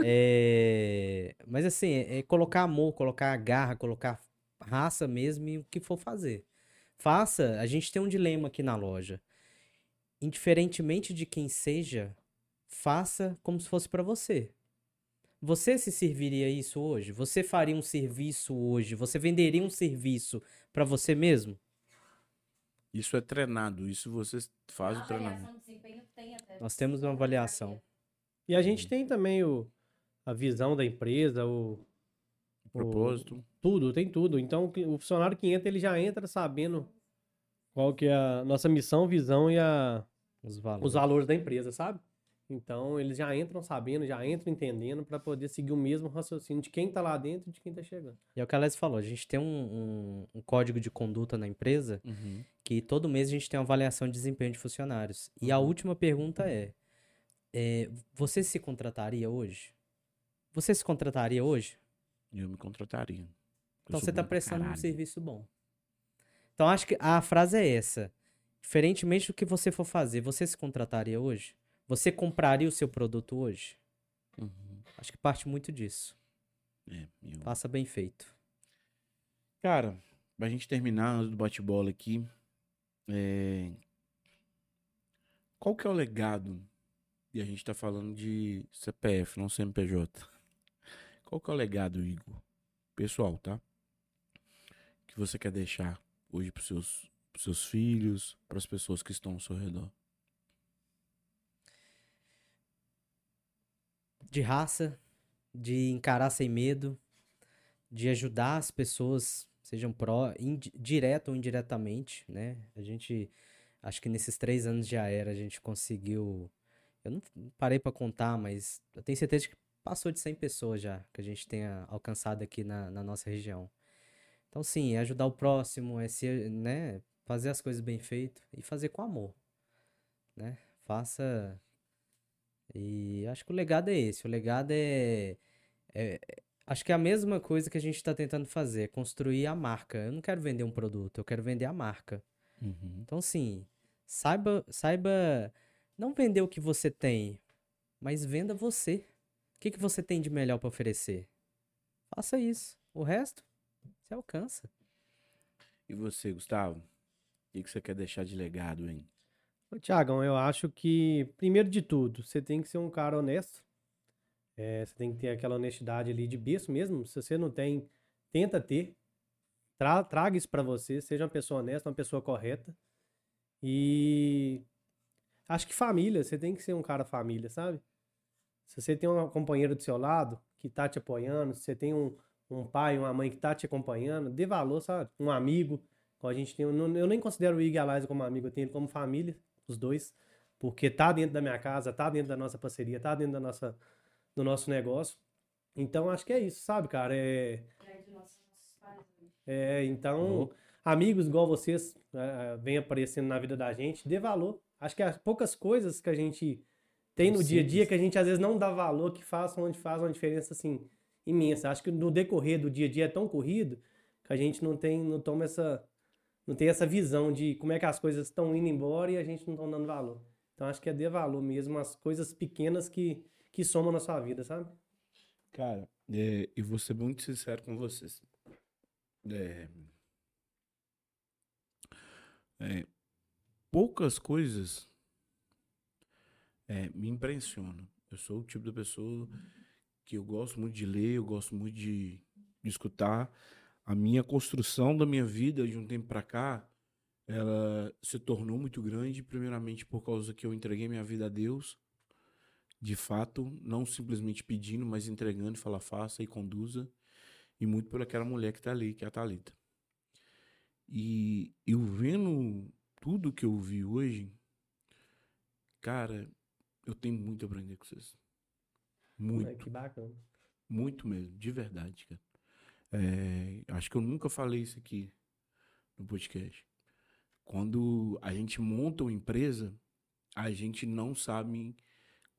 [0.02, 4.20] É, Mas assim, é é colocar amor, colocar garra, colocar
[4.60, 6.44] raça mesmo e o que for fazer.
[6.98, 9.20] Faça, a gente tem um dilema aqui na loja.
[10.20, 12.14] Indiferentemente de quem seja,
[12.68, 14.51] faça como se fosse pra você.
[15.40, 17.12] Você se serviria isso hoje?
[17.12, 18.94] Você faria um serviço hoje?
[18.94, 21.59] Você venderia um serviço pra você mesmo?
[22.93, 24.39] Isso é treinado, isso você
[24.69, 25.43] faz o treinamento.
[25.45, 26.59] avaliação de desempenho tem até.
[26.61, 27.81] Nós temos uma avaliação.
[28.49, 29.71] E a gente tem também o,
[30.27, 31.79] a visão da empresa, o,
[32.73, 33.45] Propósito.
[33.61, 34.39] Tudo, tem tudo.
[34.39, 36.89] Então, o o funcionário que entra, ele já entra sabendo
[37.75, 40.05] qual que é a nossa missão, visão e a,
[40.43, 40.87] Os valores.
[40.87, 41.99] os valores da empresa, sabe?
[42.49, 46.69] Então, eles já entram sabendo, já entram entendendo para poder seguir o mesmo raciocínio de
[46.71, 48.19] quem tá lá dentro e de quem tá chegando.
[48.35, 50.91] E é o que a Alice falou, a gente tem um, um- um código de
[50.91, 52.43] conduta na empresa Uhum.
[52.71, 55.29] Que todo mês a gente tem uma avaliação de desempenho de funcionários.
[55.43, 56.73] E a última pergunta é,
[57.53, 59.75] é, você se contrataria hoje?
[60.53, 61.77] Você se contrataria hoje?
[62.33, 63.19] Eu me contrataria.
[63.23, 63.27] Eu
[63.89, 64.81] Então você tá pra prestando um caralho.
[64.81, 65.45] serviço bom.
[66.55, 68.13] Então acho que a frase é essa.
[68.63, 71.57] Diferentemente do que você for fazer, você se contrataria hoje?
[71.89, 73.77] Você compraria o seu produto hoje?
[74.39, 74.49] Uhum.
[74.97, 76.17] Acho que parte muito disso.
[76.89, 78.33] É, eu- Faça bem feito.
[79.61, 79.99] Cara,
[80.37, 82.25] pra gente terminar do bate-bola aqui,
[83.09, 83.72] é,
[85.59, 86.60] qual que é o legado?
[87.32, 90.28] E a gente tá falando de CPF, não CNPJ.
[91.24, 92.43] Qual que é o legado, Igor?
[92.97, 93.60] Pessoal, tá?
[95.06, 96.02] Que você quer deixar
[96.32, 99.89] hoje pros seus, pros seus filhos, pras pessoas que estão ao seu redor?
[104.31, 104.98] de raça,
[105.52, 106.98] de encarar sem medo,
[107.90, 110.33] de ajudar as pessoas, sejam pró,
[110.75, 112.57] direto ou indiretamente, né?
[112.75, 113.31] A gente,
[113.83, 116.51] acho que nesses três anos de era a gente conseguiu,
[117.05, 117.23] eu não
[117.59, 121.25] parei pra contar, mas eu tenho certeza que passou de 100 pessoas já que a
[121.25, 123.71] gente tenha alcançado aqui na, na nossa região.
[124.51, 128.63] Então, sim, é ajudar o próximo, é ser, né, fazer as coisas bem feito e
[128.63, 129.35] fazer com amor,
[130.37, 130.59] né?
[130.85, 131.61] Faça
[132.75, 134.27] e acho que o legado é esse.
[134.27, 135.37] O legado é,
[135.95, 136.21] é-
[136.71, 139.57] Acho que é a mesma coisa que a gente está tentando fazer, é construir a
[139.57, 139.99] marca.
[139.99, 142.23] Eu não quero vender um produto, eu quero vender a marca.
[142.63, 143.01] Uhum.
[143.01, 143.67] Então, sim,
[144.07, 145.53] saiba, saiba
[145.99, 147.41] não vender o que você tem,
[148.01, 149.05] mas venda você.
[149.57, 151.29] O que que você tem de melhor para oferecer?
[152.15, 152.79] Faça isso.
[152.95, 153.45] O resto,
[154.05, 154.71] você alcança.
[155.89, 156.79] E você, Gustavo?
[156.79, 159.05] O que que você quer deixar de legado, hein?
[159.81, 163.61] Tiagão, eu acho que, primeiro de tudo, você tem que ser um cara honesto.
[164.56, 167.06] É, você tem que ter aquela honestidade ali de berço mesmo.
[167.06, 167.89] Se você não tem,
[168.32, 168.94] tenta ter.
[169.78, 171.01] Tra- traga isso pra você.
[171.02, 172.74] Seja uma pessoa honesta, uma pessoa correta.
[173.62, 174.62] E
[175.48, 177.81] acho que família, você tem que ser um cara família, sabe?
[178.66, 181.94] Se você tem um companheiro do seu lado que tá te apoiando, se você tem
[181.94, 182.16] um,
[182.51, 185.10] um pai, uma mãe que tá te acompanhando, dê valor, sabe?
[185.18, 185.82] Um amigo.
[186.22, 188.86] A gente tem, eu nem considero o e Liza como amigo, eu tenho ele como
[188.89, 189.36] família,
[189.66, 190.14] os dois,
[190.59, 193.74] porque tá dentro da minha casa, tá dentro da nossa parceria, tá dentro da nossa,
[194.35, 195.16] do nosso negócio.
[195.77, 197.15] Então acho que é isso, sabe, cara?
[197.15, 197.62] É,
[199.47, 200.51] é então,
[200.85, 204.61] amigos igual vocês é, vêm aparecendo na vida da gente, dê valor.
[204.78, 206.62] Acho que as poucas coisas que a gente
[207.15, 209.65] tem no dia a dia que a gente às vezes não dá valor, que façam
[209.65, 210.89] onde faz uma diferença assim
[211.27, 211.70] imensa.
[211.70, 213.78] Acho que no decorrer do dia a dia é tão corrido
[214.24, 215.85] que a gente não tem, não toma essa,
[216.47, 219.24] não tem essa visão de como é que as coisas estão indo embora e a
[219.24, 220.20] gente não está dando valor.
[220.55, 224.20] Então acho que é dê valor mesmo as coisas pequenas que, que somam na sua
[224.20, 224.70] vida, sabe?
[225.52, 228.22] Cara, é, eu vou ser muito sincero com vocês.
[229.28, 229.68] É,
[232.60, 232.86] é,
[233.70, 234.89] poucas coisas
[236.68, 237.86] é, me impressionam.
[238.10, 239.28] Eu sou o tipo de pessoa
[240.05, 242.20] que eu gosto muito de ler, eu gosto muito de,
[242.62, 243.32] de escutar.
[243.85, 246.68] A minha construção da minha vida de um tempo pra cá,
[247.27, 251.78] ela se tornou muito grande, primeiramente por causa que eu entreguei minha vida a Deus
[252.81, 256.90] de fato, não simplesmente pedindo, mas entregando e falar faça e conduza,
[257.61, 259.52] e muito por aquela mulher que tá ali, que é a Thalita.
[260.89, 264.32] E eu vendo tudo que eu vi hoje,
[265.81, 266.31] cara,
[266.86, 268.16] eu tenho muito a aprender com vocês.
[269.19, 269.65] Muito.
[269.65, 270.15] Que bacana.
[270.69, 272.20] Muito mesmo, de verdade, cara.
[272.93, 275.12] É, acho que eu nunca falei isso aqui
[275.98, 276.65] no podcast.
[277.44, 279.74] Quando a gente monta uma empresa,
[280.35, 281.77] a gente não sabe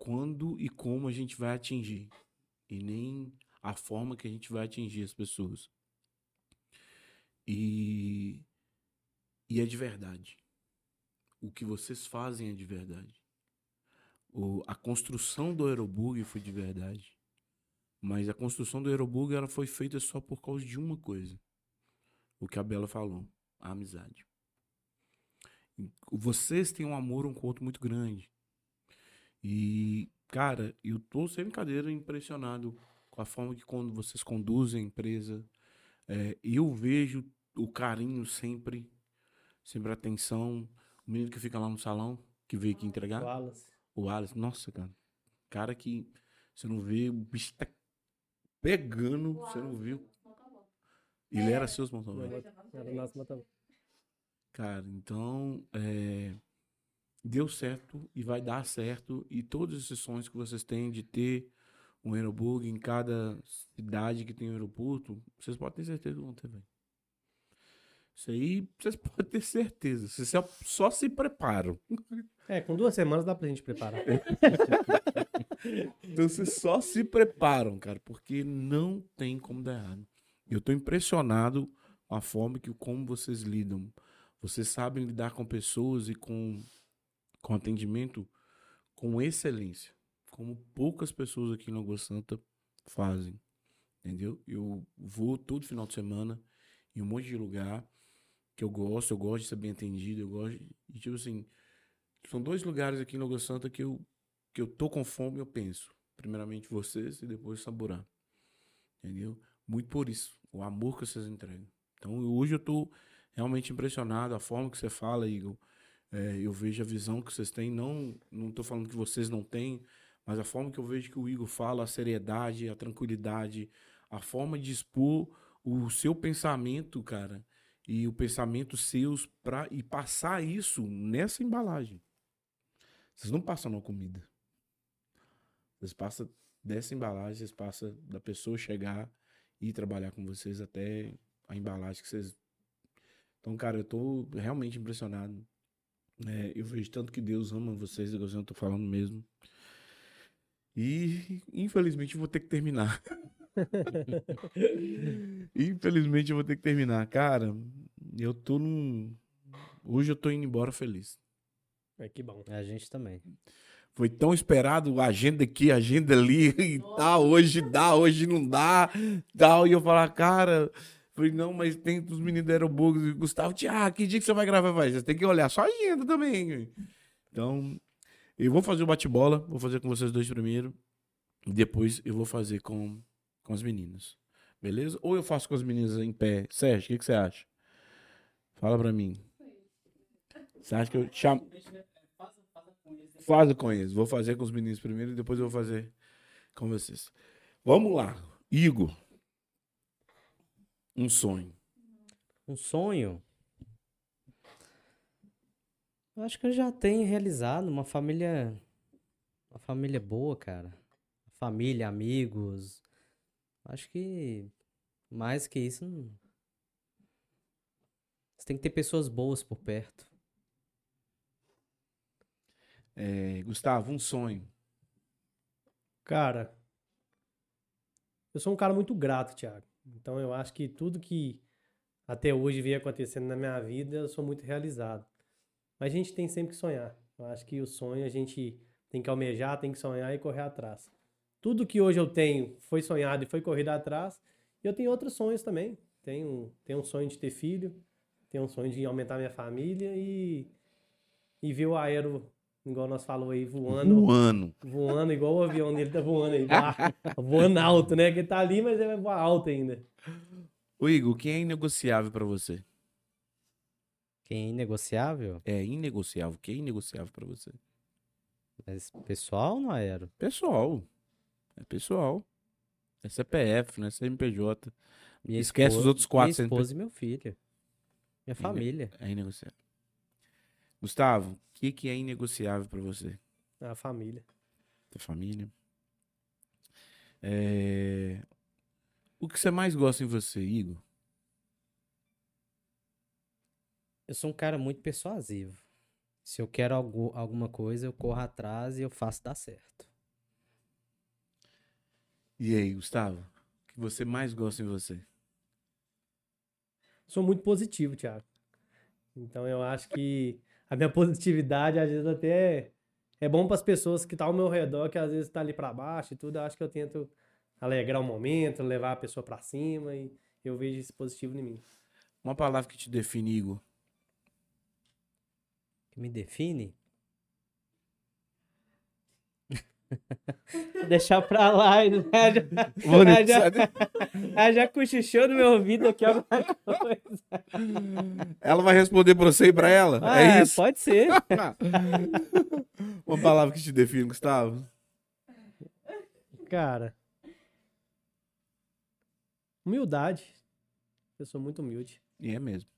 [0.01, 2.09] quando e como a gente vai atingir.
[2.67, 5.69] E nem a forma que a gente vai atingir as pessoas.
[7.47, 8.43] E,
[9.47, 10.39] e é de verdade.
[11.39, 13.21] O que vocês fazem é de verdade.
[14.33, 17.15] O, a construção do Aerobug foi de verdade.
[18.01, 21.39] Mas a construção do Aerobug ela foi feita só por causa de uma coisa.
[22.39, 23.29] O que a Bela falou,
[23.59, 24.25] a amizade.
[26.11, 28.31] Vocês têm um amor um com o outro muito grande.
[29.43, 32.77] E, cara, eu tô sem brincadeira impressionado
[33.09, 35.45] com a forma que quando vocês conduzem a empresa.
[36.07, 38.89] É, eu vejo o carinho sempre,
[39.63, 40.67] sempre a atenção.
[41.07, 43.23] O menino que fica lá no salão, que veio aqui entregar.
[43.23, 43.69] Wallace.
[43.95, 44.95] O Alisson, nossa, cara.
[45.49, 46.09] Cara que
[46.55, 47.67] você não vê, o bicho tá
[48.61, 50.09] pegando, você não viu.
[51.29, 52.29] Ele era seus motoboy.
[52.73, 53.45] Era o nosso motoboy.
[54.53, 56.35] Cara, então é,
[57.23, 59.25] deu certo e vai dar certo.
[59.29, 61.47] E todos esses sonhos que vocês têm de ter
[62.03, 63.39] um aerobug em cada
[63.75, 66.63] cidade que tem um aeroporto, vocês podem ter certeza que vão ter, velho.
[68.15, 70.07] Isso aí vocês podem ter certeza.
[70.07, 71.79] Vocês só, só se preparam.
[72.47, 74.03] É, com duas semanas dá pra gente preparar.
[76.03, 80.07] Então vocês só se preparam, cara, porque não tem como dar errado.
[80.49, 81.71] Eu tô impressionado
[82.07, 83.91] com a forma que como vocês lidam.
[84.41, 86.59] Vocês sabem lidar com pessoas e com,
[87.41, 88.27] com atendimento
[88.95, 89.93] com excelência,
[90.29, 92.39] como poucas pessoas aqui na Água Santa
[92.87, 93.39] fazem.
[94.03, 94.41] Entendeu?
[94.47, 96.41] Eu vou todo final de semana
[96.95, 97.87] em um monte de lugar
[98.55, 100.57] que eu gosto, eu gosto de ser bem atendido, eu gosto.
[100.57, 101.47] de- E tipo assim,
[102.29, 104.03] são dois lugares aqui na Água Santa que eu
[104.53, 105.95] que eu tô com fome, eu penso.
[106.17, 108.05] Primeiramente vocês e depois Saburá.
[109.03, 109.39] Entendeu?
[109.65, 110.37] Muito por isso.
[110.51, 111.65] O amor que vocês entregam.
[111.97, 112.91] Então hoje eu tô
[113.33, 114.35] realmente impressionado.
[114.35, 115.57] A forma que você fala, Igor.
[116.11, 117.71] É, eu vejo a visão que vocês têm.
[117.71, 119.81] Não, não falando que vocês não têm,
[120.25, 123.69] mas a forma que eu vejo que o Igor fala, a seriedade, a tranquilidade,
[124.09, 125.29] a forma de expor
[125.63, 127.45] o seu pensamento, cara,
[127.87, 132.01] e o pensamento seus pra, e passar isso nessa embalagem.
[133.15, 134.27] Vocês não passam na comida.
[135.77, 136.29] Vocês passam
[136.63, 139.09] dessa embalagem, vocês passam da pessoa chegar
[139.59, 141.13] e trabalhar com vocês até
[141.47, 142.35] a embalagem que vocês.
[143.39, 145.45] Então, cara, eu tô realmente impressionado.
[146.27, 149.23] É, eu vejo tanto que Deus ama vocês, igual eu tô falando mesmo.
[150.75, 153.01] E infelizmente eu vou ter que terminar.
[155.55, 157.05] infelizmente eu vou ter que terminar.
[157.07, 157.55] Cara,
[158.17, 159.13] eu tô num.
[159.83, 161.19] Hoje eu tô indo embora feliz.
[161.99, 162.43] É, que bom.
[162.47, 163.21] A gente também.
[163.93, 168.89] Foi tão esperado, agenda aqui, agenda ali, e tal, hoje dá, hoje não dá,
[169.37, 169.67] tal.
[169.67, 170.71] E eu falar, cara,
[171.13, 174.33] falei, não, mas tem os meninos da Aerobugs, e Gustavo, Tiago, que dia que você
[174.33, 174.71] vai gravar?
[174.71, 176.71] Vai, você tem que olhar só agenda também.
[177.31, 177.79] Então,
[178.37, 180.73] eu vou fazer o bate-bola, vou fazer com vocês dois primeiro,
[181.45, 183.01] e depois eu vou fazer com,
[183.43, 184.17] com as meninas.
[184.61, 184.99] Beleza?
[185.01, 186.45] Ou eu faço com as meninas em pé.
[186.51, 187.45] Sérgio, o que, que você acha?
[188.55, 189.19] Fala pra mim.
[190.61, 191.49] Você acha que eu chamo.
[193.25, 193.91] Faz com eles.
[193.91, 195.91] Vou fazer com os meninos primeiro e depois eu vou fazer
[196.53, 197.11] com vocês.
[197.65, 198.15] Vamos lá.
[198.51, 198.95] Igor.
[200.95, 201.55] Um sonho.
[202.47, 203.23] Um sonho?
[206.15, 208.61] Eu acho que eu já tenho realizado uma família.
[209.49, 210.71] Uma família boa, cara.
[211.39, 212.83] Família, amigos.
[213.63, 214.51] Acho que
[215.09, 215.85] mais que isso.
[215.85, 216.11] Não...
[218.37, 220.07] Você tem que ter pessoas boas por perto.
[222.95, 224.47] É, Gustavo, um sonho.
[226.03, 226.53] Cara,
[228.33, 229.70] eu sou um cara muito grato, Thiago.
[229.85, 231.41] Então eu acho que tudo que
[232.07, 235.05] até hoje vem acontecendo na minha vida, eu sou muito realizado.
[235.79, 236.95] Mas a gente tem sempre que sonhar.
[237.17, 238.59] Eu acho que o sonho a gente
[238.89, 240.91] tem que almejar, tem que sonhar e correr atrás.
[241.39, 244.21] Tudo que hoje eu tenho foi sonhado e foi corrido atrás.
[244.63, 245.77] E eu tenho outros sonhos também.
[246.03, 247.75] Tenho, tenho um sonho de ter filho,
[248.29, 250.47] tenho um sonho de aumentar minha família e,
[251.41, 252.31] e ver o aero,
[252.65, 254.55] igual nós falou aí, voando ano.
[254.63, 256.45] voando igual o avião dele tá voando aí.
[256.45, 256.75] voa-
[257.17, 258.11] voando alto, né?
[258.11, 259.81] Que ele tá ali, mas ele vai voar alto ainda.
[260.79, 262.63] Ô, Igor, quem é inegociável pra você?
[264.25, 265.41] Quem é inegociável?
[265.45, 266.39] É inegociável.
[266.41, 267.51] Quem é inegociável pra você?
[268.65, 270.07] Mas pessoal não aero.
[270.17, 270.81] Pessoal.
[271.57, 272.23] É pessoal.
[273.03, 274.71] É CPF, não é CNPJ.
[275.23, 277.35] Minha Esquece os outros quatro Minha esposa e meu filho.
[278.25, 278.91] Minha família.
[278.99, 279.57] É inegociável.
[280.81, 283.17] Gustavo, o que, que é inegociável pra você?
[283.61, 284.25] A família.
[284.89, 285.49] Tua família.
[287.21, 288.21] É,
[289.19, 290.77] O que você mais gosta em você, Igor?
[294.07, 295.57] Eu sou um cara muito persuasivo.
[296.23, 299.87] Se eu quero algu- alguma coisa, eu corro atrás e eu faço dar certo.
[302.39, 303.21] E aí, Gustavo?
[303.21, 305.01] O que você mais gosta em você?
[307.07, 308.25] Sou muito positivo, Thiago.
[309.15, 310.39] Então eu acho que
[310.71, 312.71] a minha positividade, às vezes, até
[313.19, 315.53] é bom para as pessoas que estão ao meu redor, que às vezes tá ali
[315.53, 316.37] para baixo e tudo.
[316.37, 317.09] Eu acho que eu tento
[317.59, 320.11] alegrar o momento, levar a pessoa para cima e
[320.43, 321.63] eu vejo esse positivo em mim.
[322.23, 323.59] Uma palavra que te define, Igor.
[325.91, 326.73] Que me define?
[329.49, 329.71] Vou
[330.87, 331.77] deixar pra lá.
[331.89, 332.03] né?
[332.77, 333.71] Já, Vou já, deixar-
[334.35, 336.25] já, já cochichou no meu ouvido aqui alguma
[336.79, 337.23] coisa.
[338.41, 339.99] Ela vai responder pra você e pra ela?
[340.03, 340.55] Ah, é isso?
[340.55, 341.07] Pode ser.
[343.05, 344.65] Uma palavra que te define, Gustavo.
[346.49, 346.93] Cara,
[349.65, 350.23] humildade.
[351.17, 352.01] Pessoa muito humilde.
[352.19, 352.69] E é mesmo.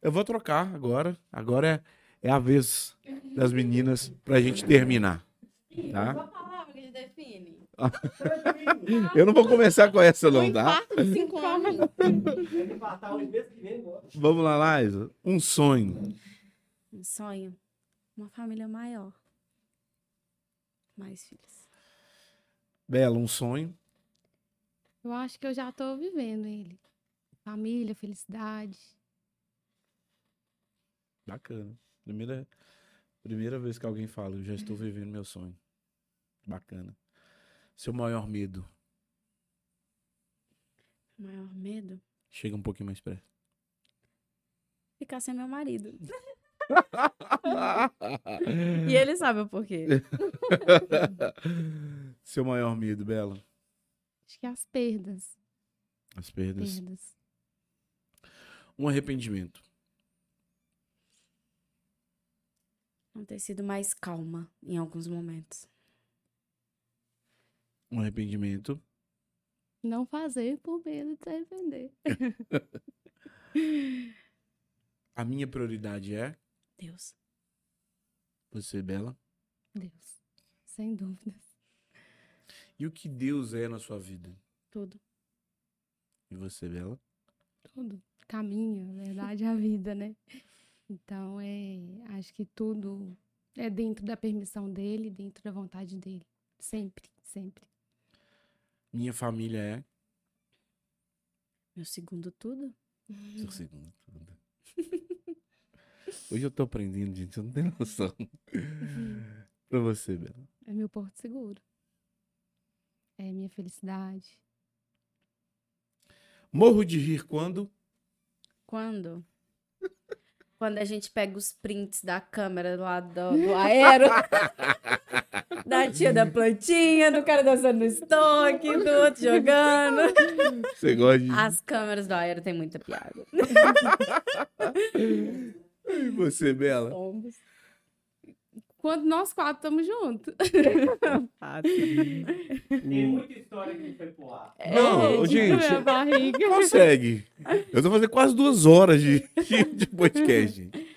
[0.00, 1.16] Eu vou trocar agora.
[1.32, 1.82] Agora
[2.22, 2.96] é, é a vez
[3.34, 5.24] das meninas pra gente terminar.
[5.92, 6.14] Tá?
[6.14, 7.68] Qual a palavra que define?
[9.14, 10.82] Eu não vou começar com essa, não, tá?
[14.14, 15.10] Vamos lá, Liza.
[15.24, 16.14] Um sonho.
[16.92, 17.56] Um sonho.
[18.16, 19.12] Uma família maior.
[20.96, 21.68] Mais filhos.
[22.88, 23.76] Bela, um sonho.
[25.04, 26.78] Eu acho que eu já tô vivendo ele.
[27.44, 28.78] Família, felicidade.
[31.26, 31.78] Bacana.
[32.04, 32.46] Primeira,
[33.28, 35.54] primeira vez que alguém fala, eu já estou vivendo meu sonho.
[36.46, 36.96] Bacana.
[37.76, 38.66] Seu maior medo.
[41.18, 42.00] Maior medo?
[42.30, 43.28] Chega um pouquinho mais perto.
[44.98, 45.92] Ficar sem meu marido.
[48.86, 49.86] E ele sabe o porquê.
[52.22, 53.42] Seu maior medo, Bela.
[54.26, 55.38] Acho que as perdas.
[56.14, 56.78] As perdas.
[56.78, 57.16] Perdas.
[58.78, 59.62] Um arrependimento.
[63.18, 65.68] Não ter sido mais calma em alguns momentos.
[67.90, 68.80] Um arrependimento.
[69.82, 71.92] Não fazer por medo de se arrepender.
[75.16, 76.38] A minha prioridade é
[76.78, 77.12] Deus.
[78.52, 79.18] você, Bela.
[79.74, 80.22] Deus.
[80.64, 81.58] Sem dúvidas.
[82.78, 84.32] E o que Deus é na sua vida?
[84.70, 85.00] Tudo.
[86.30, 86.96] E você, Bela?
[87.74, 88.00] Tudo.
[88.28, 90.14] Caminho, na verdade, a vida, né?
[90.88, 91.78] Então, é,
[92.16, 93.16] acho que tudo
[93.56, 96.26] é dentro da permissão dele, dentro da vontade dele.
[96.58, 97.66] Sempre, sempre.
[98.92, 99.84] Minha família é.
[101.76, 102.74] Meu segundo tudo?
[103.36, 104.36] Seu segundo tudo.
[106.30, 107.34] Hoje eu tô aprendendo, gente.
[107.34, 108.14] Você não tem noção.
[109.68, 110.48] pra você, Bela.
[110.66, 111.62] É meu porto seguro.
[113.16, 114.38] É minha felicidade.
[116.50, 117.70] Morro de rir quando?
[118.66, 119.24] Quando?
[120.58, 124.06] Quando a gente pega os prints da câmera lá do, do aero.
[125.64, 130.02] da tia da plantinha, do cara dançando no estoque, do outro jogando.
[130.74, 131.30] Você gosta de.
[131.30, 133.24] As câmeras do aero tem muita piada.
[135.90, 136.90] E você, Bela?
[136.90, 137.36] Pombos.
[138.78, 140.34] Quando nós quatro estamos juntos.
[142.68, 144.54] Tem muita história que foi pro ar.
[144.72, 146.48] Não, gente, Minha barriga.
[146.48, 147.26] consegue.
[147.72, 149.20] Eu tô fazendo quase duas horas de,
[149.74, 150.96] de podcast, gente.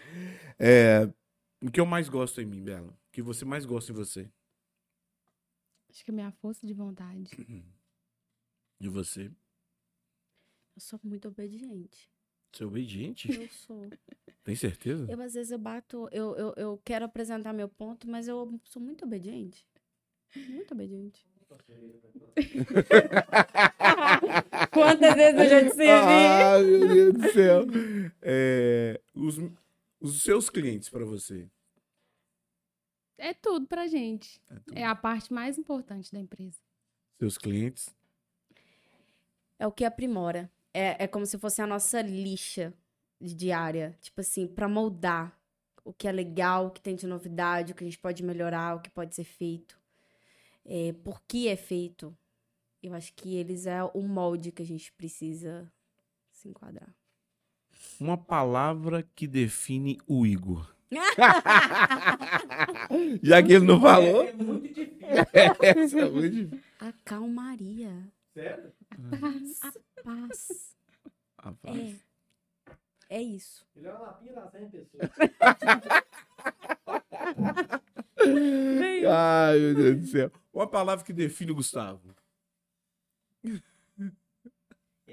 [0.60, 1.12] É,
[1.60, 2.90] o que eu mais gosto em mim, Bela?
[2.90, 4.30] O que você mais gosta em você?
[5.90, 7.32] Acho que é minha força de vontade.
[8.80, 9.26] De você?
[10.76, 12.10] Eu sou muito obediente.
[12.52, 13.32] Você é obediente?
[13.32, 13.90] Eu sou.
[14.44, 15.06] Tem certeza?
[15.10, 16.10] Eu, às vezes, eu bato.
[16.12, 19.66] Eu, eu, eu quero apresentar meu ponto, mas eu sou muito obediente.
[20.36, 21.26] Muito obediente.
[24.72, 25.90] Quantas vezes eu já te servi?
[25.90, 27.66] Ah, meu Deus do céu.
[28.22, 29.38] É, os,
[30.00, 31.50] os seus clientes pra você.
[33.18, 34.42] É tudo pra gente.
[34.50, 34.78] É tudo.
[34.78, 36.58] É a parte mais importante da empresa.
[37.20, 37.94] Seus clientes.
[39.60, 40.50] É o que aprimora.
[40.74, 42.74] É, é como se fosse a nossa lixa
[43.20, 43.98] diária.
[44.02, 45.38] Tipo assim, pra moldar
[45.84, 48.76] o que é legal, o que tem de novidade, o que a gente pode melhorar,
[48.76, 49.80] o que pode ser feito.
[50.66, 52.16] É, por que é feito.
[52.82, 55.72] Eu acho que eles é o molde que a gente precisa
[56.32, 56.96] se enquadrar.
[58.00, 60.74] Uma palavra que define o Igor.
[63.22, 64.24] Já que ele não falou.
[64.24, 65.00] É muito difícil.
[65.62, 66.60] Essa é muito difícil.
[66.80, 66.92] A
[68.34, 68.72] Sério?
[68.92, 70.76] A paz.
[71.38, 71.78] Rapaz.
[71.78, 72.12] É.
[73.10, 73.66] É isso.
[73.76, 75.10] Ele é uma lapinha das 100 pessoas.
[79.10, 80.32] Ai, meu Deus do céu.
[80.54, 82.16] Uma palavra que define o Gustavo.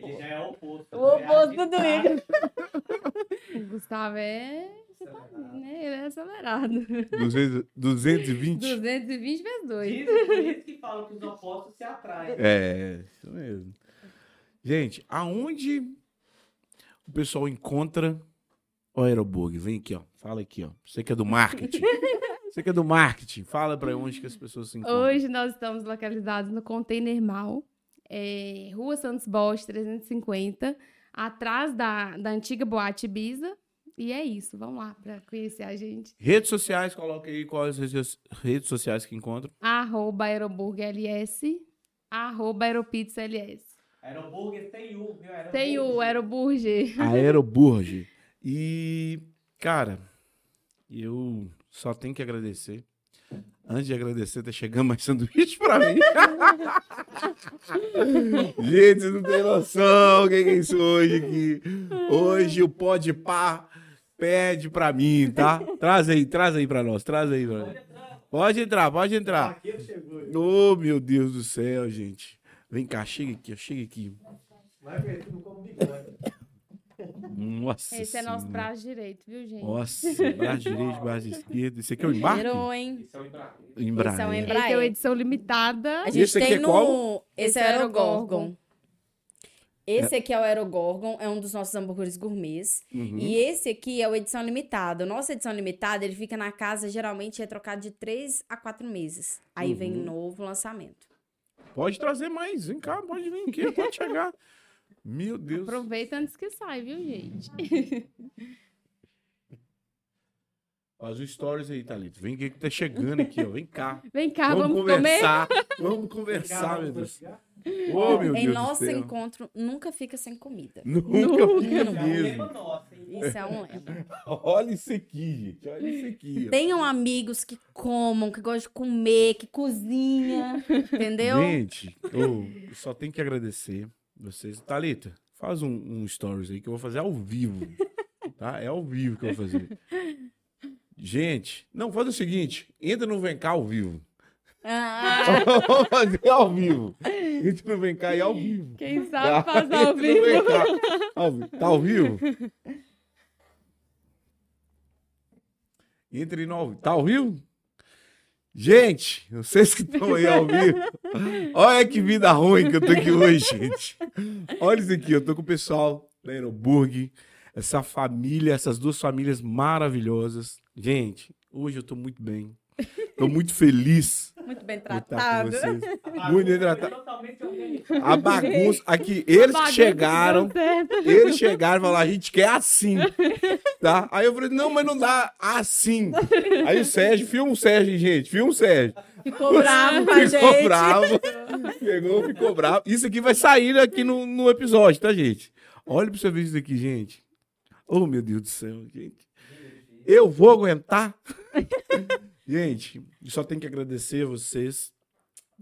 [0.03, 0.97] Ele já é o oposto.
[0.97, 2.23] O oposto do Igor.
[3.57, 4.71] O Gustavo é.
[5.05, 5.85] Tá vendo, né?
[5.85, 6.75] Ele é acelerado.
[7.19, 8.61] 200, 220?
[8.61, 9.93] 220 vezes 2.
[9.93, 12.35] Dizem por isso que falam que os opostos se atraem.
[12.37, 13.75] É, isso mesmo.
[14.65, 15.81] Gente, aonde
[17.07, 18.21] o pessoal encontra
[18.93, 19.57] o Aeroburg?
[19.57, 20.03] Vem aqui, ó.
[20.17, 20.71] Fala aqui, ó.
[20.85, 21.81] Você que é do marketing.
[22.51, 23.45] Você que é do marketing.
[23.45, 25.01] Fala pra onde que as pessoas se encontram.
[25.03, 27.63] Hoje nós estamos localizados no Container Mal,
[28.09, 30.77] é, Rua Santos Bosch, 350,
[31.13, 33.57] atrás da, da antiga Boate Ibiza.
[33.97, 36.15] E é isso, vamos lá para conhecer a gente.
[36.19, 39.51] Redes sociais, coloca aí quais redes redes sociais que encontram.
[39.61, 41.61] Arroba AeroburgLS,
[42.09, 43.77] arroba AeroPizzaLS.
[44.01, 45.31] Aeroburger tem U, viu?
[45.33, 45.51] Aeroburger.
[45.51, 47.01] Tem o Aeroburger.
[47.01, 48.07] Aeroburg.
[48.43, 49.21] E,
[49.59, 49.99] cara,
[50.89, 52.87] eu só tenho que agradecer
[53.69, 56.01] Antes de agradecer, tá chegando mais sanduíche pra mim.
[58.65, 61.61] Gente, vocês não tem noção o que é isso hoje aqui.
[62.11, 63.69] Hoje o pó de pá
[64.17, 65.61] pede pra mim, tá?
[65.79, 67.77] Traz aí, traz aí pra nós, traz aí pra nós.
[68.31, 69.61] Pode entrar, pode entrar.
[70.35, 72.39] Ô, meu Deus do céu, gente.
[72.71, 74.17] Vem cá, chega aqui, chega aqui.
[74.81, 75.58] Vai ver como bigode.
[77.59, 78.53] Nossa Esse é nosso Senhora.
[78.53, 79.63] braço direito, viu, gente?
[79.65, 81.79] Nossa, braço direito, braço esquerdo.
[81.81, 82.43] Esse aqui é o embarque?
[82.43, 82.99] Virou, hein?
[83.07, 83.55] Isso é um embrague.
[83.77, 84.09] Esse é um Embrague.
[84.09, 84.83] Esse é uma Embraer.
[84.83, 86.03] edição limitada.
[86.03, 86.69] A gente Esse aqui tem é no.
[86.69, 87.27] qual?
[87.37, 88.57] Esse Esse é o é o Aerogorgon.
[89.87, 92.83] Esse aqui é o Aerogorgon, é um dos nossos hambúrgueres gourmets.
[92.93, 93.17] Uhum.
[93.19, 95.05] E esse aqui é o edição limitada.
[95.05, 98.87] O nosso edição limitada, ele fica na casa, geralmente é trocado de 3 a 4
[98.87, 99.41] meses.
[99.57, 100.05] Aí vem Uhum.
[100.05, 101.09] novo lançamento.
[101.75, 102.67] Pode trazer mais.
[102.67, 104.31] Vem cá, pode vir aqui, pode chegar.
[105.11, 105.63] Meu Deus.
[105.67, 107.51] Aproveita antes que sai, viu, gente?
[110.99, 112.21] Faz o stories aí, Thalita.
[112.21, 113.49] Vem aqui que tá chegando aqui, ó.
[113.49, 114.03] Vem cá.
[114.13, 114.97] Vem cá, vamos, comer.
[114.97, 115.49] conversar.
[115.79, 117.23] Vamos conversar, meu Deus.
[117.95, 118.99] Ô, meu em Deus nosso do céu.
[118.99, 120.83] encontro, nunca fica sem comida.
[120.85, 122.23] Nunca fica É um mesmo.
[122.23, 123.21] lema nosso, hein?
[123.21, 124.07] Isso é um lema.
[124.27, 125.69] Olha isso aqui, gente.
[125.69, 126.45] Olha isso aqui.
[126.49, 126.51] ó.
[126.51, 131.39] Tenham amigos que comam, que gostam de comer, que cozinha, entendeu?
[131.39, 134.61] Gente, ô, só tenho que agradecer vocês.
[134.61, 137.67] Thalita, faz um, um stories aí que eu vou fazer ao vivo.
[138.37, 138.61] Tá?
[138.61, 139.77] É ao vivo que eu vou fazer.
[140.97, 144.01] Gente, não, faz o seguinte: entra no Vem cá ao vivo.
[144.63, 145.25] Ah,
[145.67, 146.95] Vamos fazer ao vivo.
[147.05, 148.77] Entra no Vem cá e ao vivo.
[148.77, 149.43] Quem Tá?
[149.43, 150.25] sabe faz ao vivo.
[151.17, 151.49] Ao vivo.
[151.49, 152.19] Tá ao vivo?
[156.13, 156.81] Entre no ao vivo.
[156.81, 157.43] Tá ao vivo?
[158.61, 160.79] Gente, vocês que estão aí ao vivo,
[161.55, 163.97] olha que vida ruim que eu tô aqui hoje, gente.
[164.61, 167.13] Olha isso aqui, eu tô com o pessoal da Aeroburg,
[167.55, 170.59] essa família, essas duas famílias maravilhosas.
[170.75, 172.58] Gente, hoje eu tô muito bem.
[173.19, 175.51] Tô muito feliz muito bem tratado.
[176.33, 176.87] Muito bem tratado.
[176.87, 178.03] é Totalmente organizada.
[178.03, 178.83] A bagunça.
[178.87, 180.51] Aqui, eles Bagunça chegaram.
[181.05, 182.97] Eles chegaram e falaram, a gente quer assim.
[183.81, 184.09] Tá?
[184.11, 186.11] Aí eu falei, não, mas não dá assim.
[186.67, 188.29] Aí o Sérgio, filma o Sérgio, gente.
[188.29, 188.93] Filma o Sérgio.
[189.23, 190.65] Ficou bravo com a Ficou gente.
[190.65, 191.21] bravo.
[191.79, 192.83] Pegou, ficou bravo.
[192.87, 195.53] Isso aqui vai sair aqui no, no episódio, tá, gente?
[195.87, 197.23] Olha pra você ver isso aqui, gente.
[197.87, 199.29] Oh, meu Deus do céu, gente.
[200.05, 201.15] Eu vou aguentar.
[202.49, 204.93] gente, só tenho que agradecer a vocês.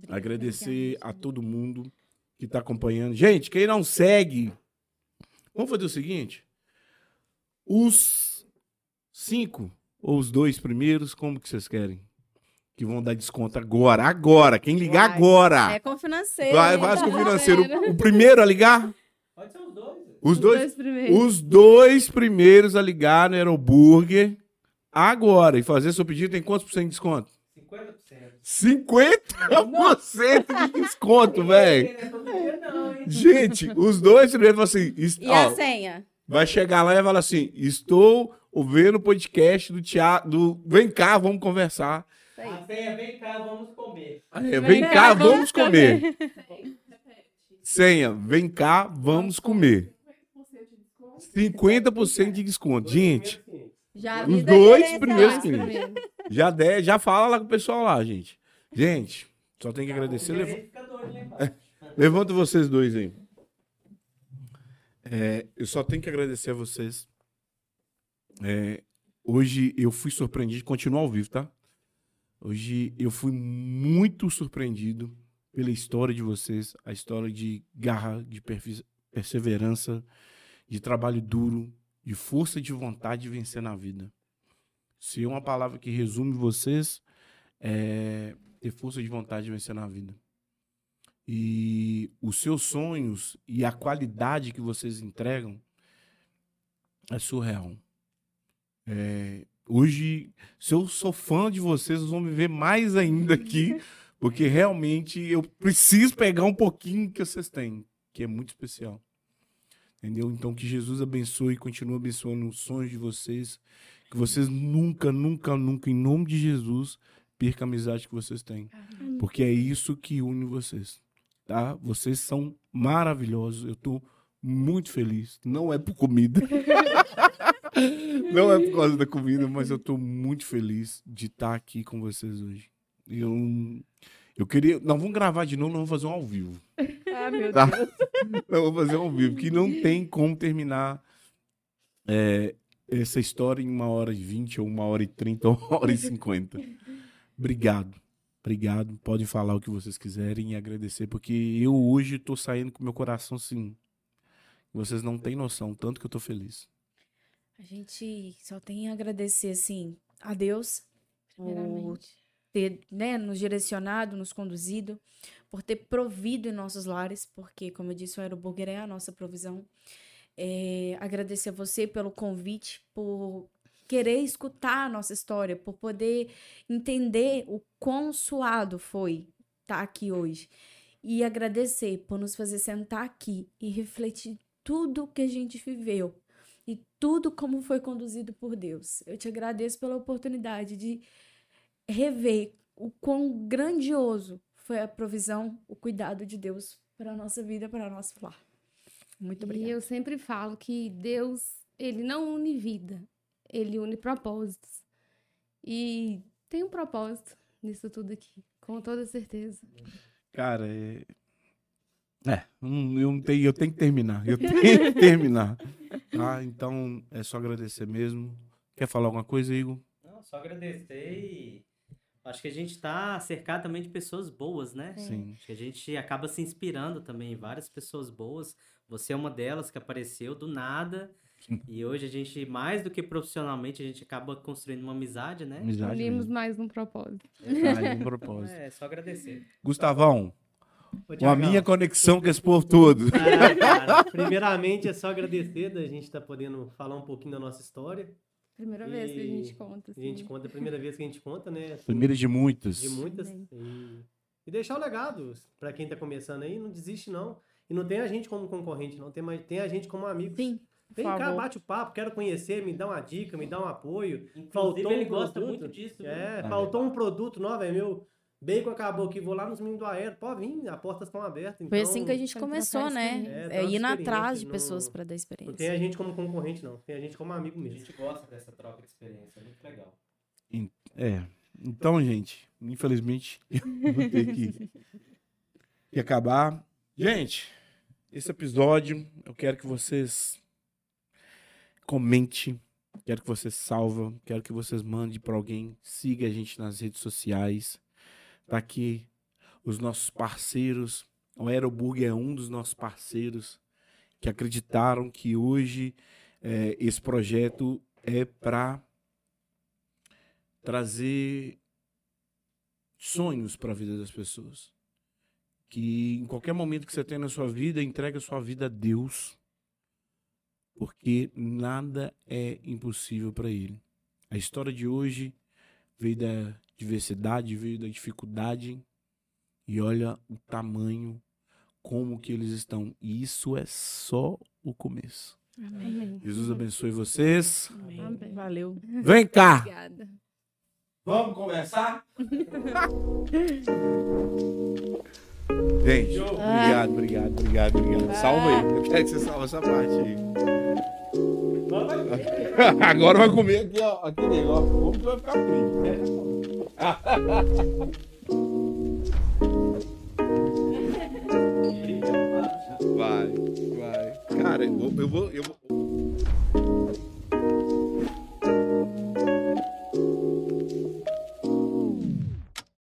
[0.09, 1.91] Agradecer a todo mundo
[2.39, 3.15] que tá acompanhando.
[3.15, 4.53] Gente, quem não segue,
[5.55, 6.45] vamos fazer o seguinte:
[7.67, 8.47] os
[9.13, 9.73] cinco
[10.03, 12.01] ou os dois primeiros, como que vocês querem?
[12.77, 14.59] Que vão dar desconto agora, agora.
[14.59, 15.17] Quem ligar Vai.
[15.17, 15.73] agora.
[15.73, 16.55] É com financeiro.
[16.55, 17.63] Vai, vai com o financeiro.
[17.91, 18.93] O primeiro a ligar?
[19.35, 19.97] Pode ser os dois.
[20.21, 21.17] Os Os dois, dois primeiros.
[21.25, 24.37] os dois primeiros a ligar no Aeroburger
[24.97, 27.29] agora e fazer seu pedido tem quantos por cento de desconto?
[28.45, 28.87] 50%.
[29.45, 31.89] 50% de desconto, velho.
[31.89, 33.05] Não é todo dia não, hein?
[33.07, 36.07] Gente, os dois primeiros falam assim, E ó, a senha?
[36.27, 41.19] vai chegar lá e falar assim, estou ouvindo o podcast do teatro, do Vem cá,
[41.19, 42.07] vamos conversar.
[42.39, 44.23] A senha, vem cá, vamos comer.
[44.31, 46.17] Aí, vem cá, vamos comer.
[47.63, 49.93] Senha, vem cá, vamos comer.
[51.37, 52.91] 50% de desconto.
[52.91, 53.43] Gente,
[53.97, 55.95] Já Os dois primeiros clientes.
[56.31, 58.39] já, der, já fala lá com o pessoal lá, gente.
[58.75, 59.27] Gente,
[59.63, 60.33] só tem que agradecer.
[60.33, 61.53] O Lev- gerente fica doido lá embaixo.
[61.97, 63.13] Levanta vocês dois aí.
[65.05, 67.09] É, eu só tenho que agradecer a vocês.
[68.43, 68.83] É,
[69.25, 71.51] hoje eu fui surpreendido, continua ao vivo, tá?
[72.41, 75.17] Hoje eu fui muito surpreendido
[75.53, 80.05] pela história de vocês, a história de garra, de perfe- perseverança,
[80.69, 81.73] de trabalho duro,
[82.07, 84.13] de força de vontade de vencer na vida.
[85.01, 87.03] Se uma palavra que resume vocês,
[87.59, 90.15] é ter força de vontade de vencer na vida.
[91.27, 95.61] E os seus sonhos e a qualidade que vocês entregam
[97.11, 97.77] é surreal.
[98.87, 103.81] É, hoje, se eu sou fã de vocês, vocês vão me ver mais ainda aqui,
[104.21, 109.03] porque realmente eu preciso pegar um pouquinho que vocês têm, que é muito especial.
[110.07, 110.31] Entendeu?
[110.31, 113.59] Então, que Jesus abençoe e continue abençoando os sonhos de vocês.
[114.09, 116.97] Que vocês nunca, nunca, nunca, em nome de Jesus,
[117.37, 118.71] percam a amizade que vocês têm.
[119.19, 121.01] Porque é isso que une vocês.
[121.45, 121.75] Tá?
[121.75, 123.67] Vocês são maravilhosos.
[123.67, 124.01] Eu tô
[124.41, 125.41] muito feliz.
[125.45, 126.41] Não é por comida.
[128.33, 132.01] Não é por causa da comida, mas eu tô muito feliz de estar aqui com
[132.01, 132.71] vocês hoje.
[133.07, 133.35] Eu,
[134.37, 134.79] eu queria.
[134.81, 136.61] Não, vamos gravar de novo, não vamos fazer um ao vivo.
[137.19, 137.65] Ah, meu Tá?
[137.65, 137.89] Deus.
[138.47, 141.03] Não, vou fazer ao vivo, que não tem como terminar
[142.07, 142.55] é,
[142.87, 145.91] essa história em uma hora e vinte, ou uma hora e trinta, ou uma hora
[145.93, 146.61] e cinquenta.
[147.39, 147.99] obrigado.
[148.45, 148.99] Obrigado.
[149.03, 152.93] Podem falar o que vocês quiserem e agradecer, porque eu hoje tô saindo com meu
[152.93, 153.75] coração assim.
[154.73, 156.69] Vocês não têm noção, tanto que eu tô feliz.
[157.59, 160.83] A gente só tem a agradecer, assim, a Deus
[161.35, 162.26] Primeiramente.
[162.57, 164.99] Ter né, nos direcionado, nos conduzido,
[165.51, 169.13] por ter provido em nossos lares, porque, como eu disse, o Aeroburger é a nossa
[169.13, 169.63] provisão.
[170.35, 173.47] É, agradecer a você pelo convite, por
[173.87, 176.31] querer escutar a nossa história, por poder
[176.67, 179.29] entender o quão suado foi
[179.61, 180.49] estar aqui hoje.
[181.05, 186.15] E agradecer por nos fazer sentar aqui e refletir tudo que a gente viveu
[186.67, 189.03] e tudo como foi conduzido por Deus.
[189.07, 191.03] Eu te agradeço pela oportunidade de
[191.89, 197.69] rever o quão grandioso foi a provisão, o cuidado de Deus para a nossa vida,
[197.69, 198.39] para o nosso lar.
[199.21, 199.71] Muito E obrigada.
[199.71, 201.43] eu sempre falo que Deus,
[201.79, 203.03] ele não une vida,
[203.53, 204.85] ele une propósitos.
[205.65, 209.61] E tem um propósito nisso tudo aqui, com toda certeza.
[210.33, 211.05] Cara, é.
[212.27, 212.69] É, eu,
[213.13, 214.27] não tenho, eu tenho que terminar.
[214.27, 215.57] Eu tenho que terminar.
[216.11, 216.43] Tá?
[216.43, 218.37] Então, é só agradecer mesmo.
[218.75, 219.79] Quer falar alguma coisa, Igor?
[220.03, 221.65] Não, só agradecer e
[222.29, 224.95] acho que a gente tá cercado também de pessoas boas, né?
[224.97, 225.33] Sim.
[225.37, 228.57] Acho que a gente acaba se inspirando também em várias pessoas boas.
[228.89, 231.11] Você é uma delas que apareceu do nada.
[231.69, 235.61] E hoje a gente, mais do que profissionalmente, a gente acaba construindo uma amizade, né?
[235.61, 236.33] Amizade Unimos mesmo.
[236.35, 237.29] mais um propósito.
[237.41, 238.57] Verdade, um Então propósito.
[238.57, 239.47] é só agradecer.
[239.63, 240.33] Gustavão,
[241.19, 243.09] com a minha conexão com esse povo todo.
[243.15, 247.61] é, cara, primeiramente é só agradecer da gente estar podendo falar um pouquinho da nossa
[247.61, 248.09] história.
[248.57, 249.93] Primeira vez que a gente E conta.
[249.97, 250.25] A gente assim.
[250.25, 251.73] conta, é a primeira vez que a gente conta, né?
[251.75, 252.81] assim, Primeira de muitas.
[252.81, 253.29] de muitas.
[253.31, 253.47] E,
[254.47, 257.39] e deixar o legado para quem tá começando aí, não desiste não.
[257.69, 260.35] E não tem a gente como concorrente, não tem, mais, tem a gente como amigo.
[260.37, 260.59] Sim,
[260.89, 264.29] Vem cá, bate o papo, quero conhecer, me dá uma dica, me dá um apoio.
[264.37, 265.59] Inclusive, Faltou ele um gosta produto.
[265.61, 266.07] muito disso.
[266.07, 268.07] É, Ah, faltou um produto novo, é meu.
[268.41, 270.15] Bacon acabou aqui, vou lá nos meninos do Aero.
[270.17, 271.67] Pode vir, as portas estão abertas.
[271.69, 273.49] Foi então, assim que a gente começou, né?
[273.51, 275.57] É, É, indo atrás de não- pessoas para dar Não experiência.
[275.57, 276.77] tem a gente como concorrente, não.
[276.79, 277.79] Tem a gente como amigo A mesmo.
[277.79, 279.99] gente gosta dessa troca de experiência, é muito legal.
[280.97, 281.23] É.
[281.65, 284.71] Então, gente, infelizmente, eu vou ter que,
[285.91, 286.63] que acabar.
[286.97, 287.51] Gente,
[288.13, 290.39] esse episódio, eu quero que vocês
[291.87, 292.61] comentem,
[293.05, 297.01] quero que vocês salvam, quero que vocês mandem para alguém, siga a gente nas redes
[297.01, 297.79] sociais.
[298.47, 299.07] Tá aqui
[299.65, 301.05] os nossos parceiros.
[301.37, 303.61] O Aeroburger é um dos nossos parceiros
[304.21, 305.95] que acreditaram que hoje
[306.41, 308.83] eh, esse projeto é para
[310.63, 311.59] trazer
[312.97, 314.73] sonhos para a vida das pessoas.
[315.69, 318.69] Que em qualquer momento que você tem na sua vida, entregue a sua vida a
[318.69, 319.37] Deus,
[320.75, 323.83] porque nada é impossível para Ele.
[324.31, 325.35] A história de hoje
[325.99, 328.83] veio da diversidade, veio da dificuldade,
[329.67, 331.21] e olha o tamanho,
[331.83, 332.95] como que eles estão.
[333.01, 335.39] E isso é só o começo.
[335.59, 336.21] Amém.
[336.23, 337.71] Jesus abençoe vocês.
[337.73, 338.35] Amém.
[338.35, 338.77] Valeu.
[339.03, 339.59] Vem cá!
[339.61, 340.09] Obrigada.
[341.05, 342.05] Vamos conversar?
[345.85, 348.15] Gente, obrigado, obrigado, obrigado, obrigado.
[348.17, 348.65] Salva aí.
[348.65, 350.17] Eu quero que você salve essa parte aí.
[352.81, 354.07] Agora vai comer aqui, ó.
[354.07, 354.61] Aqui dele, ó.
[354.61, 356.67] Como que vai ficar frio?
[362.97, 363.29] Vai,
[363.79, 364.43] vai.
[364.43, 364.93] Cara, eu vou.
[364.97, 365.96] Eu vou, eu vou